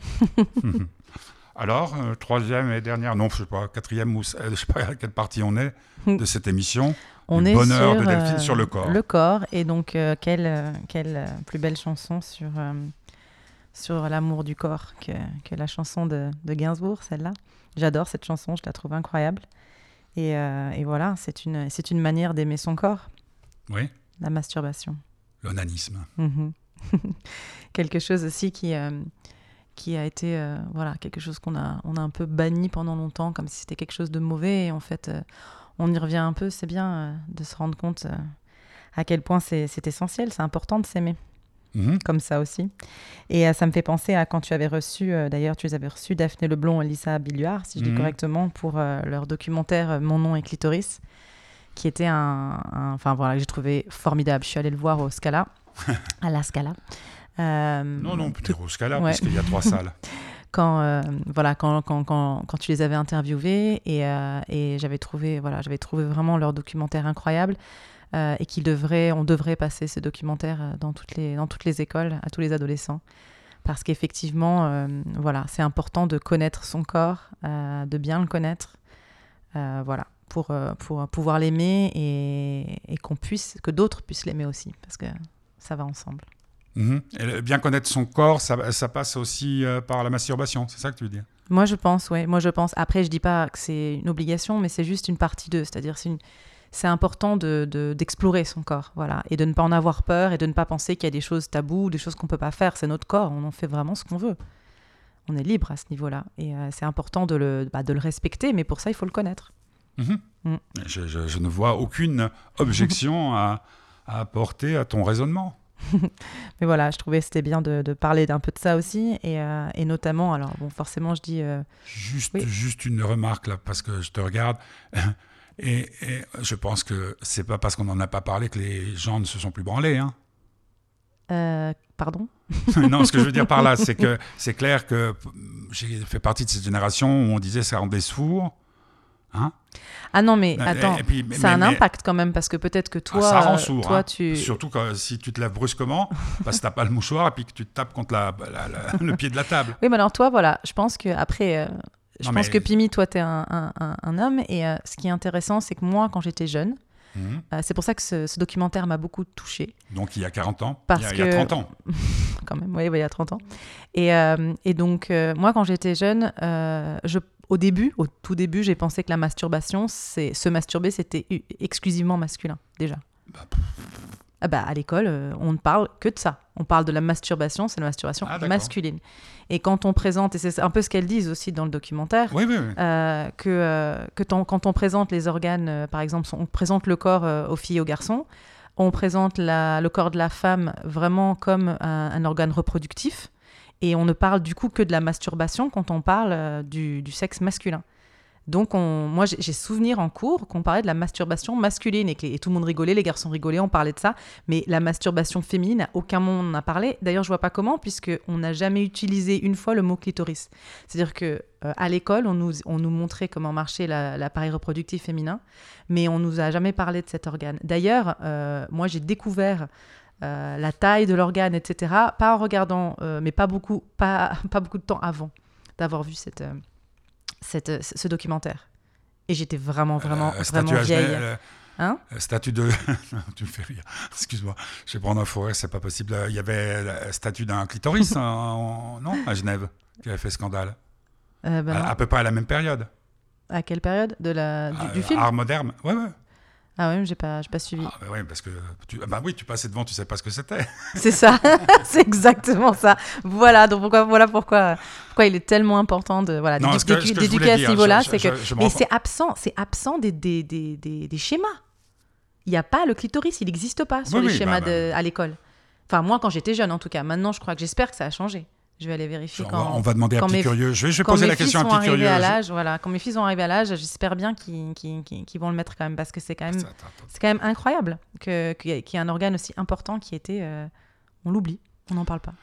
Alors, 1.56 1.96
euh, 1.96 2.16
troisième 2.16 2.72
et 2.72 2.82
dernière, 2.82 3.16
non, 3.16 3.30
je 3.30 3.38
sais 3.38 3.46
pas, 3.46 3.68
quatrième 3.68 4.16
ou 4.16 4.24
je 4.24 4.56
sais 4.56 4.66
pas 4.66 4.82
à 4.82 4.96
quelle 4.96 5.12
partie 5.12 5.44
on 5.44 5.56
est 5.58 5.76
de 6.08 6.26
cette 6.26 6.48
émission. 6.48 6.96
On 7.28 7.44
Du 7.44 7.50
est 7.50 7.54
bonheur 7.54 7.94
sur, 7.94 8.02
de 8.02 8.08
Delphine 8.08 8.40
sur 8.40 8.56
le 8.56 8.66
corps. 8.66 8.90
Le 8.90 9.04
corps. 9.04 9.46
Et 9.52 9.64
donc, 9.64 9.96
quelle, 10.22 10.74
quelle 10.88 11.28
plus 11.46 11.60
belle 11.60 11.78
chanson 11.78 12.20
sur, 12.20 12.50
sur 13.74 14.10
l'amour 14.10 14.44
du 14.44 14.56
corps 14.56 14.94
que, 15.06 15.12
que 15.48 15.54
la 15.54 15.68
chanson 15.68 16.08
de, 16.08 16.32
de 16.46 16.54
Gainsbourg, 16.56 17.04
celle-là. 17.04 17.34
J'adore 17.78 18.08
cette 18.08 18.26
chanson, 18.26 18.56
je 18.56 18.64
la 18.66 18.74
trouve 18.74 18.94
incroyable. 18.94 19.44
Et, 20.18 20.36
euh, 20.36 20.72
et 20.72 20.84
voilà, 20.86 21.16
c'est 21.18 21.46
une, 21.46 21.70
c'est 21.70 21.92
une 21.92 22.00
manière 22.00 22.34
d'aimer 22.34 22.58
son 22.58 22.76
corps, 22.76 23.10
Oui, 23.70 23.90
la 24.22 24.30
masturbation. 24.30 24.96
l'onanisme. 25.44 26.06
Mhm. 26.18 26.54
quelque 27.74 28.00
chose 28.00 28.24
aussi 28.24 28.52
qui, 28.52 28.74
euh, 28.74 29.02
qui 29.76 29.98
a 29.98 30.06
été 30.06 30.38
euh, 30.38 30.58
voilà, 30.74 30.96
quelque 30.96 31.20
chose 31.20 31.40
qu'on 31.40 31.56
a, 31.56 31.82
on 31.84 31.96
a 31.98 32.02
un 32.02 32.10
peu 32.10 32.26
banni 32.26 32.70
pendant 32.70 32.96
longtemps, 32.96 33.34
comme 33.34 33.48
si 33.48 33.58
c'était 33.62 33.76
quelque 33.76 33.92
chose 33.92 34.12
de 34.12 34.20
mauvais. 34.20 34.68
Et 34.68 34.72
en 34.72 34.80
fait, 34.80 35.12
on 35.80 35.94
y 35.94 35.98
revient 35.98 36.18
un 36.18 36.34
peu. 36.34 36.50
C'est 36.50 36.68
bien 36.68 37.20
de 37.28 37.44
se 37.44 37.56
rendre 37.56 37.78
compte 37.78 38.08
à 38.96 39.04
quel 39.04 39.22
point 39.22 39.42
c'est 39.42 39.88
essentiel, 39.88 40.32
c'est 40.32 40.42
important 40.42 40.80
de 40.80 40.86
s'aimer, 40.86 41.16
Mhm. 41.76 42.00
comme 42.06 42.20
ça 42.20 42.40
aussi. 42.40 42.70
Et 43.30 43.48
euh, 43.48 43.54
ça 43.54 43.66
me 43.68 43.72
fait 43.72 43.82
penser 43.82 44.16
à 44.16 44.26
quand 44.26 44.42
tu 44.42 44.54
avais 44.54 44.68
reçu, 44.68 45.12
euh, 45.14 45.30
d'ailleurs, 45.30 45.56
tu 45.56 45.68
les 45.68 45.74
avais 45.74 45.88
reçus, 45.88 46.16
Daphné 46.16 46.48
Leblond 46.48 46.82
et 46.82 46.88
Lisa 46.88 47.20
Billuard, 47.20 47.66
si 47.66 47.80
je 47.80 47.84
dis 47.84 47.90
Mhm. 47.92 47.98
correctement, 47.98 48.50
pour 48.50 48.74
euh, 48.78 49.02
leur 49.06 49.28
documentaire 49.28 50.00
Mon 50.02 50.18
nom 50.20 50.36
est 50.36 50.42
clitoris, 50.42 51.02
qui 51.76 51.88
était 51.88 52.06
un. 52.08 52.62
Enfin 52.94 53.14
voilà, 53.16 53.34
que 53.34 53.40
j'ai 53.40 53.46
trouvé 53.46 53.86
formidable. 53.90 54.44
Je 54.44 54.50
suis 54.50 54.60
allée 54.60 54.70
le 54.70 54.78
voir 54.78 55.00
au 55.02 55.10
Scala, 55.10 55.48
à 56.22 56.30
la 56.30 56.42
Scala. 56.44 56.74
Non, 57.38 58.16
non, 58.16 58.32
peut 58.32 58.54
au 58.64 58.70
Scala, 58.70 59.00
Ouais. 59.02 59.10
puisqu'il 59.12 59.34
y 59.34 59.38
a 59.38 59.44
trois 59.44 59.62
salles. 59.74 59.92
quand 60.52 61.02
voilà 61.26 61.54
quand, 61.56 61.82
quand, 61.82 62.06
quand, 62.06 62.44
quand 62.48 62.58
tu 62.58 62.72
les 62.72 62.82
avais 62.82 62.96
interviewés 62.96 63.82
et, 63.86 64.04
et 64.48 64.78
j'avais 64.80 64.98
trouvé 64.98 65.42
voilà 65.42 65.62
j'avais 65.62 65.78
trouvé 65.78 66.06
vraiment 66.06 66.38
leur 66.38 66.54
documentaire 66.54 67.06
incroyable 67.08 67.56
euh, 68.16 68.36
et 68.40 68.46
qu'il 68.46 68.64
devrait 68.64 69.12
on 69.12 69.24
devrait 69.24 69.56
passer 69.56 69.88
ce 69.88 70.00
documentaire 70.00 70.62
euh, 70.62 70.74
dans 70.80 70.94
toutes 70.94 71.16
les 71.16 71.36
dans 71.36 71.48
toutes 71.48 71.66
les 71.66 71.82
écoles 71.82 72.20
à 72.24 72.30
tous 72.30 72.42
les 72.42 72.54
adolescents 72.54 73.02
parce 73.64 73.84
qu'effectivement 73.84 74.66
euh, 74.66 74.88
voilà 75.16 75.46
c'est 75.48 75.62
important 75.62 76.08
de 76.08 76.18
connaître 76.18 76.64
son 76.64 76.84
corps 76.84 77.30
euh, 77.44 77.86
de 77.86 77.98
bien 77.98 78.20
le 78.20 78.28
connaître 78.28 78.78
voilà 79.54 80.08
pour 80.28 80.52
pour 80.80 81.08
pouvoir 81.08 81.40
l'aimer 81.40 81.90
et, 81.96 82.94
et 82.94 82.98
qu'on 82.98 83.16
puisse 83.16 83.56
que 83.64 83.72
d'autres 83.72 84.02
puissent 84.02 84.26
l'aimer 84.26 84.46
aussi 84.46 84.74
parce 84.82 84.98
que 84.98 85.06
ça 85.60 85.76
va 85.76 85.86
ensemble 85.86 86.26
Mhm. 86.78 87.02
Et 87.22 87.42
bien 87.42 87.58
connaître 87.60 87.88
son 87.88 88.06
corps, 88.06 88.42
ça, 88.42 88.74
ça 88.74 88.90
passe 88.90 89.16
aussi 89.16 89.64
par 89.88 90.04
la 90.04 90.10
masturbation, 90.10 90.68
c'est 90.68 90.78
ça 90.78 90.92
que 90.92 90.98
tu 90.98 91.06
veux 91.06 91.10
dire? 91.10 91.24
Moi, 91.50 91.66
je 91.66 91.76
pense, 91.76 92.10
oui. 92.10 92.26
Moi, 92.26 92.40
je 92.40 92.50
pense. 92.50 92.74
Après, 92.76 93.04
je 93.04 93.10
dis 93.10 93.20
pas 93.20 93.50
que 93.50 93.60
c'est 93.60 93.96
une 93.96 94.10
obligation, 94.10 94.60
mais 94.60 94.70
c'est 94.70 94.84
juste 94.84 95.08
une 95.08 95.18
partie 95.18 95.50
d'eux. 95.50 95.64
C'est-à-dire, 95.64 95.98
c'est 95.98 96.10
une... 96.10 96.18
c'est 96.76 96.88
important 96.88 97.38
de, 97.38 97.68
de- 97.70 97.96
d'explorer 97.98 98.44
son 98.44 98.62
corps, 98.64 98.92
voilà, 98.96 99.24
et 99.30 99.38
de 99.38 99.46
ne 99.46 99.54
pas 99.54 99.64
en 99.64 99.72
avoir 99.72 100.04
peur 100.04 100.32
et 100.34 100.38
de 100.38 100.46
ne 100.46 100.54
pas 100.54 100.66
penser 100.66 100.96
qu'il 100.96 101.08
y 101.08 101.08
a 101.08 101.12
des 101.12 101.22
choses 101.22 101.50
taboues, 101.50 101.90
des 101.90 101.98
choses 101.98 102.16
qu'on 102.16 102.28
peut 102.28 102.38
pas 102.38 102.52
faire. 102.52 102.78
C'est 102.78 102.88
notre 102.88 103.08
corps. 103.08 103.32
On 103.32 103.44
en 103.44 103.52
fait 103.52 103.68
vraiment 103.68 103.96
ce 103.96 104.04
qu'on 104.04 104.18
veut. 104.18 104.36
On 105.30 105.36
est 105.38 105.44
libre 105.44 105.72
à 105.72 105.78
ce 105.78 105.86
niveau-là, 105.90 106.24
et 106.38 106.56
euh, 106.56 106.70
c'est 106.72 106.86
important 106.86 107.26
de 107.26 107.36
le, 107.36 107.68
bah, 107.74 107.82
de 107.82 107.94
le 107.94 108.00
respecter. 108.00 108.54
Mais 108.54 108.64
pour 108.64 108.80
ça, 108.80 108.90
il 108.92 108.94
faut 108.94 109.06
le 109.06 109.12
connaître. 109.12 109.54
Mhm. 109.98 110.20
Mm. 110.44 110.56
je, 110.86 111.08
je- 111.08 111.28
je 111.28 111.40
ne 111.40 111.48
vois 111.48 111.78
aucune 111.78 112.30
objection 112.60 113.34
à, 113.36 113.64
à 114.06 114.20
apporter 114.20 114.76
à 114.78 114.86
ton 114.86 115.04
raisonnement. 115.04 115.58
Mais 115.94 116.66
voilà, 116.68 116.92
je 116.92 116.98
trouvais 116.98 117.20
que 117.20 117.26
c'était 117.26 117.42
bien 117.42 117.62
de, 117.62 117.82
de 117.82 117.94
parler 117.94 118.26
d'un 118.26 118.40
peu 118.40 118.52
de 118.52 118.60
ça 118.60 118.76
aussi, 118.76 119.18
et, 119.24 119.40
euh, 119.42 119.68
et 119.74 119.86
notamment, 119.86 120.34
alors 120.34 120.52
bon, 120.60 120.70
forcément, 120.70 121.16
je 121.16 121.22
dis. 121.22 121.42
euh, 121.42 121.64
Juste, 121.86 122.34
Oui. 122.34 122.42
juste 122.46 122.86
une 122.86 123.02
remarque 123.02 123.48
là, 123.48 123.58
parce 123.64 123.82
que 123.82 124.02
je 124.02 124.12
te 124.12 124.20
regarde. 124.22 124.58
Et, 125.60 125.90
et 126.02 126.22
je 126.42 126.56
pense 126.56 126.84
que 126.84 127.16
c'est 127.22 127.44
pas 127.46 127.58
parce 127.58 127.76
qu'on 127.76 127.86
n'en 127.86 128.00
a 128.00 128.08
pas 128.08 128.22
parlé 128.22 128.50
que 128.50 128.60
les 128.60 128.96
gens 128.96 129.20
ne 129.20 129.26
se 129.26 129.40
sont 129.40 129.52
plus 129.52 129.64
branlés. 129.64 129.98
Hein. 129.98 130.14
Euh, 131.32 131.74
pardon? 131.98 132.28
Non, 132.78 133.04
ce 133.06 133.12
que 133.12 133.20
je 133.20 133.24
veux 133.26 133.32
dire 133.32 133.48
par 133.48 133.64
là, 133.64 133.76
c'est 133.78 133.96
que 133.96 134.18
c'est 134.38 134.54
clair 134.54 134.86
que 134.86 135.16
j'ai 135.72 135.98
fait 136.06 136.20
partie 136.20 136.46
de 136.46 136.50
cette 136.50 136.64
génération 136.64 137.08
où 137.08 137.36
on 137.36 137.40
disait 137.40 137.64
ça 137.64 137.80
rendait 137.80 138.02
sourd. 138.02 138.54
Hein 139.34 139.52
Ah 140.14 140.22
non, 140.22 140.38
mais 140.38 140.54
Et- 140.54 140.62
attends, 140.62 140.96
et 140.98 141.04
puis- 141.04 141.24
mais- 141.24 141.36
ça 141.36 141.50
a 141.52 141.54
un 141.56 141.58
mais- 141.58 141.66
impact 141.66 142.02
quand 142.06 142.14
même 142.14 142.32
parce 142.32 142.48
que 142.48 142.56
peut-être 142.58 142.90
que 142.90 143.00
toi, 143.00 143.22
Ah, 143.26 143.30
ça 143.32 143.40
rend 143.42 143.54
euh, 143.56 143.58
sourd. 143.58 143.86
toi 143.88 143.98
hein. 144.00 144.04
tu. 144.04 144.36
Surtout 144.38 144.70
quand, 144.70 144.94
si 144.96 145.18
tu 145.18 145.34
te 145.34 145.42
lèves 145.42 145.52
brusquement, 145.54 146.10
parce 146.44 146.58
que 146.58 146.62
t'as 146.62 146.72
pas 146.72 146.84
le 146.86 146.90
mouchoir 146.92 147.28
et 147.28 147.32
puis 147.32 147.44
que 147.46 147.52
tu 147.52 147.66
te 147.66 147.74
tapes 147.74 147.92
contre 147.94 148.14
la- 148.14 148.36
la- 148.52 148.68
la- 148.68 148.94
le 149.02 149.16
pied 149.18 149.30
de 149.30 149.36
la 149.36 149.44
table. 149.44 149.76
Oui, 149.82 149.90
mais 149.90 149.96
alors 149.96 150.12
toi, 150.12 150.30
voilà, 150.30 150.60
je 150.66 150.72
pense 150.74 150.98
que 150.98 151.10
après, 151.10 151.58
euh, 151.58 151.68
je 152.20 152.28
Non, 152.30 152.34
pense 152.34 152.46
mais- 152.48 152.52
que 152.54 152.58
Pimi, 152.60 152.90
toi, 152.90 153.06
t'es 153.08 153.20
un, 153.20 153.46
un, 153.50 153.72
un, 153.80 153.96
un 154.02 154.18
homme 154.20 154.42
et 154.50 154.66
euh, 154.66 154.76
ce 154.86 154.96
qui 154.96 155.08
est 155.08 155.12
intéressant, 155.12 155.60
c'est 155.62 155.76
que 155.76 155.84
moi, 155.86 156.10
quand 156.10 156.22
j'étais 156.22 156.48
jeune, 156.48 156.76
Mhm. 157.16 157.42
euh, 157.54 157.60
c'est 157.64 157.74
pour 157.74 157.84
ça 157.86 157.94
que 157.96 158.02
ce, 158.02 158.28
ce 158.28 158.38
documentaire 158.40 158.88
m'a 158.88 158.98
beaucoup 158.98 159.24
touchée. 159.24 159.74
Donc 159.92 160.18
il 160.18 160.22
y 160.22 160.26
a 160.26 160.32
40 160.32 160.62
ans, 160.64 160.82
Parce 160.86 161.02
il, 161.02 161.04
y 161.04 161.08
a, 161.08 161.14
il 161.14 161.20
y 161.20 161.22
a 161.22 161.26
que- 161.28 161.46
30 161.48 161.54
ans. 161.54 161.70
quand 162.46 162.56
même, 162.58 162.76
oui, 162.76 162.86
il 162.92 162.98
y 162.98 163.02
a 163.02 163.08
30 163.10 163.32
ans. 163.32 163.38
Et, 163.94 164.14
euh, 164.14 164.54
et 164.66 164.74
donc, 164.74 165.10
moi, 165.38 165.54
quand 165.54 165.64
j'étais 165.64 165.96
jeune, 165.96 166.34
je, 166.42 167.20
au 167.48 167.58
début, 167.58 167.94
au 167.98 168.06
tout 168.08 168.36
début, 168.36 168.64
j'ai 168.64 168.76
pensé 168.76 169.02
que 169.04 169.10
la 169.10 169.18
masturbation, 169.18 169.88
c'est 169.88 170.34
se 170.34 170.50
masturber, 170.50 170.92
c'était 170.92 171.26
exclusivement 171.62 172.18
masculin, 172.18 172.58
déjà. 172.80 172.98
Bah, 173.34 173.46
Ah 174.46 174.48
bah, 174.48 174.64
à 174.68 174.74
l'école, 174.76 175.06
euh, 175.08 175.34
on 175.40 175.54
ne 175.54 175.58
parle 175.58 175.88
que 176.00 176.08
de 176.08 176.20
ça. 176.20 176.40
On 176.56 176.64
parle 176.66 176.86
de 176.86 176.92
la 176.92 177.02
masturbation, 177.02 177.68
c'est 177.68 177.80
la 177.82 177.88
masturbation 177.88 178.28
Ah, 178.30 178.38
masculine. 178.48 179.00
Et 179.50 179.60
quand 179.60 179.86
on 179.86 179.92
présente, 179.94 180.36
et 180.36 180.38
c'est 180.38 180.60
un 180.62 180.70
peu 180.70 180.84
ce 180.84 180.90
qu'elles 180.90 181.08
disent 181.08 181.30
aussi 181.30 181.52
dans 181.52 181.64
le 181.66 181.72
documentaire, 181.72 182.30
Oui, 182.32 182.46
oui, 182.48 182.58
oui. 182.60 182.74
euh, 182.78 183.28
que, 183.38 183.50
euh, 183.50 184.06
que 184.14 184.22
quand 184.24 184.66
on 184.68 184.72
présente 184.74 185.12
les 185.12 185.28
organes, 185.28 185.68
euh, 185.68 185.88
par 185.88 186.02
exemple, 186.02 186.30
on 186.34 186.46
présente 186.46 186.86
le 186.86 186.96
corps 186.96 187.50
aux 187.50 187.56
filles 187.56 187.78
et 187.78 187.82
aux 187.82 187.86
garçons, 187.86 188.26
on 188.78 188.92
présente 188.92 189.40
la- 189.40 189.82
le 189.82 189.90
corps 189.90 190.12
de 190.12 190.18
la 190.20 190.30
femme 190.30 190.74
vraiment 190.84 191.34
comme 191.34 191.76
un, 191.82 192.12
un 192.14 192.26
organe 192.26 192.52
reproductif, 192.52 193.32
et 193.82 193.96
on 193.96 194.06
ne 194.06 194.14
parle 194.14 194.42
du 194.42 194.54
coup 194.54 194.70
que 194.70 194.84
de 194.84 194.92
la 194.92 195.02
masturbation 195.02 195.72
quand 195.72 195.90
on 195.90 196.02
parle 196.02 196.64
du, 196.64 197.02
du 197.02 197.12
sexe 197.12 197.42
masculin. 197.42 197.82
Donc, 198.48 198.76
on, 198.76 199.08
moi, 199.08 199.26
j'ai 199.26 199.54
souvenir 199.54 199.98
en 200.00 200.10
cours 200.10 200.48
qu'on 200.48 200.62
parlait 200.62 200.82
de 200.84 200.88
la 200.88 200.94
masturbation 200.94 201.56
masculine 201.56 202.10
et 202.10 202.16
que 202.16 202.38
tout 202.38 202.50
le 202.50 202.54
monde 202.54 202.66
rigolait, 202.66 202.94
les 202.94 203.02
garçons 203.02 203.30
rigolaient, 203.30 203.60
on 203.60 203.70
parlait 203.70 203.92
de 203.94 204.00
ça. 204.00 204.14
Mais 204.48 204.64
la 204.68 204.80
masturbation 204.80 205.42
féminine, 205.42 205.82
à 205.82 205.90
aucun 205.94 206.20
moment 206.20 206.48
on 206.48 206.54
a 206.54 206.62
parlé. 206.62 206.98
D'ailleurs, 207.02 207.24
je 207.24 207.30
vois 207.30 207.40
pas 207.40 207.50
comment, 207.50 207.78
puisque 207.80 208.12
on 208.28 208.38
n'a 208.38 208.54
jamais 208.54 208.84
utilisé 208.84 209.44
une 209.44 209.56
fois 209.56 209.74
le 209.74 209.82
mot 209.82 209.96
clitoris. 209.96 210.50
C'est-à-dire 210.88 211.14
que 211.14 211.42
euh, 211.66 211.74
à 211.76 211.90
l'école, 211.90 212.28
on 212.28 212.34
nous, 212.36 212.52
on 212.66 212.78
nous 212.78 212.92
montrait 212.92 213.28
comment 213.28 213.52
marchait 213.52 213.88
la- 213.88 214.18
l'appareil 214.18 214.52
reproductif 214.52 215.04
féminin, 215.04 215.40
mais 215.90 216.08
on 216.08 216.20
nous 216.20 216.40
a 216.40 216.52
jamais 216.52 216.72
parlé 216.72 217.02
de 217.02 217.10
cet 217.10 217.26
organe. 217.26 217.58
D'ailleurs, 217.64 218.16
euh, 218.22 218.66
moi, 218.70 218.88
j'ai 218.88 219.00
découvert 219.00 219.68
euh, 220.24 220.58
la 220.58 220.72
taille 220.72 221.08
de 221.08 221.16
l'organe, 221.16 221.56
etc. 221.56 221.94
Pas 222.20 222.36
en 222.36 222.38
regardant, 222.38 222.96
mais 223.22 223.32
pas 223.32 223.48
beaucoup, 223.48 223.84
pas, 223.98 224.34
pas 224.52 224.60
beaucoup 224.60 224.78
de 224.78 224.84
temps 224.84 225.00
avant 225.00 225.32
d'avoir 225.80 226.04
vu 226.04 226.14
cette, 226.14 226.44
cette, 227.42 227.70
euh, 227.70 227.80
ce 227.82 228.08
documentaire. 228.08 228.68
Et 229.28 229.34
j'étais 229.34 229.58
vraiment, 229.58 229.98
vraiment, 229.98 230.34
Euh, 230.34 230.42
vraiment 230.44 230.72
vieille. 230.82 231.06
Genève, 231.06 231.20
euh, 231.22 231.36
Hein 231.78 231.98
statut 232.20 232.54
de. 232.54 232.70
tu 233.36 233.44
me 233.44 233.50
fais 233.50 233.64
rire. 233.64 233.84
Excuse-moi. 234.14 234.56
Je 234.86 234.94
vais 234.94 235.00
prendre 235.02 235.20
un 235.20 235.26
fou 235.26 235.42
rire, 235.42 235.56
c'est 235.56 235.68
pas 235.68 235.82
possible. 235.82 236.14
Euh, 236.14 236.30
Il 236.30 236.36
y 236.36 236.40
avait 236.40 236.82
le 237.06 237.12
statut 237.12 237.46
d'un 237.46 237.66
clitoris, 237.66 238.16
hein, 238.16 238.22
en- 238.22 239.02
non 239.02 239.18
À 239.28 239.34
Genève, 239.34 239.68
qui 240.02 240.08
avait 240.10 240.18
fait 240.18 240.30
scandale. 240.30 240.76
Euh, 241.46 241.62
ben 241.62 241.76
à, 241.76 241.90
à 241.90 241.96
peu 241.96 242.06
près 242.06 242.20
à 242.20 242.24
la 242.24 242.32
même 242.32 242.46
période. 242.46 242.88
À 243.50 243.62
quelle 243.62 243.82
période 243.82 244.16
de 244.22 244.30
la, 244.32 244.72
du, 244.72 244.88
du 244.94 245.04
film 245.04 245.20
Art 245.20 245.34
moderne. 245.34 245.74
Ouais, 245.84 245.94
ouais. 245.94 246.08
Ah 246.78 246.90
ouais, 246.90 247.06
j'ai 247.06 247.16
pas, 247.16 247.40
pas 247.50 247.60
suivi. 247.60 247.86
Ah, 247.88 247.94
bah 248.02 248.08
ouais, 248.12 248.24
parce 248.26 248.42
que 248.42 248.50
tu, 248.88 249.00
ah 249.02 249.06
bah 249.06 249.22
oui, 249.24 249.34
tu 249.34 249.46
passais 249.46 249.70
devant, 249.70 249.86
tu 249.86 249.94
sais 249.94 250.04
pas 250.04 250.18
ce 250.18 250.24
que 250.24 250.30
c'était. 250.30 250.68
C'est 250.96 251.12
ça, 251.12 251.40
c'est 251.86 252.02
exactement 252.02 252.74
ça. 252.74 252.98
Voilà, 253.24 253.68
donc 253.68 253.80
pourquoi, 253.82 254.04
voilà 254.04 254.28
pourquoi, 254.28 254.76
pourquoi 255.08 255.26
il 255.26 255.36
est 255.36 255.46
tellement 255.46 255.80
important 255.80 256.22
de 256.22 256.38
voilà 256.38 256.60
d'éduquer 256.60 257.52
à 257.52 257.58
ce 257.58 257.70
niveau-là, 257.70 258.02
c'est 258.04 258.20
que 258.20 258.36
je 258.36 258.56
mais 258.56 258.70
c'est 258.70 258.92
absent, 258.92 259.34
c'est 259.38 259.54
absent 259.56 260.00
des, 260.00 260.12
des, 260.12 260.44
des, 260.44 260.76
des, 260.76 261.08
des 261.08 261.18
schémas. 261.18 261.48
Il 262.46 262.52
n'y 262.52 262.58
a 262.58 262.64
pas 262.64 262.86
le 262.86 262.94
clitoris, 262.94 263.40
il 263.42 263.46
n'existe 263.46 263.86
pas 263.86 264.04
sur 264.06 264.18
Oui, 264.18 264.26
les 264.26 264.32
oui, 264.32 264.38
schémas 264.38 264.60
bah, 264.60 264.68
de, 264.68 264.92
à 264.94 265.02
l'école. 265.02 265.36
Enfin 265.90 266.02
moi 266.02 266.20
quand 266.20 266.30
j'étais 266.30 266.54
jeune 266.54 266.72
en 266.72 266.80
tout 266.80 266.90
cas. 266.90 267.04
Maintenant 267.04 267.32
je 267.32 267.40
crois 267.40 267.56
que 267.56 267.62
j'espère 267.62 267.90
que 267.90 267.96
ça 267.96 268.06
a 268.06 268.12
changé. 268.12 268.48
Je 268.80 268.88
vais 268.88 268.94
aller 268.94 269.08
vérifier 269.08 269.46
on, 269.46 269.50
quand. 269.50 269.64
va, 269.64 269.72
on 269.76 269.80
va 269.82 269.94
demander 269.94 270.18
à 270.18 270.22
petit 270.22 270.34
mes- 270.34 270.42
curieux. 270.42 270.74
Je 270.74 270.88
vais, 270.88 270.92
je 270.92 270.98
vais 270.98 271.04
quand 271.06 271.14
poser 271.14 271.28
la 271.28 271.36
question 271.38 271.62
à 271.62 271.64
petit 271.66 271.86
curieux. 271.86 272.08
à 272.08 272.20
l'âge, 272.20 272.52
voilà, 272.52 272.78
quand 272.78 272.90
mes 272.90 273.00
fils 273.00 273.16
vont 273.16 273.24
arriver 273.24 273.44
à 273.44 273.48
l'âge, 273.48 273.70
j'espère 273.70 274.16
bien 274.18 274.34
qu'ils 274.36 274.74
vont 275.40 275.50
le 275.50 275.56
mettre 275.56 275.76
quand 275.78 275.86
même 275.86 275.96
parce 275.96 276.12
que 276.12 276.20
c'est 276.20 276.36
quand 276.36 276.46
même 276.46 276.56
Attends, 276.58 276.68
attends. 276.70 277.06
c'est 277.08 277.20
quand 277.22 277.28
même 277.30 277.40
incroyable 277.42 277.98
que- 278.20 278.54
qu'il 278.54 278.72
y, 278.72 278.74
ait- 278.74 278.98
un 279.00 279.08
organe 279.10 279.36
aussi 279.36 279.54
important 279.58 280.00
qui 280.00 280.14
était. 280.16 280.40
euh, 280.42 280.68
on 281.24 281.32
l'oublie, 281.32 281.60
on 281.92 281.96
n'en 281.96 282.06
parle 282.06 282.20
pas. 282.20 282.34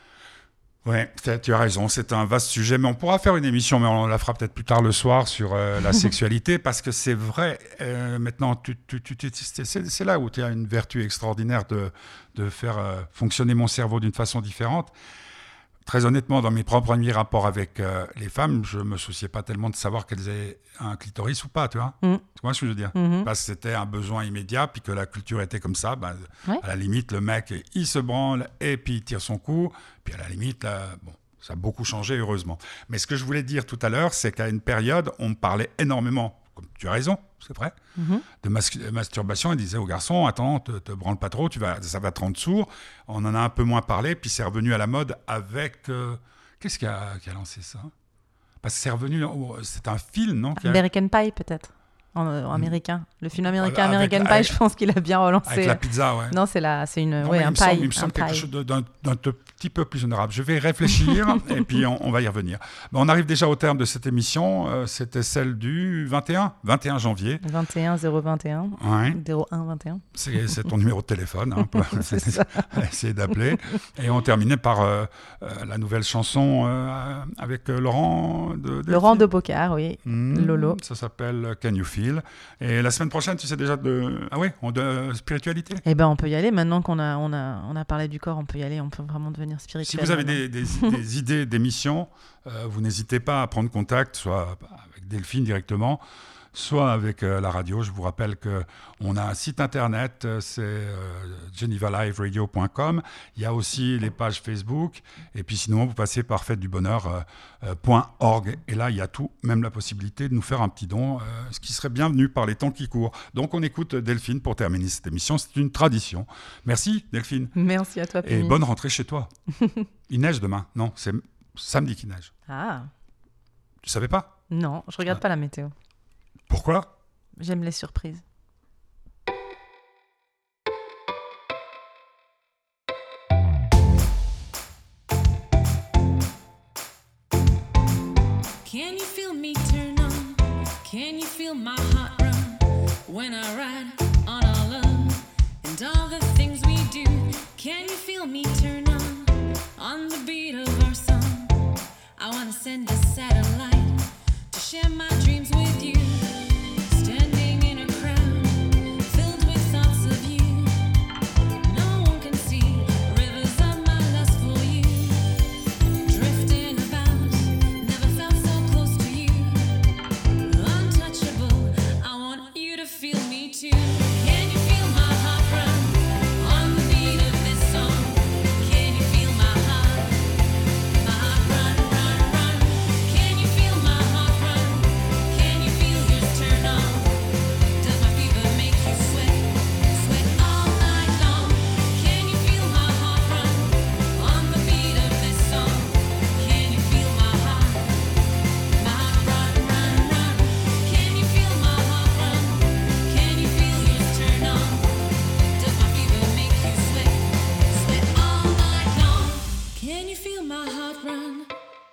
Ouais, 0.84 1.12
tu 1.42 1.54
as 1.54 1.58
raison, 1.58 1.86
c'est 1.86 2.12
un 2.12 2.24
vaste 2.24 2.48
sujet, 2.48 2.76
mais 2.76 2.88
on 2.88 2.94
pourra 2.94 3.20
faire 3.20 3.36
une 3.36 3.44
émission, 3.44 3.78
mais 3.78 3.86
on 3.86 4.08
la 4.08 4.18
fera 4.18 4.34
peut-être 4.34 4.52
plus 4.52 4.64
tard 4.64 4.82
le 4.82 4.90
soir 4.90 5.28
sur 5.28 5.52
euh, 5.54 5.80
la 5.80 5.92
sexualité, 5.92 6.58
parce 6.58 6.82
que 6.82 6.90
c'est 6.90 7.14
vrai, 7.14 7.60
euh, 7.80 8.18
maintenant, 8.18 8.56
tu, 8.56 8.76
tu, 8.88 9.00
tu- 9.00 9.16
tu- 9.16 9.30
c'est 9.32 9.64
c'est 9.64 10.04
là 10.04 10.18
où 10.18 10.28
tu 10.28 10.42
as 10.42 10.48
une 10.48 10.66
vertu 10.66 11.04
extraordinaire 11.04 11.64
de, 11.66 11.92
de 12.34 12.48
faire 12.50 12.78
euh, 12.78 13.00
fonctionner 13.12 13.54
mon 13.54 13.68
cerveau 13.68 14.00
d'une 14.00 14.12
façon 14.12 14.40
différente. 14.40 14.88
Très 15.86 16.04
honnêtement, 16.04 16.40
dans 16.40 16.50
mes 16.50 16.64
propres 16.64 16.86
premiers 16.86 17.12
rapports 17.12 17.46
avec 17.46 17.80
euh, 17.80 18.06
les 18.16 18.28
femmes, 18.28 18.64
je 18.64 18.78
me 18.78 18.96
souciais 18.96 19.28
pas 19.28 19.42
tellement 19.42 19.70
de 19.70 19.76
savoir 19.76 20.06
qu'elles 20.06 20.28
avaient 20.28 20.58
un 20.80 20.96
clitoris 20.96 21.42
ou 21.44 21.48
pas, 21.48 21.68
tu 21.68 21.78
vois. 21.78 21.94
Mm. 22.02 22.16
Tu 22.16 22.42
vois 22.42 22.54
ce 22.54 22.60
que 22.60 22.66
je 22.66 22.70
veux 22.70 22.76
dire? 22.76 22.90
Mhm. 22.94 23.24
Parce 23.24 23.40
que 23.40 23.46
c'était 23.46 23.74
un 23.74 23.86
besoin 23.86 24.24
immédiat, 24.24 24.66
puis 24.68 24.80
que 24.80 24.92
la 24.92 25.06
culture 25.06 25.40
était 25.40 25.60
comme 25.60 25.74
ça. 25.74 25.96
Ouais. 26.48 26.54
À 26.62 26.68
la 26.68 26.76
limite, 26.76 27.12
le 27.12 27.20
mec, 27.20 27.52
il 27.74 27.86
se 27.86 27.98
branle 27.98 28.48
et 28.60 28.76
puis 28.76 28.94
il 28.94 29.02
tire 29.02 29.20
son 29.20 29.38
coup. 29.38 29.72
Puis 30.04 30.14
à 30.14 30.18
la 30.18 30.28
limite, 30.28 30.64
là, 30.64 30.80
bon, 31.02 31.12
ça 31.40 31.54
a 31.54 31.56
beaucoup 31.56 31.84
changé, 31.84 32.16
heureusement. 32.16 32.58
Mais 32.88 32.98
ce 32.98 33.06
que 33.06 33.16
je 33.16 33.24
voulais 33.24 33.42
dire 33.42 33.66
tout 33.66 33.78
à 33.82 33.88
l'heure, 33.88 34.14
c'est 34.14 34.32
qu'à 34.32 34.48
une 34.48 34.60
période, 34.60 35.10
on 35.18 35.34
parlait 35.34 35.70
énormément, 35.78 36.40
comme 36.54 36.66
tu 36.78 36.86
as 36.88 36.92
raison, 36.92 37.16
c'est 37.46 37.56
vrai, 37.56 37.72
Mhm. 37.96 38.20
de 38.42 38.48
mas- 38.48 38.76
de 38.78 38.90
masturbation. 38.90 39.52
Il 39.52 39.56
disait 39.56 39.78
aux 39.78 39.86
garçons, 39.86 40.26
attends, 40.26 40.60
te, 40.60 40.72
te 40.72 40.92
branle 40.92 41.16
pas 41.18 41.28
trop, 41.30 41.48
tu 41.48 41.58
vas, 41.58 41.80
ça 41.82 41.98
va 41.98 42.12
te 42.12 42.20
rendre 42.20 42.36
sourd. 42.36 42.68
On 43.08 43.24
en 43.24 43.34
a 43.34 43.40
un 43.40 43.48
peu 43.48 43.64
moins 43.64 43.82
parlé, 43.82 44.14
puis 44.14 44.28
c'est 44.30 44.44
revenu 44.44 44.74
à 44.74 44.78
la 44.78 44.86
mode 44.86 45.16
avec... 45.26 45.88
euh, 45.88 46.16
Qu'est-ce 46.60 46.78
qui 46.78 46.86
a, 46.86 47.18
qui 47.20 47.28
a 47.30 47.32
lancé 47.34 47.60
ça? 47.62 47.80
Parce 48.60 48.74
que 48.76 48.80
c'est 48.80 48.90
revenu... 48.90 49.24
oh, 49.24 49.56
C'est 49.62 49.88
un 49.88 49.98
film, 49.98 50.38
non? 50.38 50.54
A- 50.62 50.68
American 50.68 51.08
Pie 51.08 51.32
peut-être, 51.32 51.72
en, 52.14 52.26
en 52.26 52.52
américain. 52.52 53.04
Le 53.20 53.28
film 53.28 53.46
américain 53.46 53.84
Avec- 53.84 53.94
American 54.12 54.26
avec- 54.26 54.46
Pie, 54.46 54.52
je 54.52 54.58
pense 54.58 54.74
qu'il 54.74 54.90
a 54.90 55.00
bien 55.00 55.18
relancé. 55.18 55.50
Avec 55.52 55.66
la 55.66 55.74
pizza, 55.76 56.16
ouais. 56.16 56.24
Non, 56.34 56.46
c'est 56.46 56.60
la, 56.60 56.86
c'est 56.86 57.02
une, 57.02 57.22
Non, 57.22 57.28
ouais, 57.30 57.42
un 57.42 57.54
semble, 57.54 57.70
pie, 57.70 57.76
il 57.80 57.84
me 57.84 57.88
un 57.88 57.90
semble 57.92 58.12
quelque 58.12 58.30
pie. 58.32 58.38
chose 58.38 58.50
de- 58.50 58.62
d'un 58.62 58.82
petit 58.82 59.70
peu 59.70 59.84
plus 59.84 60.04
honorable. 60.04 60.32
Je 60.32 60.42
vais 60.42 60.58
réfléchir 60.58 61.26
et 61.48 61.60
puis 61.62 61.86
on, 61.86 62.04
on 62.06 62.10
va 62.10 62.20
y 62.20 62.28
revenir. 62.28 62.58
Bon, 62.90 63.04
on 63.04 63.08
arrive 63.08 63.26
déjà 63.26 63.48
au 63.48 63.56
terme 63.56 63.78
de 63.78 63.84
cette 63.84 64.06
émission. 64.06 64.68
Euh, 64.68 64.86
C'était 64.86 65.22
celle 65.22 65.56
du 65.56 66.04
21, 66.06 66.52
21 66.64 66.98
janvier. 66.98 67.40
21 67.44 67.96
021 67.96 68.70
Ouais. 68.84 69.14
01 69.26 69.64
21. 69.64 69.98
C'est 70.14 70.64
ton 70.68 70.76
numéro 70.78 71.00
de 71.00 71.06
téléphone. 71.06 71.54
hein, 71.56 71.64
pour- 71.70 71.82
essayer 72.92 73.12
d'appeler. 73.14 73.56
Et 74.02 74.10
on 74.10 74.20
terminait 74.20 74.56
par 74.56 74.80
euh, 74.80 75.04
euh, 75.42 75.48
la 75.66 75.78
nouvelle 75.78 76.02
chanson 76.02 76.64
euh, 76.66 77.20
avec 77.38 77.68
euh, 77.70 77.80
Laurent 77.80 78.52
de 78.56 78.82
Laurent 78.86 79.16
de. 79.16 79.26
Bocard, 79.26 79.72
oui. 79.74 79.98
Hmm, 80.04 80.44
Lolo. 80.44 80.76
Ça 80.82 80.94
s'appelle 80.94 81.54
Can 81.62 81.74
You 81.74 81.84
Feel? 81.84 82.01
Et 82.60 82.82
la 82.82 82.90
semaine 82.90 83.08
prochaine, 83.08 83.36
tu 83.36 83.46
sais 83.46 83.56
déjà 83.56 83.76
de. 83.76 84.20
Ah 84.30 84.38
oui, 84.38 84.48
on 84.62 84.70
de 84.72 85.12
spiritualité? 85.14 85.74
Eh 85.84 85.94
ben, 85.94 86.06
on 86.06 86.16
peut 86.16 86.28
y 86.28 86.34
aller. 86.34 86.50
Maintenant 86.50 86.82
qu'on 86.82 86.98
a, 86.98 87.16
on 87.16 87.32
a, 87.32 87.62
on 87.68 87.76
a 87.76 87.84
parlé 87.84 88.08
du 88.08 88.18
corps, 88.18 88.38
on 88.38 88.44
peut 88.44 88.58
y 88.58 88.62
aller. 88.62 88.80
On 88.80 88.90
peut 88.90 89.02
vraiment 89.02 89.30
devenir 89.30 89.60
Si 89.60 89.64
spirituel. 89.68 90.04
vous 90.04 90.10
avez 90.10 90.24
des, 90.24 90.48
des- 90.48 90.64
des 90.90 91.18
idées 91.18 91.46
d'émissions, 91.46 92.08
euh, 92.46 92.64
vous 92.68 92.80
n'hésitez 92.80 93.20
pas 93.20 93.42
à 93.42 93.46
prendre 93.46 93.70
contact, 93.70 94.16
soit 94.16 94.56
avec 94.92 95.06
Delphine 95.08 95.44
directement, 95.44 96.00
soit 96.52 96.92
avec 96.92 97.22
euh, 97.22 97.40
la 97.40 97.50
radio. 97.50 97.82
Je 97.82 97.90
vous 97.90 98.02
rappelle 98.02 98.36
que 98.36 98.62
on 99.00 99.16
a 99.16 99.22
un 99.24 99.34
site 99.34 99.60
internet, 99.60 100.24
euh, 100.24 100.40
c'est 100.40 100.62
euh, 100.62 101.24
genevaliveradio.com. 101.54 103.02
Il 103.36 103.42
y 103.42 103.46
a 103.46 103.54
aussi 103.54 103.98
les 103.98 104.10
pages 104.10 104.40
Facebook. 104.42 105.02
Et 105.34 105.42
puis 105.42 105.56
sinon, 105.56 105.86
vous 105.86 105.94
passez 105.94 106.22
par 106.22 106.44
faitedubonheur.org. 106.44 108.58
et 108.68 108.74
là, 108.74 108.90
il 108.90 108.96
y 108.96 109.00
a 109.00 109.08
tout, 109.08 109.30
même 109.42 109.62
la 109.62 109.70
possibilité 109.70 110.28
de 110.28 110.34
nous 110.34 110.42
faire 110.42 110.60
un 110.62 110.68
petit 110.68 110.86
don, 110.86 111.18
ce 111.50 111.60
qui 111.60 111.72
serait 111.72 111.88
bienvenu 111.88 112.28
par 112.28 112.46
les 112.46 112.54
temps 112.54 112.70
qui 112.70 112.88
courent. 112.88 113.12
Donc, 113.34 113.54
on 113.54 113.62
écoute 113.62 113.94
Delphine 113.94 114.40
pour 114.40 114.56
terminer 114.56 114.88
cette 114.88 115.06
émission. 115.06 115.38
C'est 115.38 115.56
une 115.56 115.70
tradition. 115.70 116.26
Merci, 116.66 117.04
Delphine. 117.12 117.48
Merci 117.54 118.00
à 118.00 118.06
toi, 118.06 118.22
Et 118.26 118.42
bonne 118.42 118.64
rentrée 118.64 118.88
chez 118.88 119.04
toi. 119.04 119.28
Il 120.10 120.20
neige 120.20 120.40
demain. 120.40 120.66
Non, 120.76 120.92
c'est 120.96 121.12
samedi 121.54 121.94
qu'il 121.96 122.08
neige. 122.08 122.32
Ah, 122.48 122.84
Tu 123.82 123.90
savais 123.90 124.08
pas? 124.08 124.38
Non, 124.50 124.84
je 124.88 124.96
regarde 124.98 125.18
Ah. 125.18 125.22
pas 125.22 125.28
la 125.28 125.36
météo. 125.36 125.68
Pourquoi? 126.52 126.82
J'aime 127.40 127.64
les 127.64 127.72
surprises. 127.72 128.22
Can 138.66 138.92
you 138.92 139.00
feel 139.00 139.32
me 139.32 139.54
turn 139.54 139.98
on? 139.98 140.36
Can 140.84 141.18
you 141.18 141.24
feel 141.24 141.54
my 141.54 141.74
heart 141.94 142.12
run 142.20 142.58
when 143.08 143.32
I 143.32 143.56
ride 143.56 143.86
on 144.28 144.44
our 144.44 144.68
love 144.68 145.24
and 145.64 145.82
all 145.82 146.08
the 146.08 146.20
things 146.36 146.60
we 146.66 146.76
do? 146.90 147.04
Can 147.56 147.84
you 147.84 147.96
feel 147.96 148.12
feel 148.22 148.26
me 148.26 148.44
turn 148.60 148.86
on? 148.88 149.54
On 149.78 150.08
the 150.08 150.22
beat 150.26 150.54
of 150.54 150.84
our 150.84 150.94
song. 150.94 151.48
I 152.18 152.30
wanna 152.30 152.52
send 152.52 152.90
a 152.90 152.96
satellite 153.16 153.98
to 154.52 154.60
share 154.60 154.90
my 154.90 155.08
dreams 155.24 155.50
with 155.50 155.82
you. 155.82 156.01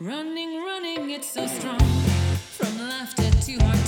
Running, 0.02 0.64
running, 0.64 1.10
it's 1.10 1.28
so 1.28 1.46
strong. 1.46 1.78
From 1.78 2.88
laughter 2.88 3.30
to 3.32 3.64
heart. 3.66 3.79